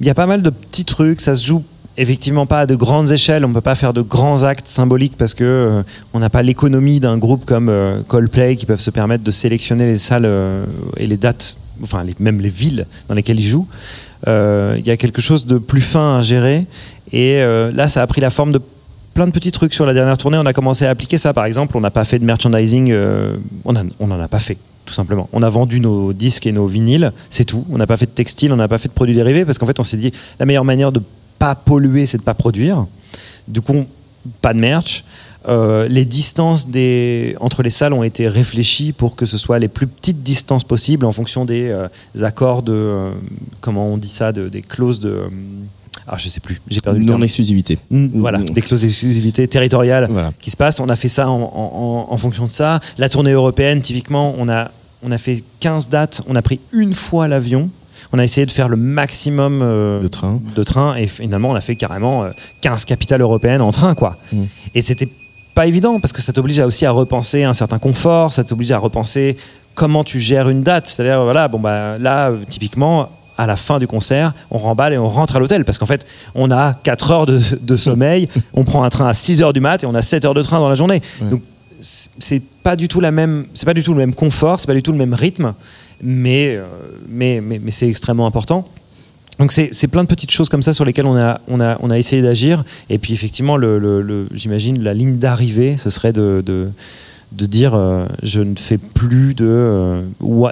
Il 0.00 0.06
y 0.06 0.10
a 0.10 0.14
pas 0.14 0.26
mal 0.26 0.42
de 0.42 0.50
petits 0.50 0.84
trucs, 0.84 1.20
ça 1.20 1.34
se 1.34 1.44
joue 1.46 1.62
effectivement 1.98 2.46
pas 2.46 2.60
à 2.60 2.66
de 2.66 2.76
grandes 2.76 3.10
échelles, 3.10 3.44
on 3.44 3.52
peut 3.52 3.60
pas 3.60 3.74
faire 3.74 3.92
de 3.92 4.00
grands 4.00 4.44
actes 4.44 4.68
symboliques 4.68 5.16
parce 5.18 5.34
que 5.34 5.44
euh, 5.44 5.82
on 6.14 6.20
n'a 6.20 6.30
pas 6.30 6.42
l'économie 6.42 7.00
d'un 7.00 7.18
groupe 7.18 7.44
comme 7.44 7.68
euh, 7.68 8.02
Coldplay 8.06 8.56
qui 8.56 8.66
peuvent 8.66 8.80
se 8.80 8.90
permettre 8.90 9.24
de 9.24 9.30
sélectionner 9.32 9.86
les 9.86 9.98
salles 9.98 10.24
euh, 10.24 10.64
et 10.96 11.06
les 11.06 11.16
dates, 11.16 11.56
enfin 11.82 12.04
même 12.20 12.40
les 12.40 12.48
villes 12.48 12.86
dans 13.08 13.14
lesquelles 13.14 13.40
ils 13.40 13.48
jouent. 13.48 13.66
Il 14.26 14.86
y 14.86 14.90
a 14.90 14.96
quelque 14.96 15.20
chose 15.20 15.44
de 15.46 15.58
plus 15.58 15.80
fin 15.80 16.18
à 16.18 16.22
gérer 16.22 16.66
et 17.12 17.40
là 17.40 17.88
ça 17.88 18.02
a 18.02 18.06
pris 18.06 18.20
la 18.20 18.30
forme 18.30 18.50
de 18.50 18.60
plein 19.14 19.26
de 19.26 19.32
petits 19.32 19.52
trucs 19.52 19.72
sur 19.72 19.86
la 19.86 19.94
dernière 19.94 20.18
tournée. 20.18 20.38
On 20.38 20.46
a 20.46 20.52
commencé 20.52 20.86
à 20.86 20.90
appliquer 20.90 21.18
ça. 21.18 21.32
Par 21.32 21.44
exemple, 21.44 21.76
on 21.76 21.80
n'a 21.80 21.92
pas 21.92 22.04
fait 22.04 22.18
de 22.18 22.24
merchandising. 22.24 22.92
on 23.64 23.76
en 23.76 23.84
on 24.00 24.10
en 24.10 24.20
a 24.20 24.26
pas 24.26 24.40
fait, 24.40 24.58
tout 24.86 24.92
simplement. 24.92 25.28
On 25.32 25.42
a 25.44 25.48
vendu 25.48 25.78
nos 25.78 26.12
disques 26.12 26.48
et 26.48 26.52
nos 26.52 26.66
vinyles, 26.66 27.12
c'est 27.30 27.44
tout. 27.44 27.64
On 27.70 27.78
n'a 27.78 27.86
pas 27.86 27.96
fait 27.96 28.06
de 28.06 28.10
textile, 28.10 28.52
on 28.52 28.56
n'a 28.56 28.66
pas 28.66 28.78
fait 28.78 28.88
de 28.88 28.92
produits 28.92 29.14
dérivés 29.14 29.44
parce 29.44 29.56
qu'en 29.58 29.66
fait, 29.66 29.78
on 29.78 29.84
s'est 29.84 29.96
dit 29.96 30.10
la 30.40 30.46
meilleure 30.46 30.64
manière 30.64 30.90
de 30.90 31.00
pas 31.38 31.54
polluer, 31.54 32.06
c'est 32.06 32.18
de 32.18 32.22
pas 32.22 32.34
produire. 32.34 32.86
Du 33.46 33.60
coup, 33.60 33.84
pas 34.42 34.52
de 34.54 34.58
merch. 34.58 35.04
Euh, 35.48 35.88
les 35.88 36.04
distances 36.04 36.68
des, 36.68 37.34
entre 37.40 37.62
les 37.62 37.70
salles 37.70 37.92
ont 37.94 38.02
été 38.02 38.28
réfléchies 38.28 38.92
pour 38.92 39.16
que 39.16 39.24
ce 39.24 39.38
soit 39.38 39.58
les 39.58 39.68
plus 39.68 39.86
petites 39.86 40.22
distances 40.22 40.64
possibles 40.64 41.06
en 41.06 41.12
fonction 41.12 41.44
des 41.44 41.68
euh, 41.68 41.88
accords 42.22 42.62
de. 42.62 42.72
euh, 42.72 43.10
comment 43.60 43.86
on 43.86 43.96
dit 43.96 44.08
ça 44.08 44.32
de, 44.32 44.48
Des 44.48 44.60
clauses 44.60 45.00
de. 45.00 45.22
ah, 46.06 46.16
je 46.18 46.28
sais 46.28 46.40
plus, 46.40 46.60
j'ai 46.68 46.80
perdu 46.80 47.00
le 47.00 47.06
terme. 47.06 47.18
Non-exclusivité. 47.20 47.78
Mm, 47.90 48.08
Voilà, 48.20 48.38
des 48.40 48.60
clauses 48.60 48.82
d'exclusivité 48.82 49.46
territoriale 49.48 50.08
Voilà. 50.10 50.32
qui 50.40 50.50
se 50.50 50.56
passent. 50.56 50.80
On 50.80 50.88
a 50.88 50.96
fait 50.96 51.08
ça 51.08 51.30
en- 51.30 52.06
en 52.10 52.16
fonction 52.18 52.44
de 52.44 52.50
ça. 52.50 52.80
La 52.98 53.08
tournée 53.08 53.32
européenne, 53.32 53.80
typiquement, 53.80 54.34
on 54.38 54.48
a, 54.50 54.70
on 55.02 55.12
a 55.12 55.18
fait 55.18 55.42
15 55.60 55.88
dates. 55.88 56.20
On 56.28 56.34
a 56.36 56.42
pris 56.42 56.60
une 56.72 56.92
fois 56.92 57.26
l'avion. 57.28 57.70
On 58.12 58.18
a 58.18 58.24
essayé 58.24 58.46
de 58.46 58.50
faire 58.50 58.68
le 58.68 58.76
maximum 58.76 59.60
euh, 59.62 60.00
De 60.00 60.08
train. 60.08 60.40
de 60.54 60.62
train 60.62 60.96
et 60.96 61.06
finalement 61.06 61.50
on 61.50 61.54
a 61.54 61.60
fait 61.60 61.76
carrément 61.76 62.24
euh, 62.24 62.30
15 62.60 62.84
capitales 62.84 63.20
européennes 63.20 63.62
en 63.62 63.70
train 63.70 63.94
quoi. 63.94 64.16
Mm. 64.32 64.44
Et 64.74 64.82
c'était 64.82 65.08
pas 65.54 65.66
évident 65.66 66.00
parce 66.00 66.12
que 66.12 66.22
ça 66.22 66.32
t'oblige 66.32 66.60
aussi 66.60 66.86
à 66.86 66.90
repenser 66.90 67.44
un 67.44 67.52
certain 67.52 67.78
confort, 67.78 68.32
ça 68.32 68.44
t'oblige 68.44 68.70
à 68.70 68.78
repenser 68.78 69.36
comment 69.74 70.04
tu 70.04 70.20
gères 70.20 70.48
une 70.48 70.62
date. 70.62 70.86
C'est-à-dire 70.86 71.22
voilà, 71.22 71.48
bon 71.48 71.58
bah 71.58 71.98
là 71.98 72.32
typiquement 72.48 73.10
à 73.38 73.46
la 73.46 73.56
fin 73.56 73.78
du 73.78 73.86
concert, 73.86 74.34
on 74.50 74.58
remballe 74.58 74.92
et 74.92 74.98
on 74.98 75.08
rentre 75.08 75.36
à 75.36 75.38
l'hôtel 75.38 75.64
parce 75.64 75.78
qu'en 75.78 75.86
fait, 75.86 76.04
on 76.34 76.50
a 76.50 76.74
4 76.74 77.10
heures 77.12 77.26
de, 77.26 77.40
de 77.60 77.76
sommeil, 77.76 78.28
on 78.52 78.64
prend 78.64 78.82
un 78.82 78.88
train 78.88 79.06
à 79.08 79.14
6 79.14 79.42
heures 79.42 79.52
du 79.52 79.60
mat 79.60 79.82
et 79.84 79.86
on 79.86 79.94
a 79.94 80.02
7 80.02 80.24
heures 80.24 80.34
de 80.34 80.42
train 80.42 80.58
dans 80.58 80.68
la 80.68 80.74
journée. 80.74 81.00
Donc 81.30 81.42
c'est 81.80 82.42
pas 82.62 82.76
du 82.76 82.88
tout 82.88 83.00
la 83.00 83.12
même 83.12 83.46
c'est 83.54 83.66
pas 83.66 83.74
du 83.74 83.82
tout 83.82 83.92
le 83.92 83.98
même 83.98 84.14
confort, 84.14 84.58
c'est 84.58 84.66
pas 84.66 84.74
du 84.74 84.82
tout 84.82 84.92
le 84.92 84.98
même 84.98 85.14
rythme, 85.14 85.54
mais 86.02 86.56
euh, 86.56 86.64
mais 87.08 87.40
mais, 87.40 87.58
mais 87.62 87.70
c'est 87.70 87.88
extrêmement 87.88 88.26
important. 88.26 88.66
Donc 89.38 89.52
c'est 89.52 89.86
plein 89.86 90.02
de 90.02 90.08
petites 90.08 90.32
choses 90.32 90.48
comme 90.48 90.62
ça 90.62 90.72
sur 90.72 90.84
lesquelles 90.84 91.06
on 91.06 91.16
a, 91.16 91.40
on 91.46 91.60
a, 91.60 91.76
on 91.80 91.90
a 91.90 91.98
essayé 91.98 92.22
d'agir. 92.22 92.64
Et 92.90 92.98
puis 92.98 93.12
effectivement, 93.12 93.56
le, 93.56 93.78
le- 93.78 94.02
le- 94.02 94.26
j'imagine 94.34 94.82
la 94.82 94.94
ligne 94.94 95.18
d'arrivée, 95.18 95.76
ce 95.76 95.90
serait 95.90 96.12
de, 96.12 96.42
de, 96.44 96.68
de 97.30 97.46
dire 97.46 97.72
euh, 97.74 98.06
je 98.24 98.40
ne 98.40 98.56
fais 98.56 98.78
plus 98.78 99.34
de, 99.34 99.44
euh, 99.46 100.02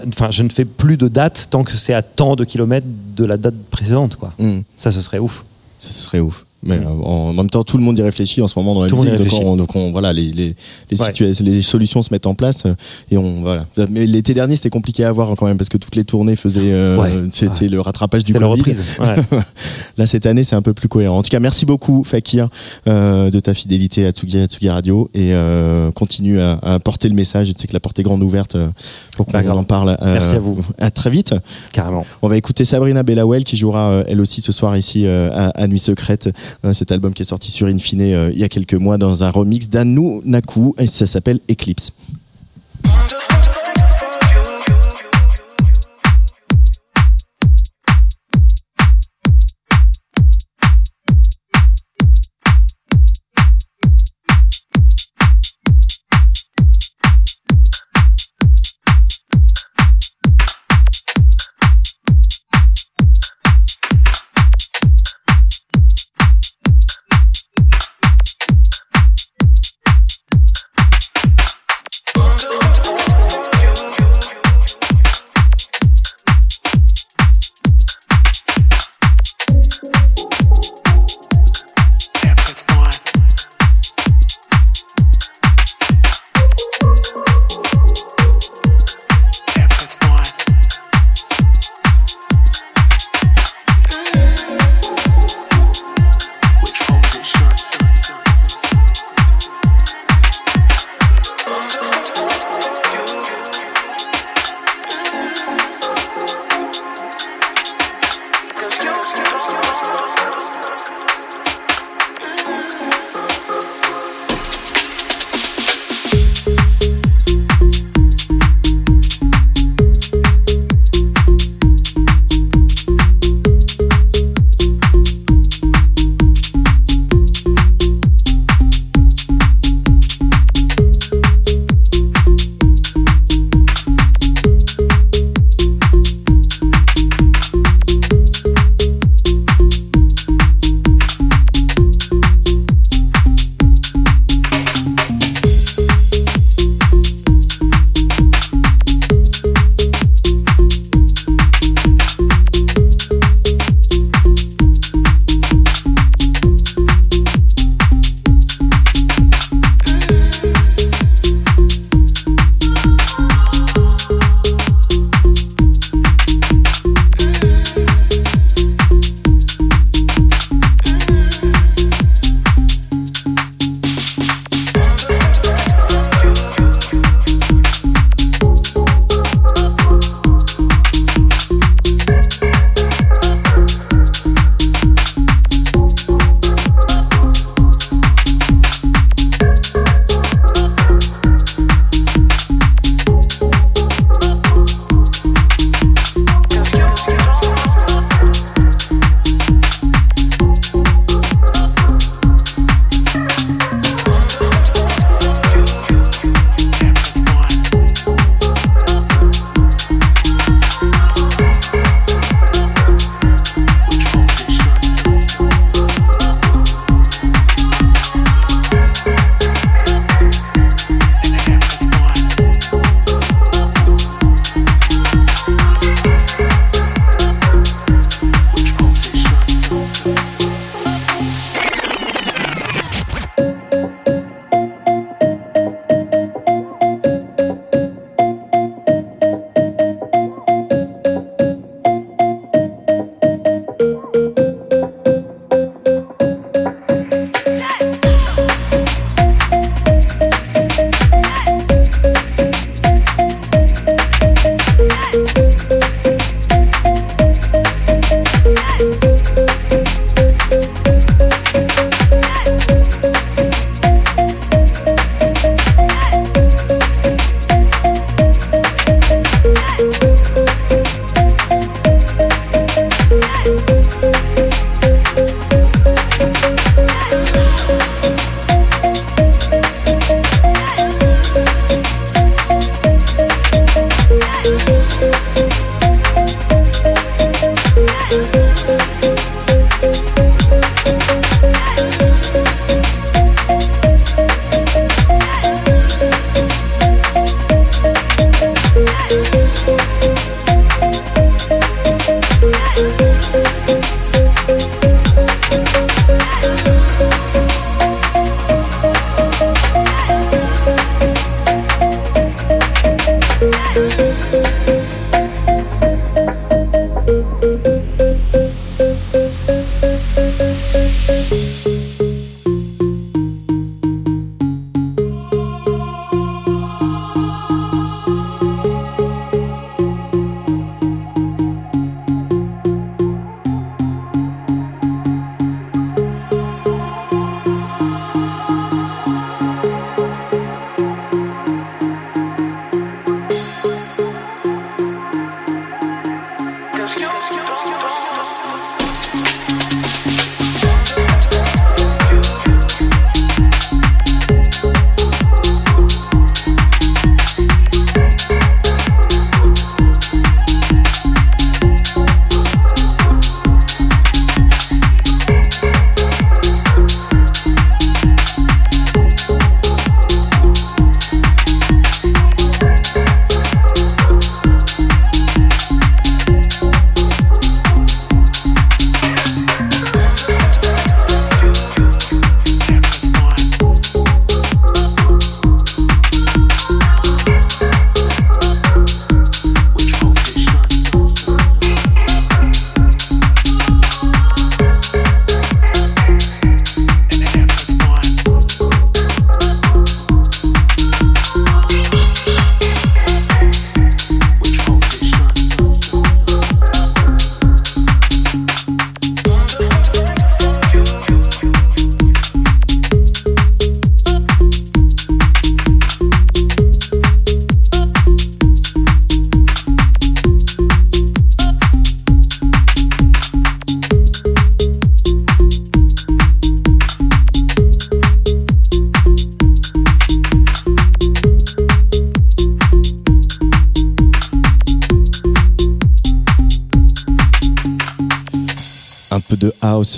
enfin 0.07 0.31
je 0.31 0.45
ne 0.45 0.49
fais 0.49 0.65
plus 0.65 0.97
de 0.97 1.09
date 1.09 1.49
tant 1.51 1.65
que 1.65 1.77
c'est 1.77 1.95
à 1.95 2.03
tant 2.03 2.37
de 2.37 2.45
kilomètres 2.45 2.87
de 3.17 3.25
la 3.25 3.37
date 3.39 3.57
précédente, 3.73 4.15
quoi. 4.15 4.33
Mm. 4.39 4.61
Ça, 4.77 4.93
ce 4.93 5.01
serait 5.01 5.19
ouf. 5.19 5.45
Ça, 5.79 5.91
ce 5.91 6.03
serait 6.05 6.21
ouf. 6.21 6.47
Mais 6.63 6.77
euh, 6.79 6.89
en 6.89 7.33
même 7.33 7.49
temps, 7.51 7.63
tout 7.63 7.77
le 7.77 7.83
monde 7.85 7.99
y 7.99 8.03
réfléchit 8.03 8.43
en 8.43 8.49
ce 8.49 8.59
moment 8.59 8.75
dans 8.75 8.83
la 8.83 8.89
Tout 8.89 8.97
musique. 8.97 9.17
Donc, 9.29 9.41
on, 9.45 9.57
donc 9.57 9.77
on- 9.77 9.93
voilà, 9.93 10.13
les, 10.13 10.33
les, 10.33 10.57
les, 10.91 11.01
Ouais. 11.01 11.13
les 11.41 11.63
solutions 11.63 12.03
se 12.03 12.09
mettent 12.13 12.27
en 12.27 12.35
place 12.35 12.65
euh, 12.67 12.75
et 13.11 13.17
on 13.19 13.43
voilà. 13.43 13.67
Mais 13.91 14.07
l'été 14.07 14.35
dernier, 14.35 14.57
c'était 14.57 14.71
compliqué 14.71 15.05
à 15.05 15.13
voir 15.13 15.35
quand 15.37 15.47
même 15.47 15.59
parce 15.59 15.69
que 15.69 15.77
toutes 15.79 15.95
les 15.97 16.05
tournées 16.05 16.35
faisaient. 16.35 16.73
euh, 16.73 16.97
Ouais. 16.99 17.11
C'était 17.31 17.65
Ouais. 17.65 17.69
le 17.69 17.81
rattrapage 17.81 18.25
du 18.25 18.33
C'est 18.33 18.39
la 18.39 18.47
Covid. 18.49 18.61
reprise. 18.61 18.83
Ouais. 18.99 19.17
Là, 19.99 20.07
cette 20.07 20.27
année, 20.27 20.45
c'est 20.45 20.57
un 20.57 20.63
peu 20.63 20.73
plus 20.75 20.89
cohérent. 20.89 21.19
En 21.19 21.23
tout 21.23 21.29
cas, 21.31 21.41
merci 21.41 21.67
beaucoup, 21.67 22.03
Fakir, 22.05 22.49
euh, 22.89 23.31
de 23.31 23.39
ta 23.41 23.55
fidélité 23.55 24.05
à 24.07 24.11
Tsugi, 24.11 24.39
à 24.39 24.47
Tsugi 24.47 24.69
Radio 24.69 25.11
et 25.15 25.33
euh, 25.35 25.91
continue 25.93 26.41
à, 26.41 26.59
à 26.63 26.79
porter 26.79 27.09
le 27.09 27.15
message. 27.15 27.47
Je 27.49 27.53
sais 27.57 27.67
que 27.69 27.73
la 27.75 27.81
porte 27.81 27.99
est 27.99 28.03
grande 28.03 28.23
ouverte 28.23 28.57
euh, 28.57 28.69
pour 29.17 29.27
qu'on 29.27 29.49
en 29.51 29.65
parle. 29.65 29.97
Merci 30.03 30.35
à 30.37 30.39
vous. 30.39 30.59
À 30.79 30.91
très 30.91 31.11
vite. 31.11 31.35
Carrément. 31.73 32.05
On 32.23 32.29
va 32.29 32.37
écouter 32.37 32.65
Sabrina 32.65 33.03
Bellawell 33.03 33.45
qui 33.45 33.57
jouera 33.57 34.03
elle 34.09 34.21
aussi 34.21 34.41
ce 34.41 34.53
soir 34.53 34.77
ici 34.77 35.07
à, 35.07 35.49
à 35.51 35.67
Nuit 35.67 35.79
Secrète. 35.79 36.29
Euh, 36.65 36.73
cet 36.73 36.91
album 36.93 37.13
qui 37.13 37.23
est 37.23 37.27
sorti 37.27 37.51
sur 37.51 37.67
Infine 37.67 38.01
euh, 38.01 38.31
il 38.33 38.39
y 38.39 38.45
a 38.45 38.49
quelques 38.49 38.75
mois 38.75 38.99
dans 38.99 39.23
un 39.23 39.31
remix 39.31 39.69
d'Anu 39.69 40.21
Naku 40.25 40.75
et 40.79 40.87
ça 40.87 41.07
s'appelle 41.07 41.41
Eclipse. 41.51 41.93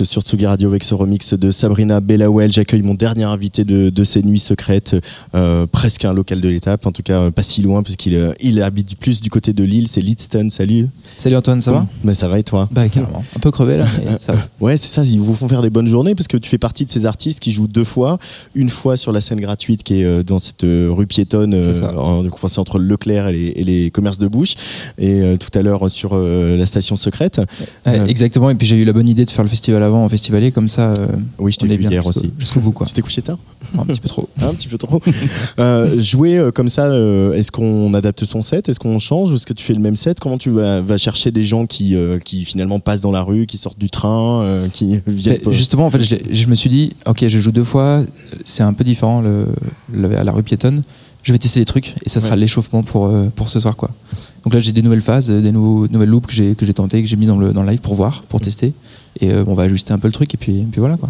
Sur 0.03 0.21
Tsugi 0.21 0.45
Radio 0.45 0.69
avec 0.69 0.83
ce 0.83 0.93
remix 0.93 1.33
de 1.33 1.51
Sabrina 1.51 1.99
Bellawell. 1.99 2.51
J'accueille 2.51 2.81
mon 2.81 2.93
dernier 2.93 3.23
invité 3.23 3.63
de, 3.63 4.03
ces 4.03 4.23
nuits 4.23 4.39
secrètes, 4.39 4.95
euh, 5.35 5.67
presque 5.67 6.05
un 6.05 6.13
local 6.13 6.41
de 6.41 6.49
l'étape, 6.49 6.85
en 6.85 6.91
tout 6.91 7.03
cas 7.03 7.21
euh, 7.21 7.31
pas 7.31 7.43
si 7.43 7.61
loin 7.61 7.83
puisqu'il 7.83 8.15
euh, 8.15 8.33
il 8.39 8.61
habite 8.61 8.97
plus 8.97 9.21
du 9.21 9.29
côté 9.29 9.53
de 9.53 9.63
Lille, 9.63 9.87
c'est 9.87 10.01
Lidston. 10.01 10.49
Salut. 10.49 10.87
Salut 11.19 11.35
Antoine, 11.35 11.59
ça 11.59 11.73
va 11.73 11.85
Mais 12.05 12.13
ça 12.15 12.29
va 12.29 12.39
et 12.39 12.43
toi 12.43 12.69
Bah 12.71 12.87
carrément, 12.87 13.25
un 13.35 13.39
peu 13.41 13.51
crevé 13.51 13.75
là, 13.75 13.85
mais 13.97 14.17
ça 14.19 14.31
va. 14.31 14.39
Ouais, 14.61 14.77
c'est 14.77 14.87
ça, 14.87 15.03
ils 15.03 15.19
vous 15.19 15.33
font 15.33 15.49
faire 15.49 15.61
des 15.61 15.69
bonnes 15.69 15.89
journées 15.89 16.15
parce 16.15 16.29
que 16.29 16.37
tu 16.37 16.49
fais 16.49 16.57
partie 16.57 16.85
de 16.85 16.89
ces 16.89 17.05
artistes 17.05 17.41
qui 17.41 17.51
jouent 17.51 17.67
deux 17.67 17.83
fois. 17.83 18.19
Une 18.55 18.69
fois 18.69 18.95
sur 18.95 19.11
la 19.11 19.19
scène 19.19 19.41
gratuite 19.41 19.83
qui 19.83 19.99
est 19.99 20.05
euh, 20.05 20.23
dans 20.23 20.39
cette 20.39 20.63
euh, 20.63 20.87
rue 20.89 21.07
piétonne, 21.07 21.55
euh, 21.55 21.81
en- 21.97 22.23
donc, 22.23 22.35
c'est 22.47 22.57
entre 22.59 22.79
Leclerc 22.79 23.27
et 23.27 23.33
les, 23.33 23.47
et 23.47 23.63
les 23.65 23.91
commerces 23.91 24.17
de 24.17 24.29
bouche. 24.29 24.53
Et 24.97 25.19
euh, 25.21 25.35
tout 25.35 25.49
à 25.59 25.61
l'heure 25.61 25.91
sur 25.91 26.11
euh, 26.13 26.55
la 26.55 26.65
station 26.65 26.95
secrète. 26.95 27.41
Euh, 27.85 28.05
exactement, 28.05 28.49
et 28.49 28.55
puis 28.55 28.65
j'ai 28.65 28.77
eu 28.77 28.85
la 28.85 28.93
bonne 28.93 29.09
idée 29.09 29.25
de 29.25 29.29
faire 29.31 29.43
le 29.43 29.49
festival 29.49 29.83
avant 29.83 30.05
en 30.05 30.07
festivalier, 30.07 30.53
comme 30.53 30.69
ça 30.69 30.93
euh, 30.93 31.07
Oui, 31.37 31.51
je 31.51 31.57
t'ai 31.57 31.67
vu 31.67 31.75
bien 31.75 31.89
hier 31.91 32.07
aussi. 32.07 32.31
jusqu'au 32.39 32.61
bout 32.61 32.71
quoi. 32.71 32.87
Tu 32.87 32.93
t'es 32.93 33.01
couché 33.01 33.21
tard 33.21 33.39
Un 33.77 33.83
petit 33.83 33.99
peu 33.99 34.07
trop. 34.07 34.29
Un 34.41 34.53
petit 34.53 34.69
peu 34.69 34.77
trop. 34.77 35.01
Euh, 35.59 35.99
jouer 35.99 36.37
euh, 36.37 36.51
comme 36.51 36.69
ça, 36.69 36.85
euh, 36.85 37.33
est-ce 37.33 37.51
qu'on 37.51 37.93
adapte 37.93 38.23
son 38.23 38.41
set? 38.41 38.69
Est-ce 38.69 38.79
qu'on 38.79 38.99
change? 38.99 39.31
Ou 39.31 39.35
est-ce 39.35 39.45
que 39.45 39.51
tu 39.51 39.65
fais 39.65 39.73
le 39.73 39.81
même 39.81 39.97
set? 39.97 40.21
Comment 40.21 40.37
tu 40.37 40.49
vas, 40.51 40.79
vas 40.79 40.97
chercher 40.97 41.08
des 41.31 41.43
gens 41.43 41.65
qui, 41.65 41.95
euh, 41.95 42.19
qui 42.19 42.45
finalement 42.45 42.79
passent 42.79 43.01
dans 43.01 43.11
la 43.11 43.21
rue, 43.21 43.45
qui 43.45 43.57
sortent 43.57 43.79
du 43.79 43.89
train, 43.89 44.41
euh, 44.43 44.67
qui 44.71 44.99
viennent 45.07 45.39
Mais 45.45 45.51
justement, 45.51 45.85
en 45.85 45.89
fait, 45.91 45.99
je, 46.01 46.47
me 46.47 46.55
suis 46.55 46.69
dit, 46.69 46.93
ok, 47.05 47.25
je 47.27 47.39
joue 47.39 47.51
deux 47.51 47.63
fois, 47.63 48.01
c'est 48.43 48.63
un 48.63 48.73
peu 48.73 48.83
différent 48.83 49.21
le, 49.21 49.47
le- 49.91 50.17
à 50.17 50.23
la 50.23 50.31
rue 50.31 50.43
piétonne. 50.43 50.81
Je 51.21 51.33
vais 51.33 51.37
tester 51.39 51.59
des 51.59 51.65
trucs 51.65 51.95
et 52.05 52.09
ça 52.09 52.21
sera 52.21 52.31
Ouais. 52.35 52.37
l'échauffement 52.39 52.81
pour, 52.81 53.07
euh, 53.07 53.27
pour 53.35 53.49
ce 53.49 53.59
soir 53.59 53.75
quoi. 53.75 53.91
Donc 54.43 54.53
là 54.53 54.59
j'ai 54.59 54.71
des 54.71 54.81
nouvelles 54.81 55.01
phases, 55.01 55.29
des 55.29 55.51
nouveaux, 55.51 55.87
nouvelles 55.87 56.09
loops 56.09 56.27
que 56.27 56.33
j'ai 56.33 56.53
que 56.55 56.65
j'ai 56.65 56.73
tenté, 56.73 57.01
que 57.01 57.07
j'ai 57.07 57.17
mis 57.17 57.25
dans 57.25 57.37
le 57.37 57.53
dans 57.53 57.63
le 57.63 57.69
live 57.69 57.81
pour 57.81 57.95
voir, 57.95 58.23
pour 58.29 58.41
tester. 58.41 58.73
Et 59.21 59.31
euh, 59.31 59.43
on 59.47 59.55
va 59.55 59.63
ajuster 59.63 59.91
un 59.91 59.97
peu 59.97 60.07
le 60.07 60.13
truc 60.13 60.33
et 60.33 60.37
puis, 60.37 60.59
et 60.59 60.67
puis 60.71 60.79
voilà 60.79 60.95
quoi. 60.95 61.09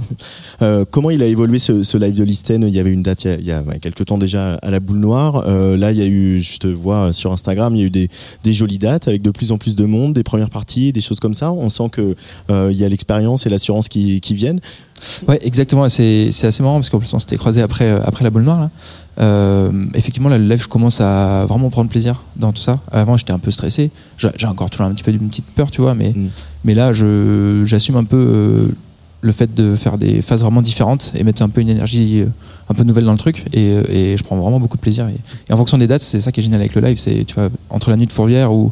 Euh, 0.62 0.86
comment 0.89 1.10
il 1.10 1.22
a 1.22 1.26
évolué 1.26 1.60
ce, 1.60 1.84
ce 1.84 1.97
live 1.97 2.16
de 2.16 2.24
Listen? 2.24 2.64
Il 2.64 2.74
y 2.74 2.80
avait 2.80 2.93
une 2.93 3.03
date 3.03 3.26
il 3.26 3.28
y 3.28 3.34
a, 3.34 3.38
il 3.38 3.45
y 3.45 3.51
a, 3.51 3.62
ouais, 3.62 3.78
quelques 3.80 4.05
temps 4.05 4.18
déjà 4.18 4.53
à 4.55 4.72
la 4.72 4.80
boule 4.80 4.99
noire. 4.99 5.43
Euh, 5.45 5.78
là, 5.78 5.91
il 5.91 5.97
y 5.97 6.01
a 6.01 6.07
eu, 6.07 6.41
je 6.41 6.57
te 6.57 6.68
vois 6.68 7.12
sur 7.12 7.32
Instagram, 7.34 7.76
il 7.76 7.80
y 7.80 7.84
a 7.84 7.88
eu 7.88 7.91
des, 7.91 8.10
des 8.43 8.53
jolies 8.53 8.80
dates 8.80 9.10
avec 9.10 9.22
de 9.22 9.32
plus 9.32 9.51
en 9.51 9.57
plus 9.57 9.76
de 9.76 9.86
monde, 9.86 10.14
des 10.14 10.24
premières 10.24 10.49
parties, 10.49 10.93
des 10.93 11.01
choses 11.01 11.20
comme 11.20 11.34
ça. 11.34 11.51
On 11.51 11.70
sent 11.70 11.89
que 11.91 12.16
euh, 12.49 12.70
il 12.72 12.78
y 12.78 12.86
a 12.86 12.89
l'expérience 12.89 13.45
et 13.45 13.49
l'assurance 13.49 13.89
qui, 13.89 14.22
qui 14.22 14.34
viennent. 14.34 14.62
Ouais, 15.28 15.39
exactement. 15.45 15.88
C'est 15.88 16.30
c'est 16.32 16.47
assez 16.47 16.64
marrant 16.64 16.76
parce 16.76 16.89
qu'en 16.89 16.99
plus 16.99 17.14
on 17.14 17.20
s'était 17.20 17.38
croisé 17.38 17.62
après 17.62 17.89
après 17.89 18.24
la 18.24 18.30
boule 18.32 18.43
noire 18.43 18.60
là. 18.60 18.70
Effectivement, 19.95 20.30
là, 20.30 20.38
le 20.38 20.47
live, 20.47 20.62
je 20.62 20.68
commence 20.70 21.01
à 21.01 21.45
vraiment 21.45 21.70
prendre 21.70 21.89
plaisir 21.89 22.24
dans 22.38 22.53
tout 22.53 22.62
ça. 22.62 22.80
Avant, 23.00 23.18
j'étais 23.18 23.34
un 23.34 23.39
peu 23.39 23.52
stressé. 23.52 23.91
J'ai 24.18 24.47
encore 24.47 24.70
toujours 24.70 24.86
un 24.86 24.93
petit 24.93 25.04
peu 25.04 25.12
d'une 25.12 25.30
petite 25.30 25.45
peur, 25.45 25.72
tu 25.72 25.82
vois, 25.82 25.95
mais 25.95 26.14
Mm. 26.20 26.28
mais 26.66 26.74
là, 26.74 26.93
je 26.93 27.64
j'assume 27.66 27.95
un 27.95 28.04
peu 28.04 28.18
euh, 28.18 28.68
le 29.22 29.32
fait 29.32 29.54
de 29.54 29.76
faire 29.76 29.97
des 29.97 30.22
phases 30.22 30.41
vraiment 30.41 30.62
différentes 30.62 31.12
et 31.16 31.24
mettre 31.24 31.41
un 31.41 31.50
peu 31.50 31.62
une 31.62 31.70
énergie 31.70 32.22
euh, 32.22 32.28
un 32.70 32.74
peu 32.74 32.84
nouvelle 32.84 33.06
dans 33.06 33.12
le 33.12 33.18
truc. 33.18 33.45
Et, 33.54 33.74
euh, 33.74 33.84
et 33.89 34.18
je 34.18 34.24
prends 34.24 34.38
vraiment 34.38 34.60
beaucoup 34.60 34.78
de 34.78 34.82
plaisir. 34.82 35.08
Et, 35.08 35.18
et 35.50 35.54
en 35.54 35.58
fonction 35.58 35.78
des 35.78 35.88
dates, 35.88 36.02
c'est 36.02 36.22
ça 36.22 36.32
qui 36.32 36.39
est 36.39 36.43
génial 36.43 36.62
avec 36.62 36.76
le 36.76 36.82
live. 36.82 36.97
C'est 36.97 37.26
tu 37.26 37.36
vois 37.36 37.50
entre 37.70 37.89
la 37.89 37.97
nuit 37.97 38.08
de 38.08 38.12
Fourvière 38.12 38.52
ou 38.54 38.72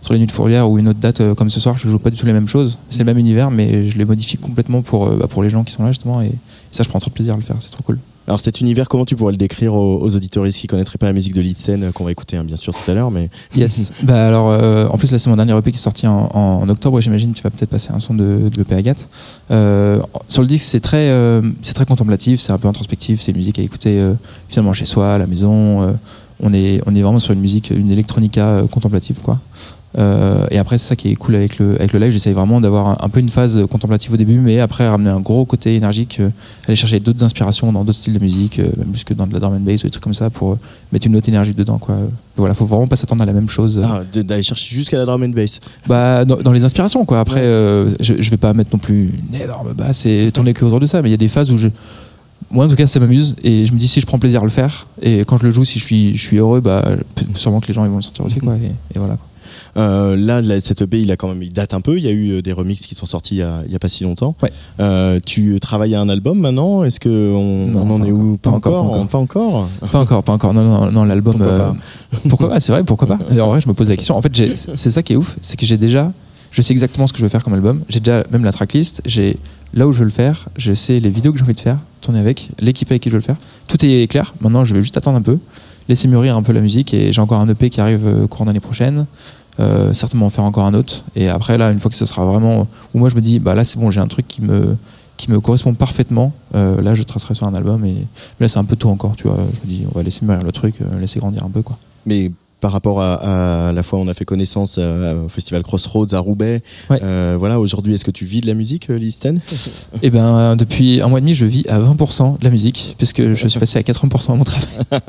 entre 0.00 0.12
la 0.12 0.18
nuit 0.18 0.26
de 0.26 0.32
Fourvière 0.32 0.70
ou 0.70 0.78
une 0.78 0.88
autre 0.88 1.00
date 1.00 1.34
comme 1.34 1.50
ce 1.50 1.58
soir, 1.58 1.76
je 1.76 1.88
joue 1.88 1.98
pas 1.98 2.10
du 2.10 2.18
tout 2.18 2.26
les 2.26 2.32
mêmes 2.32 2.48
choses. 2.48 2.78
C'est 2.90 3.00
le 3.00 3.04
même 3.06 3.18
univers, 3.18 3.50
mais 3.50 3.84
je 3.84 3.98
les 3.98 4.04
modifie 4.04 4.36
complètement 4.36 4.82
pour, 4.82 5.08
bah, 5.08 5.26
pour 5.28 5.42
les 5.42 5.48
gens 5.48 5.64
qui 5.64 5.72
sont 5.72 5.82
là 5.84 5.90
justement. 5.90 6.20
Et, 6.22 6.32
ça, 6.70 6.82
je 6.82 6.88
prends 6.88 6.98
trop 6.98 7.08
de 7.08 7.14
plaisir 7.14 7.34
à 7.34 7.36
le 7.36 7.42
faire. 7.42 7.56
C'est 7.60 7.70
trop 7.70 7.82
cool. 7.82 7.98
Alors 8.26 8.40
cet 8.40 8.60
univers, 8.60 8.88
comment 8.88 9.04
tu 9.04 9.14
pourrais 9.14 9.32
le 9.32 9.36
décrire 9.38 9.74
aux, 9.74 10.00
aux 10.02 10.16
auditoristes 10.16 10.58
qui 10.58 10.66
connaîtraient 10.66 10.98
pas 10.98 11.06
la 11.06 11.12
musique 11.12 11.34
de 11.34 11.40
Listen, 11.40 11.84
euh, 11.84 11.92
qu'on 11.92 12.04
va 12.04 12.10
écouter 12.12 12.36
hein, 12.36 12.44
bien 12.44 12.56
sûr 12.56 12.72
tout 12.74 12.90
à 12.90 12.94
l'heure, 12.94 13.10
mais 13.10 13.30
Yes. 13.56 13.92
bah 14.02 14.26
alors, 14.26 14.50
euh, 14.50 14.88
en 14.88 14.98
plus 14.98 15.12
là, 15.12 15.18
c'est 15.18 15.30
mon 15.30 15.36
dernier 15.36 15.56
EP 15.56 15.70
qui 15.70 15.78
est 15.78 15.80
sorti 15.80 16.06
en, 16.06 16.68
octobre. 16.68 17.00
J'imagine 17.00 17.32
tu 17.32 17.42
vas 17.42 17.50
peut-être 17.50 17.70
passer 17.70 17.90
un 17.92 18.00
son 18.00 18.14
de, 18.14 18.48
de 18.52 18.60
EP 18.62 18.74
Agathe. 18.74 19.08
Euh, 19.50 20.00
sur 20.28 20.42
le 20.42 20.48
disque, 20.48 20.66
c'est 20.66 20.80
très, 20.80 21.10
euh, 21.10 21.40
c'est 21.62 21.74
très 21.74 21.86
contemplatif, 21.86 22.40
c'est 22.40 22.52
un 22.52 22.58
peu 22.58 22.68
introspectif. 22.68 23.20
C'est 23.20 23.30
une 23.30 23.38
musique 23.38 23.58
à 23.58 23.62
écouter 23.62 24.00
euh, 24.00 24.14
finalement 24.48 24.72
chez 24.72 24.86
soi, 24.86 25.12
à 25.12 25.18
la 25.18 25.26
maison. 25.26 25.82
euh, 25.82 25.92
on 26.40 26.52
est, 26.52 26.82
on 26.84 26.94
est 26.94 27.00
vraiment 27.00 27.18
sur 27.18 27.32
une 27.32 27.40
musique, 27.40 27.70
une 27.70 27.90
electronica 27.90 28.62
contemplative, 28.70 29.20
quoi. 29.22 29.38
Euh, 29.98 30.46
et 30.50 30.58
après, 30.58 30.76
c'est 30.78 30.88
ça 30.88 30.96
qui 30.96 31.10
est 31.10 31.14
cool 31.16 31.36
avec 31.36 31.58
le, 31.58 31.76
avec 31.76 31.92
le 31.92 31.98
live. 31.98 32.10
J'essaye 32.10 32.32
vraiment 32.34 32.60
d'avoir 32.60 32.88
un, 32.88 32.96
un 33.00 33.08
peu 33.08 33.20
une 33.20 33.28
phase 33.30 33.62
contemplative 33.70 34.12
au 34.12 34.16
début, 34.16 34.38
mais 34.38 34.60
après 34.60 34.86
ramener 34.88 35.10
un 35.10 35.20
gros 35.20 35.44
côté 35.46 35.74
énergique, 35.74 36.18
euh, 36.20 36.28
aller 36.66 36.76
chercher 36.76 37.00
d'autres 37.00 37.24
inspirations 37.24 37.72
dans 37.72 37.84
d'autres 37.84 37.98
styles 37.98 38.12
de 38.14 38.18
musique, 38.18 38.58
euh, 38.58 38.68
même 38.76 38.92
jusque 38.92 39.14
dans 39.14 39.26
de 39.26 39.32
la 39.32 39.40
drum 39.40 39.54
and 39.54 39.60
bass 39.60 39.82
ou 39.82 39.86
des 39.86 39.90
trucs 39.90 40.02
comme 40.04 40.14
ça 40.14 40.28
pour 40.28 40.58
mettre 40.92 41.06
une 41.06 41.16
autre 41.16 41.28
énergie 41.28 41.54
dedans, 41.54 41.78
quoi. 41.78 41.96
Voilà, 42.36 42.52
faut 42.52 42.66
vraiment 42.66 42.86
pas 42.86 42.96
s'attendre 42.96 43.22
à 43.22 43.26
la 43.26 43.32
même 43.32 43.48
chose. 43.48 43.80
ah, 43.82 44.02
d'aller 44.14 44.42
chercher 44.42 44.74
jusqu'à 44.74 44.98
la 44.98 45.06
drum 45.06 45.22
and 45.22 45.30
bass. 45.30 45.60
Bah, 45.86 46.24
dans, 46.26 46.36
dans 46.36 46.52
les 46.52 46.64
inspirations, 46.64 47.04
quoi. 47.06 47.20
Après, 47.20 47.42
je, 47.42 48.14
je 48.18 48.30
vais 48.30 48.36
pas 48.36 48.52
mettre 48.52 48.70
non 48.74 48.78
plus 48.78 49.10
une 49.30 49.34
énorme 49.40 49.72
basse 49.72 50.04
et 50.04 50.30
tourner 50.32 50.52
que 50.52 50.64
autour 50.66 50.80
de 50.80 50.86
ça, 50.86 51.00
mais 51.00 51.08
il 51.08 51.12
y 51.12 51.14
a 51.14 51.18
des 51.18 51.28
phases 51.28 51.50
où 51.50 51.56
je. 51.56 51.68
Moi, 52.50 52.66
en 52.66 52.68
tout 52.68 52.76
cas, 52.76 52.86
ça 52.86 53.00
m'amuse 53.00 53.34
et 53.42 53.64
je 53.64 53.72
me 53.72 53.78
dis 53.78 53.88
si 53.88 54.00
je 54.00 54.06
prends 54.06 54.18
plaisir 54.20 54.40
à 54.42 54.44
le 54.44 54.50
faire 54.50 54.86
et 55.02 55.20
quand 55.24 55.36
je 55.38 55.44
le 55.44 55.50
joue, 55.50 55.64
si 55.64 55.78
je 55.80 55.84
suis, 55.84 56.16
je 56.16 56.20
suis 56.22 56.36
heureux, 56.36 56.60
bah, 56.60 56.84
sûrement 57.34 57.60
que 57.60 57.66
les 57.66 57.74
gens 57.74 57.84
ils 57.84 57.90
vont 57.90 57.96
le 57.96 58.02
sentir 58.02 58.24
aussi, 58.26 58.38
quoi. 58.40 58.54
Et, 58.56 58.66
et 58.66 58.98
voilà. 58.98 59.16
quoi. 59.16 59.26
Euh, 59.76 60.16
là, 60.16 60.40
là, 60.40 60.58
cette 60.60 60.80
EP, 60.82 61.00
il 61.00 61.10
a 61.10 61.16
quand 61.16 61.28
même, 61.28 61.42
il 61.42 61.52
date 61.52 61.74
un 61.74 61.80
peu. 61.80 61.98
Il 61.98 62.04
y 62.04 62.08
a 62.08 62.12
eu 62.12 62.30
euh, 62.32 62.42
des 62.42 62.52
remixes 62.52 62.86
qui 62.86 62.94
sont 62.94 63.06
sortis 63.06 63.36
il 63.36 63.38
y 63.38 63.42
a, 63.42 63.62
il 63.66 63.72
y 63.72 63.76
a 63.76 63.78
pas 63.78 63.88
si 63.88 64.04
longtemps. 64.04 64.34
Ouais. 64.42 64.50
Euh, 64.80 65.20
tu 65.24 65.58
travailles 65.60 65.94
à 65.94 66.00
un 66.00 66.08
album 66.08 66.38
maintenant? 66.38 66.82
Est-ce 66.84 67.00
que 67.00 67.34
on, 67.34 67.68
Non, 67.68 67.82
on 67.82 67.94
en 67.96 68.04
est 68.04 68.12
où? 68.12 68.38
Encore, 68.46 68.60
pas 68.60 68.80
encore, 68.80 69.08
Pas 69.08 69.18
encore. 69.18 69.68
Pas 69.92 69.98
encore, 70.00 70.22
pas 70.22 70.32
encore. 70.32 70.54
Non, 70.54 70.62
non, 70.62 70.90
non, 70.90 71.04
l'album. 71.04 71.34
Pourquoi 71.34 71.52
euh, 71.52 71.58
pas? 71.58 71.76
pourquoi 72.28 72.48
pas 72.48 72.60
C'est 72.60 72.72
vrai, 72.72 72.84
pourquoi 72.84 73.06
pas? 73.06 73.18
En 73.40 73.48
vrai, 73.48 73.60
je 73.60 73.68
me 73.68 73.74
pose 73.74 73.88
la 73.88 73.96
question. 73.96 74.16
En 74.16 74.22
fait, 74.22 74.32
c'est 74.56 74.90
ça 74.90 75.02
qui 75.02 75.12
est 75.12 75.16
ouf, 75.16 75.36
c'est 75.42 75.58
que 75.58 75.66
j'ai 75.66 75.76
déjà, 75.76 76.10
je 76.50 76.62
sais 76.62 76.72
exactement 76.72 77.06
ce 77.06 77.12
que 77.12 77.18
je 77.18 77.24
veux 77.24 77.28
faire 77.28 77.44
comme 77.44 77.54
album. 77.54 77.82
J'ai 77.88 78.00
déjà 78.00 78.24
même 78.30 78.44
la 78.44 78.52
tracklist. 78.52 79.02
J'ai 79.04 79.38
là 79.74 79.86
où 79.86 79.92
je 79.92 79.98
veux 79.98 80.04
le 80.04 80.10
faire. 80.10 80.48
Je 80.56 80.72
sais 80.72 81.00
les 81.00 81.10
vidéos 81.10 81.32
que 81.32 81.38
j'ai 81.38 81.44
envie 81.44 81.54
de 81.54 81.60
faire, 81.60 81.78
tourner 82.00 82.20
avec, 82.20 82.48
l'équipe 82.60 82.90
avec 82.90 83.02
qui 83.02 83.10
je 83.10 83.14
veux 83.14 83.20
le 83.20 83.24
faire. 83.24 83.36
Tout 83.68 83.84
est 83.84 84.10
clair. 84.10 84.34
Maintenant, 84.40 84.64
je 84.64 84.74
vais 84.74 84.80
juste 84.80 84.96
attendre 84.96 85.18
un 85.18 85.22
peu, 85.22 85.38
laisser 85.88 86.08
mûrir 86.08 86.36
un 86.36 86.42
peu 86.42 86.52
la 86.52 86.62
musique. 86.62 86.94
Et 86.94 87.12
j'ai 87.12 87.20
encore 87.20 87.40
un 87.40 87.48
EP 87.48 87.68
qui 87.68 87.80
arrive 87.80 88.26
courant 88.30 88.46
d'année 88.46 88.60
prochaine. 88.60 89.06
Euh, 89.58 89.92
certainement 89.94 90.26
en 90.26 90.30
faire 90.30 90.44
encore 90.44 90.66
un 90.66 90.74
autre. 90.74 91.04
Et 91.14 91.28
après, 91.28 91.56
là, 91.56 91.70
une 91.70 91.78
fois 91.78 91.90
que 91.90 91.96
ce 91.96 92.04
sera 92.04 92.26
vraiment, 92.26 92.66
où 92.92 92.98
moi 92.98 93.08
je 93.08 93.14
me 93.14 93.20
dis, 93.20 93.38
bah 93.38 93.54
là, 93.54 93.64
c'est 93.64 93.78
bon, 93.78 93.90
j'ai 93.90 94.00
un 94.00 94.06
truc 94.06 94.28
qui 94.28 94.42
me 94.42 94.76
qui 95.16 95.30
me 95.30 95.40
correspond 95.40 95.72
parfaitement. 95.72 96.32
euh, 96.54 96.82
là, 96.82 96.94
je 96.94 97.02
tracerai 97.02 97.34
sur 97.34 97.46
un 97.46 97.54
album. 97.54 97.84
Et 97.86 98.06
là, 98.38 98.48
c'est 98.48 98.58
un 98.58 98.64
peu 98.64 98.76
tôt 98.76 98.90
encore, 98.90 99.16
tu 99.16 99.26
vois. 99.26 99.38
Je 99.38 99.66
me 99.66 99.74
dis, 99.74 99.86
on 99.90 99.96
va 99.96 100.02
laisser 100.02 100.26
mûrir 100.26 100.42
le 100.42 100.52
truc, 100.52 100.74
euh, 100.82 101.00
laisser 101.00 101.20
grandir 101.20 101.42
un 101.42 101.50
peu, 101.50 101.62
quoi. 101.62 101.78
Mais 102.04 102.30
par 102.60 102.72
rapport 102.72 103.00
à, 103.02 103.68
à 103.68 103.72
la 103.72 103.82
fois 103.82 103.98
on 103.98 104.08
a 104.08 104.14
fait 104.14 104.24
connaissance 104.24 104.76
euh, 104.78 105.24
au 105.24 105.28
festival 105.28 105.62
Crossroads 105.62 106.14
à 106.14 106.18
Roubaix. 106.18 106.62
Ouais. 106.90 106.98
Euh, 107.02 107.36
voilà, 107.38 107.60
aujourd'hui, 107.60 107.94
est-ce 107.94 108.04
que 108.04 108.10
tu 108.10 108.24
vis 108.24 108.40
de 108.40 108.46
la 108.46 108.54
musique, 108.54 108.88
euh, 108.90 108.96
Listen 108.98 109.40
Eh 110.02 110.10
ben, 110.10 110.56
depuis 110.56 111.00
un 111.02 111.08
mois 111.08 111.18
et 111.18 111.22
demi, 111.22 111.34
je 111.34 111.44
vis 111.44 111.66
à 111.68 111.78
20% 111.80 112.38
de 112.38 112.44
la 112.44 112.50
musique, 112.50 112.94
puisque 112.98 113.34
je 113.34 113.46
suis 113.48 113.60
passé 113.60 113.78
à 113.78 113.82
80% 113.82 114.32
à 114.32 114.34
mon 114.34 114.44
travail. 114.44 114.66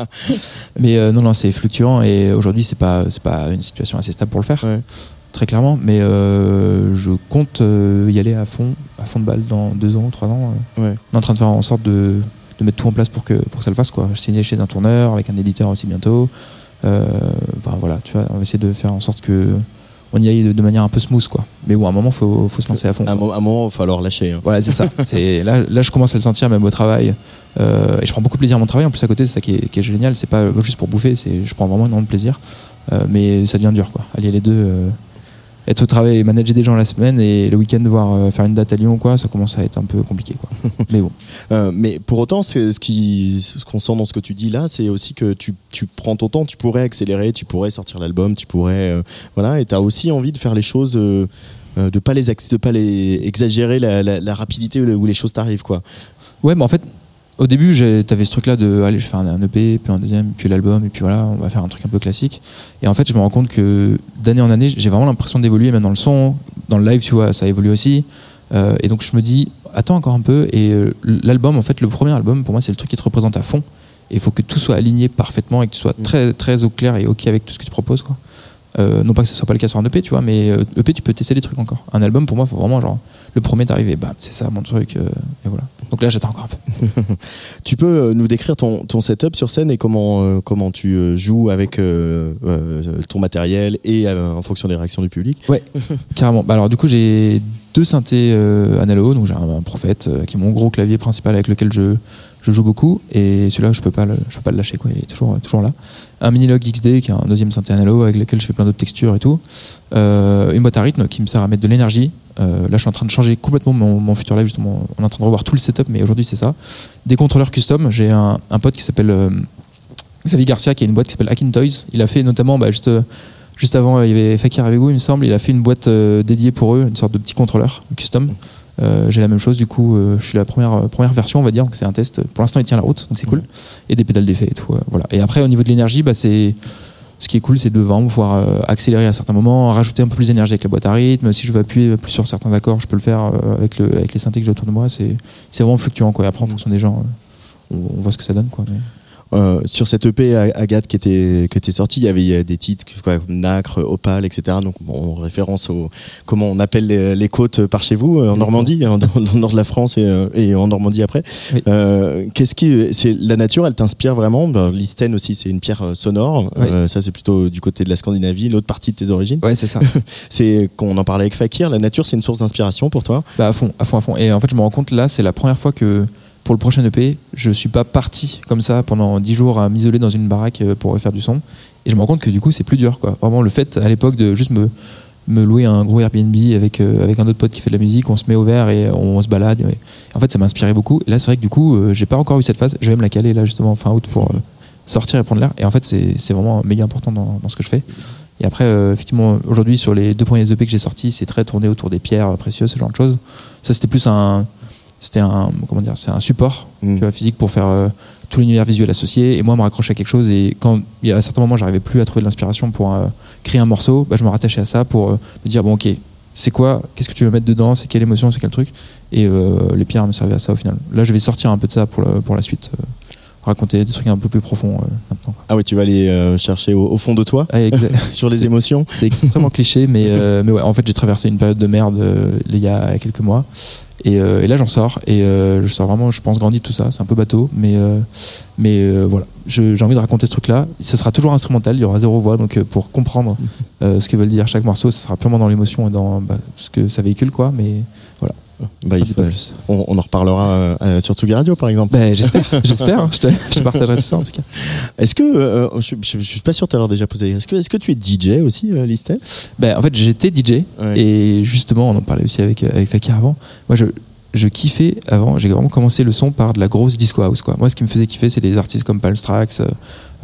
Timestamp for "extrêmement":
229.07-229.49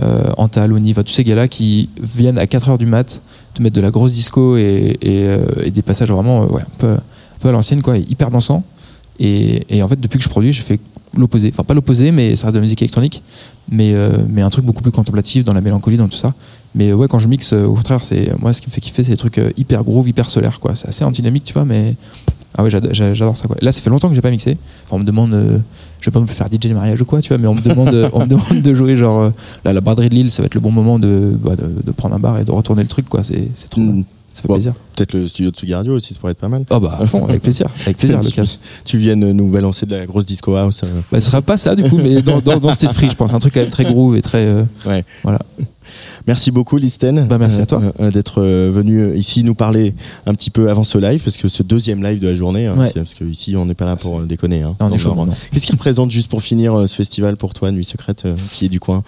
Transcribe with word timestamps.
euh, 0.02 0.24
Antal, 0.38 0.74
Oni, 0.74 0.90
enfin, 0.91 1.03
tous 1.03 1.14
ces 1.14 1.24
gars-là 1.24 1.48
qui 1.48 1.90
viennent 2.02 2.40
à 2.40 2.45
4h 2.45 2.80
du 2.80 2.88
mat 2.88 3.22
te 3.53 3.61
mettre 3.61 3.76
de 3.76 3.82
la 3.82 3.91
grosse 3.91 4.14
disco 4.14 4.57
et, 4.57 4.98
et, 5.02 5.28
euh, 5.28 5.45
et 5.64 5.70
des 5.70 5.84
passages 5.84 6.10
vraiment 6.10 6.41
euh, 6.44 6.48
ouais, 6.48 6.61
un, 6.64 6.78
peu, 6.80 6.98
peu 7.44 7.49
à 7.49 7.52
l'ancienne, 7.52 7.82
quoi, 7.82 7.98
hyper 7.98 8.32
dansant. 8.32 8.64
Et, 9.20 9.64
et 9.70 9.84
en 9.84 9.88
fait, 9.88 9.99
depuis 9.99 10.18
que 10.18 10.24
je 10.24 10.30
produis, 10.30 10.52
je 10.52 10.64
fais 10.64 10.80
l'opposé. 11.15 11.49
Enfin, 11.53 11.64
pas 11.64 11.74
l'opposé, 11.76 12.11
mais 12.11 12.36
ça 12.36 12.48
reste 12.48 12.56
de 12.56 12.60
la 12.60 12.64
musique 12.64 12.82
électronique, 12.82 13.22
mais, 13.70 13.94
euh, 13.94 14.18
mais 14.28 14.41
un 14.41 14.49
truc 14.49 14.65
beaucoup 14.65 14.82
plus 14.82 14.91
contemplatif, 14.91 15.44
dans 15.44 15.53
la 15.53 15.61
mélancolie, 15.61 15.98
dans 15.98 16.07
tout 16.10 16.18
ça. 16.18 16.34
Mais 16.74 16.91
ouais, 16.94 17.07
quand 17.07 17.20
je 17.20 17.28
mixe, 17.28 17.53
euh, 17.53 17.65
au 17.65 17.74
contraire, 17.76 18.03
c'est 18.03 18.32
moi 18.41 18.52
ce 18.53 18.61
qui 18.61 18.68
me 18.70 18.72
fait 18.74 18.82
kiffer, 18.82 19.03
c'est 19.03 19.11
des 19.11 19.18
trucs 19.18 19.38
euh, 19.38 19.52
hyper 19.57 19.84
groove, 19.84 20.10
hyper 20.10 20.30
solaire, 20.30 20.60
quoi. 20.60 20.74
C'est 20.74 20.88
assez 20.88 21.03
anti-dynamique, 21.03 21.44
tu 21.44 21.53
vois, 21.53 21.65
mais 21.65 21.95
ah 22.57 22.64
ouais, 22.64 22.70
j'ado- 22.72 22.90
j'a- 22.91 23.14
j'adore 23.14 23.38
ça, 23.38 23.45
quoi. 23.48 23.56
Là, 23.61 23.72
ça 23.72 23.82
fait 23.82 23.90
longtemps 23.91 24.10
que 24.10 24.15
j'ai 24.15 24.22
pas 24.22 24.32
mixé. 24.32 24.57
Enfin, 24.86 24.95
on 24.95 24.99
me 24.99 25.03
demande, 25.06 25.34
euh, 25.36 25.60
je 26.02 26.06
vais 26.10 26.11
pas 26.11 26.22
plus 26.22 26.34
faire 26.34 26.48
DJ 26.52 26.70
de 26.70 26.74
mariage 26.74 26.99
ou 27.02 27.06
quoi, 27.06 27.22
tu 27.22 27.28
vois, 27.30 27.38
mais 27.38 27.48
on 27.48 27.53
me 27.56 27.61
demande, 27.61 28.10
on 28.14 28.22
me 28.22 28.26
demande 28.28 28.61
de 28.64 28.74
jouer 28.74 28.95
genre 28.95 29.22
euh, 29.22 29.30
là, 29.65 29.74
la 29.74 29.82
braderie 29.82 30.10
de 30.10 30.15
Lille, 30.15 30.32
ça 30.32 30.41
va 30.41 30.48
être 30.48 30.56
le 30.56 30.61
bon 30.61 30.72
moment 30.72 30.98
de, 30.98 31.38
bah, 31.40 31.56
de, 31.56 31.82
de 31.84 31.91
prendre 31.91 32.15
un 32.15 32.20
bar 32.20 32.40
et 32.40 32.45
de 32.45 32.52
retourner 32.52 32.82
le 32.82 32.88
truc, 32.90 33.07
quoi. 33.07 33.24
C'est 33.24 33.49
c'est 33.53 33.70
trop, 33.70 33.82
bien. 33.82 34.03
Ça 34.34 34.41
fait 34.41 34.47
Bon, 34.47 34.55
plaisir. 34.55 34.73
Peut-être 34.95 35.14
le 35.14 35.27
studio 35.27 35.51
de 35.51 35.55
Tsugi 35.55 35.73
Radio 35.76 35.93
aussi, 35.95 36.14
ça 36.14 36.19
pourrait 36.19 36.31
être 36.34 36.39
pas 36.39 36.47
mal. 36.49 36.65
Oh 36.72 36.80
bah, 36.80 36.97
à 36.99 37.05
fond, 37.07 37.26
avec 37.27 37.41
plaisir, 37.43 37.68
avec 37.85 37.97
plaisir, 37.97 38.19
tu, 38.22 38.27
Lucas. 38.27 38.57
tu 38.84 38.97
viennes 38.97 39.31
nous 39.31 39.49
balancer 39.49 39.85
de 39.85 39.95
la 39.95 40.05
grosse 40.05 40.26
disco 40.26 40.55
house. 40.55 40.81
euh, 40.84 41.01
Bah, 41.11 41.22
ce 41.22 41.27
sera 41.27 41.41
pas 41.41 41.57
ça 41.57 41.76
du 41.76 41.84
coup, 41.84 41.97
mais 41.97 42.22
dans, 42.22 42.39
dans, 42.41 42.57
dans 42.57 42.73
cet 42.73 42.84
esprit, 42.89 43.10
je 43.10 43.15
pense, 43.15 43.34
un 43.34 43.39
truc 43.39 43.53
quand 43.53 43.60
même 43.61 43.69
très 43.69 43.84
groove 43.85 44.15
et 44.18 44.22
très. 44.22 44.45
euh, 44.47 44.64
Ouais. 44.85 45.03
Voilà. 45.23 45.39
Merci 46.27 46.51
beaucoup, 46.51 46.77
Listen, 46.77 47.27
Bah, 47.27 47.38
merci 47.38 47.60
à 47.60 47.65
toi. 47.65 47.81
euh, 47.81 47.91
euh, 47.99 48.11
d'être 48.11 48.41
euh, 48.41 48.72
venu 48.73 49.15
ici 49.15 49.43
nous 49.43 49.53
parler 49.55 49.93
un 50.26 50.34
petit 50.34 50.49
peu 50.49 50.69
avant 50.69 50.84
ce 50.84 50.97
live, 50.97 51.22
parce 51.23 51.38
que 51.38 51.47
ce 51.47 51.61
deuxième 51.61 52.03
live 52.03 52.19
de 52.19 52.27
la 52.30 52.35
journée, 52.35 52.65
hein, 52.68 52.76
Ouais. 52.77 52.91
parce 52.95 53.14
que 53.14 53.23
ici 53.26 53.55
on 53.57 53.65
n'est 53.65 53.73
pas 53.76 53.85
là 53.85 53.95
pour 53.95 54.19
euh, 54.22 54.26
déconner. 54.26 54.61
Hein. 54.64 54.76
Qu'est-ce 55.51 55.65
qui 55.68 55.72
représente 55.73 56.10
juste 56.11 56.30
pour 56.30 56.41
finir 56.41 56.73
euh, 56.77 56.85
ce 56.88 56.95
festival 56.95 57.35
pour 57.35 57.53
toi, 57.53 57.72
Nuit 57.72 57.84
Secrète, 57.84 58.23
euh, 58.26 58.35
qui 58.53 58.65
est 58.65 58.69
du 58.69 58.80
coin? 58.80 59.03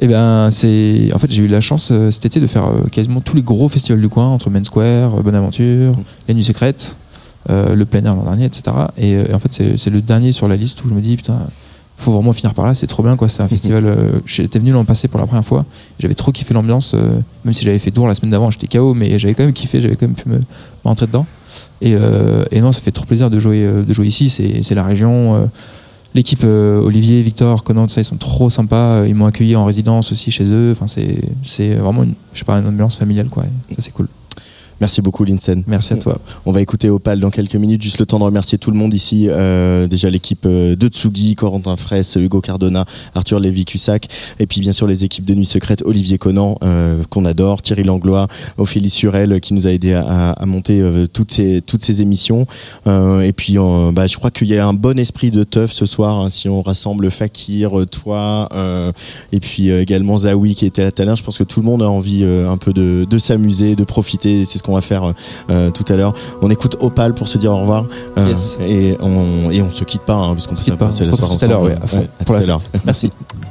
Eh 0.00 0.06
ben, 0.06 0.48
c'est. 0.50 1.10
En 1.12 1.18
fait, 1.18 1.30
j'ai 1.30 1.42
eu 1.42 1.48
la 1.48 1.60
chance 1.60 1.90
euh, 1.90 2.10
cet 2.10 2.24
été 2.26 2.38
de 2.40 2.46
faire 2.46 2.66
euh, 2.66 2.86
quasiment 2.90 3.20
tous 3.20 3.34
les 3.34 3.42
gros 3.42 3.68
festivals 3.68 4.00
du 4.00 4.08
coin, 4.08 4.28
entre 4.28 4.48
Main 4.48 4.62
Square, 4.62 5.16
euh, 5.18 5.22
Bonaventure, 5.22 5.92
Les 6.28 6.34
Nuits 6.34 6.44
Secrètes, 6.44 6.96
euh, 7.50 7.74
le 7.74 7.84
plein 7.84 8.04
air 8.04 8.14
l'an 8.14 8.22
dernier, 8.24 8.44
etc. 8.44 8.62
Et, 8.96 9.14
euh, 9.16 9.24
et 9.28 9.34
en 9.34 9.40
fait, 9.40 9.52
c'est 9.52 9.76
c'est 9.76 9.90
le 9.90 10.00
dernier 10.00 10.30
sur 10.30 10.46
la 10.46 10.54
liste 10.56 10.84
où 10.84 10.88
je 10.88 10.94
me 10.94 11.00
dis, 11.00 11.16
putain, 11.16 11.40
faut 11.96 12.12
vraiment 12.12 12.32
finir 12.32 12.54
par 12.54 12.64
là, 12.64 12.74
c'est 12.74 12.86
trop 12.86 13.02
bien, 13.02 13.16
quoi. 13.16 13.28
C'est 13.28 13.42
un 13.42 13.48
festival. 13.48 13.86
euh, 13.86 14.20
J'étais 14.24 14.60
venu 14.60 14.70
l'an 14.70 14.84
passé 14.84 15.08
pour 15.08 15.18
la 15.18 15.26
première 15.26 15.44
fois, 15.44 15.64
j'avais 15.98 16.14
trop 16.14 16.30
kiffé 16.30 16.54
l'ambiance, 16.54 16.92
euh, 16.94 17.18
même 17.44 17.52
si 17.52 17.64
j'avais 17.64 17.80
fait 17.80 17.90
tour 17.90 18.06
la 18.06 18.14
semaine 18.14 18.30
d'avant, 18.30 18.52
j'étais 18.52 18.68
KO, 18.68 18.94
mais 18.94 19.18
j'avais 19.18 19.34
quand 19.34 19.42
même 19.42 19.52
kiffé, 19.52 19.80
j'avais 19.80 19.96
quand 19.96 20.06
même 20.06 20.14
pu 20.14 20.28
me, 20.28 20.36
me 20.36 20.42
rentrer 20.84 21.06
dedans. 21.08 21.26
Et, 21.80 21.96
euh, 21.96 22.44
et 22.52 22.60
non, 22.60 22.70
ça 22.70 22.80
fait 22.80 22.92
trop 22.92 23.04
plaisir 23.04 23.30
de 23.30 23.40
jouer, 23.40 23.64
euh, 23.64 23.82
de 23.82 23.92
jouer 23.92 24.06
ici, 24.06 24.30
c'est 24.30 24.62
c'est 24.62 24.76
la 24.76 24.84
région. 24.84 25.50
L'équipe 26.18 26.42
euh, 26.42 26.80
Olivier, 26.80 27.22
Victor, 27.22 27.62
Conan, 27.62 27.86
ça, 27.86 28.00
ils 28.00 28.04
sont 28.04 28.16
trop 28.16 28.50
sympas. 28.50 29.06
Ils 29.06 29.14
m'ont 29.14 29.26
accueilli 29.26 29.54
en 29.54 29.64
résidence 29.64 30.10
aussi 30.10 30.32
chez 30.32 30.42
eux. 30.46 30.72
Enfin, 30.72 30.88
c'est 30.88 31.74
vraiment 31.74 32.02
une, 32.02 32.14
je 32.32 32.42
pas, 32.42 32.58
une 32.58 32.66
ambiance 32.66 32.96
familiale, 32.96 33.28
quoi. 33.28 33.44
C'est 33.78 33.92
cool. 33.92 34.08
Merci 34.80 35.02
beaucoup, 35.02 35.24
Linsen. 35.24 35.64
Merci 35.66 35.92
à 35.94 35.96
toi. 35.96 36.18
On 36.46 36.52
va 36.52 36.60
écouter 36.60 36.88
Opal 36.88 37.18
dans 37.18 37.30
quelques 37.30 37.56
minutes. 37.56 37.82
Juste 37.82 37.98
le 37.98 38.06
temps 38.06 38.20
de 38.20 38.24
remercier 38.24 38.58
tout 38.58 38.70
le 38.70 38.76
monde 38.76 38.94
ici. 38.94 39.26
Euh, 39.28 39.88
déjà 39.88 40.08
l'équipe 40.08 40.46
euh, 40.46 40.76
de 40.76 40.86
Tsugi, 40.86 41.34
Corentin 41.34 41.74
Fraisse, 41.74 42.14
Hugo 42.14 42.40
Cardona, 42.40 42.84
Arthur 43.16 43.40
Lévy-Cussac. 43.40 44.06
Et 44.38 44.46
puis 44.46 44.60
bien 44.60 44.72
sûr 44.72 44.86
les 44.86 45.02
équipes 45.02 45.24
de 45.24 45.34
Nuit 45.34 45.46
Secrète, 45.46 45.82
Olivier 45.84 46.16
Conan, 46.18 46.56
euh, 46.62 47.02
qu'on 47.10 47.24
adore, 47.24 47.60
Thierry 47.60 47.82
Langlois, 47.82 48.28
Ophélie 48.56 48.88
Surel, 48.90 49.32
euh, 49.32 49.38
qui 49.40 49.52
nous 49.52 49.66
a 49.66 49.72
aidé 49.72 49.94
à, 49.94 50.30
à- 50.30 50.46
monter 50.46 50.80
euh, 50.80 51.06
toutes, 51.12 51.32
ces, 51.32 51.60
toutes 51.60 51.82
ces 51.82 52.00
émissions. 52.00 52.46
Euh, 52.86 53.20
et 53.22 53.32
puis 53.32 53.56
bah, 53.92 54.06
je 54.06 54.16
crois 54.16 54.30
qu'il 54.30 54.46
y 54.46 54.56
a 54.56 54.64
un 54.66 54.74
bon 54.74 54.96
esprit 54.98 55.32
de 55.32 55.42
teuf 55.42 55.72
ce 55.72 55.86
soir. 55.86 56.14
hein, 56.20 56.30
si 56.30 56.48
on 56.48 56.62
rassemble 56.62 57.10
Fakir, 57.10 57.72
toi, 57.90 58.48
euh, 58.54 58.92
et 59.32 59.40
puis 59.40 59.70
également 59.70 60.18
Zawi 60.18 60.54
qui 60.54 60.66
était 60.66 60.84
à 60.84 60.92
tout 60.92 61.02
à 61.02 61.04
l'heure. 61.04 61.16
Je 61.16 61.24
pense 61.24 61.36
que 61.36 61.44
tout 61.44 61.60
le 61.60 61.66
monde 61.66 61.82
a 61.82 61.90
envie 61.90 62.20
euh, 62.22 62.48
un 62.48 62.56
peu 62.56 62.72
de, 62.72 63.04
de 63.10 63.18
s'amuser, 63.18 63.74
de 63.74 63.84
profiter. 63.84 64.44
C'est 64.44 64.58
ce 64.58 64.62
qu'on 64.68 64.74
va 64.74 64.80
faire 64.82 65.12
euh, 65.50 65.70
tout 65.70 65.84
à 65.88 65.96
l'heure. 65.96 66.12
On 66.42 66.50
écoute 66.50 66.76
Opal 66.80 67.14
pour 67.14 67.26
se 67.26 67.38
dire 67.38 67.52
au 67.52 67.60
revoir. 67.60 67.86
Euh, 68.18 68.28
Yes. 68.28 68.58
et, 68.60 68.96
on, 69.00 69.50
et 69.50 69.62
on 69.62 69.70
se 69.70 69.84
quitte 69.84 70.02
pas, 70.02 70.14
hein, 70.14 70.32
puisqu'on 70.34 70.54
peut 70.54 70.60
quitte 70.62 70.76
pas. 70.76 70.86
passer 70.86 71.04
On 71.04 71.06
la 71.06 71.12
se 71.12 71.16
soirée 71.18 71.32
retrouve 71.34 71.38
tout 71.38 71.44
à 71.44 71.48
l'heure, 71.48 71.60
ensemble. 71.62 71.74
ouais, 71.78 71.82
à 71.82 71.86
fond, 71.86 71.98
Ouais, 71.98 72.04
à 72.20 72.24
pour 72.24 72.26
tout 72.26 72.32
la 72.34 72.38
à 72.40 72.46
l'heure. 72.46 72.60
Merci. 72.84 73.12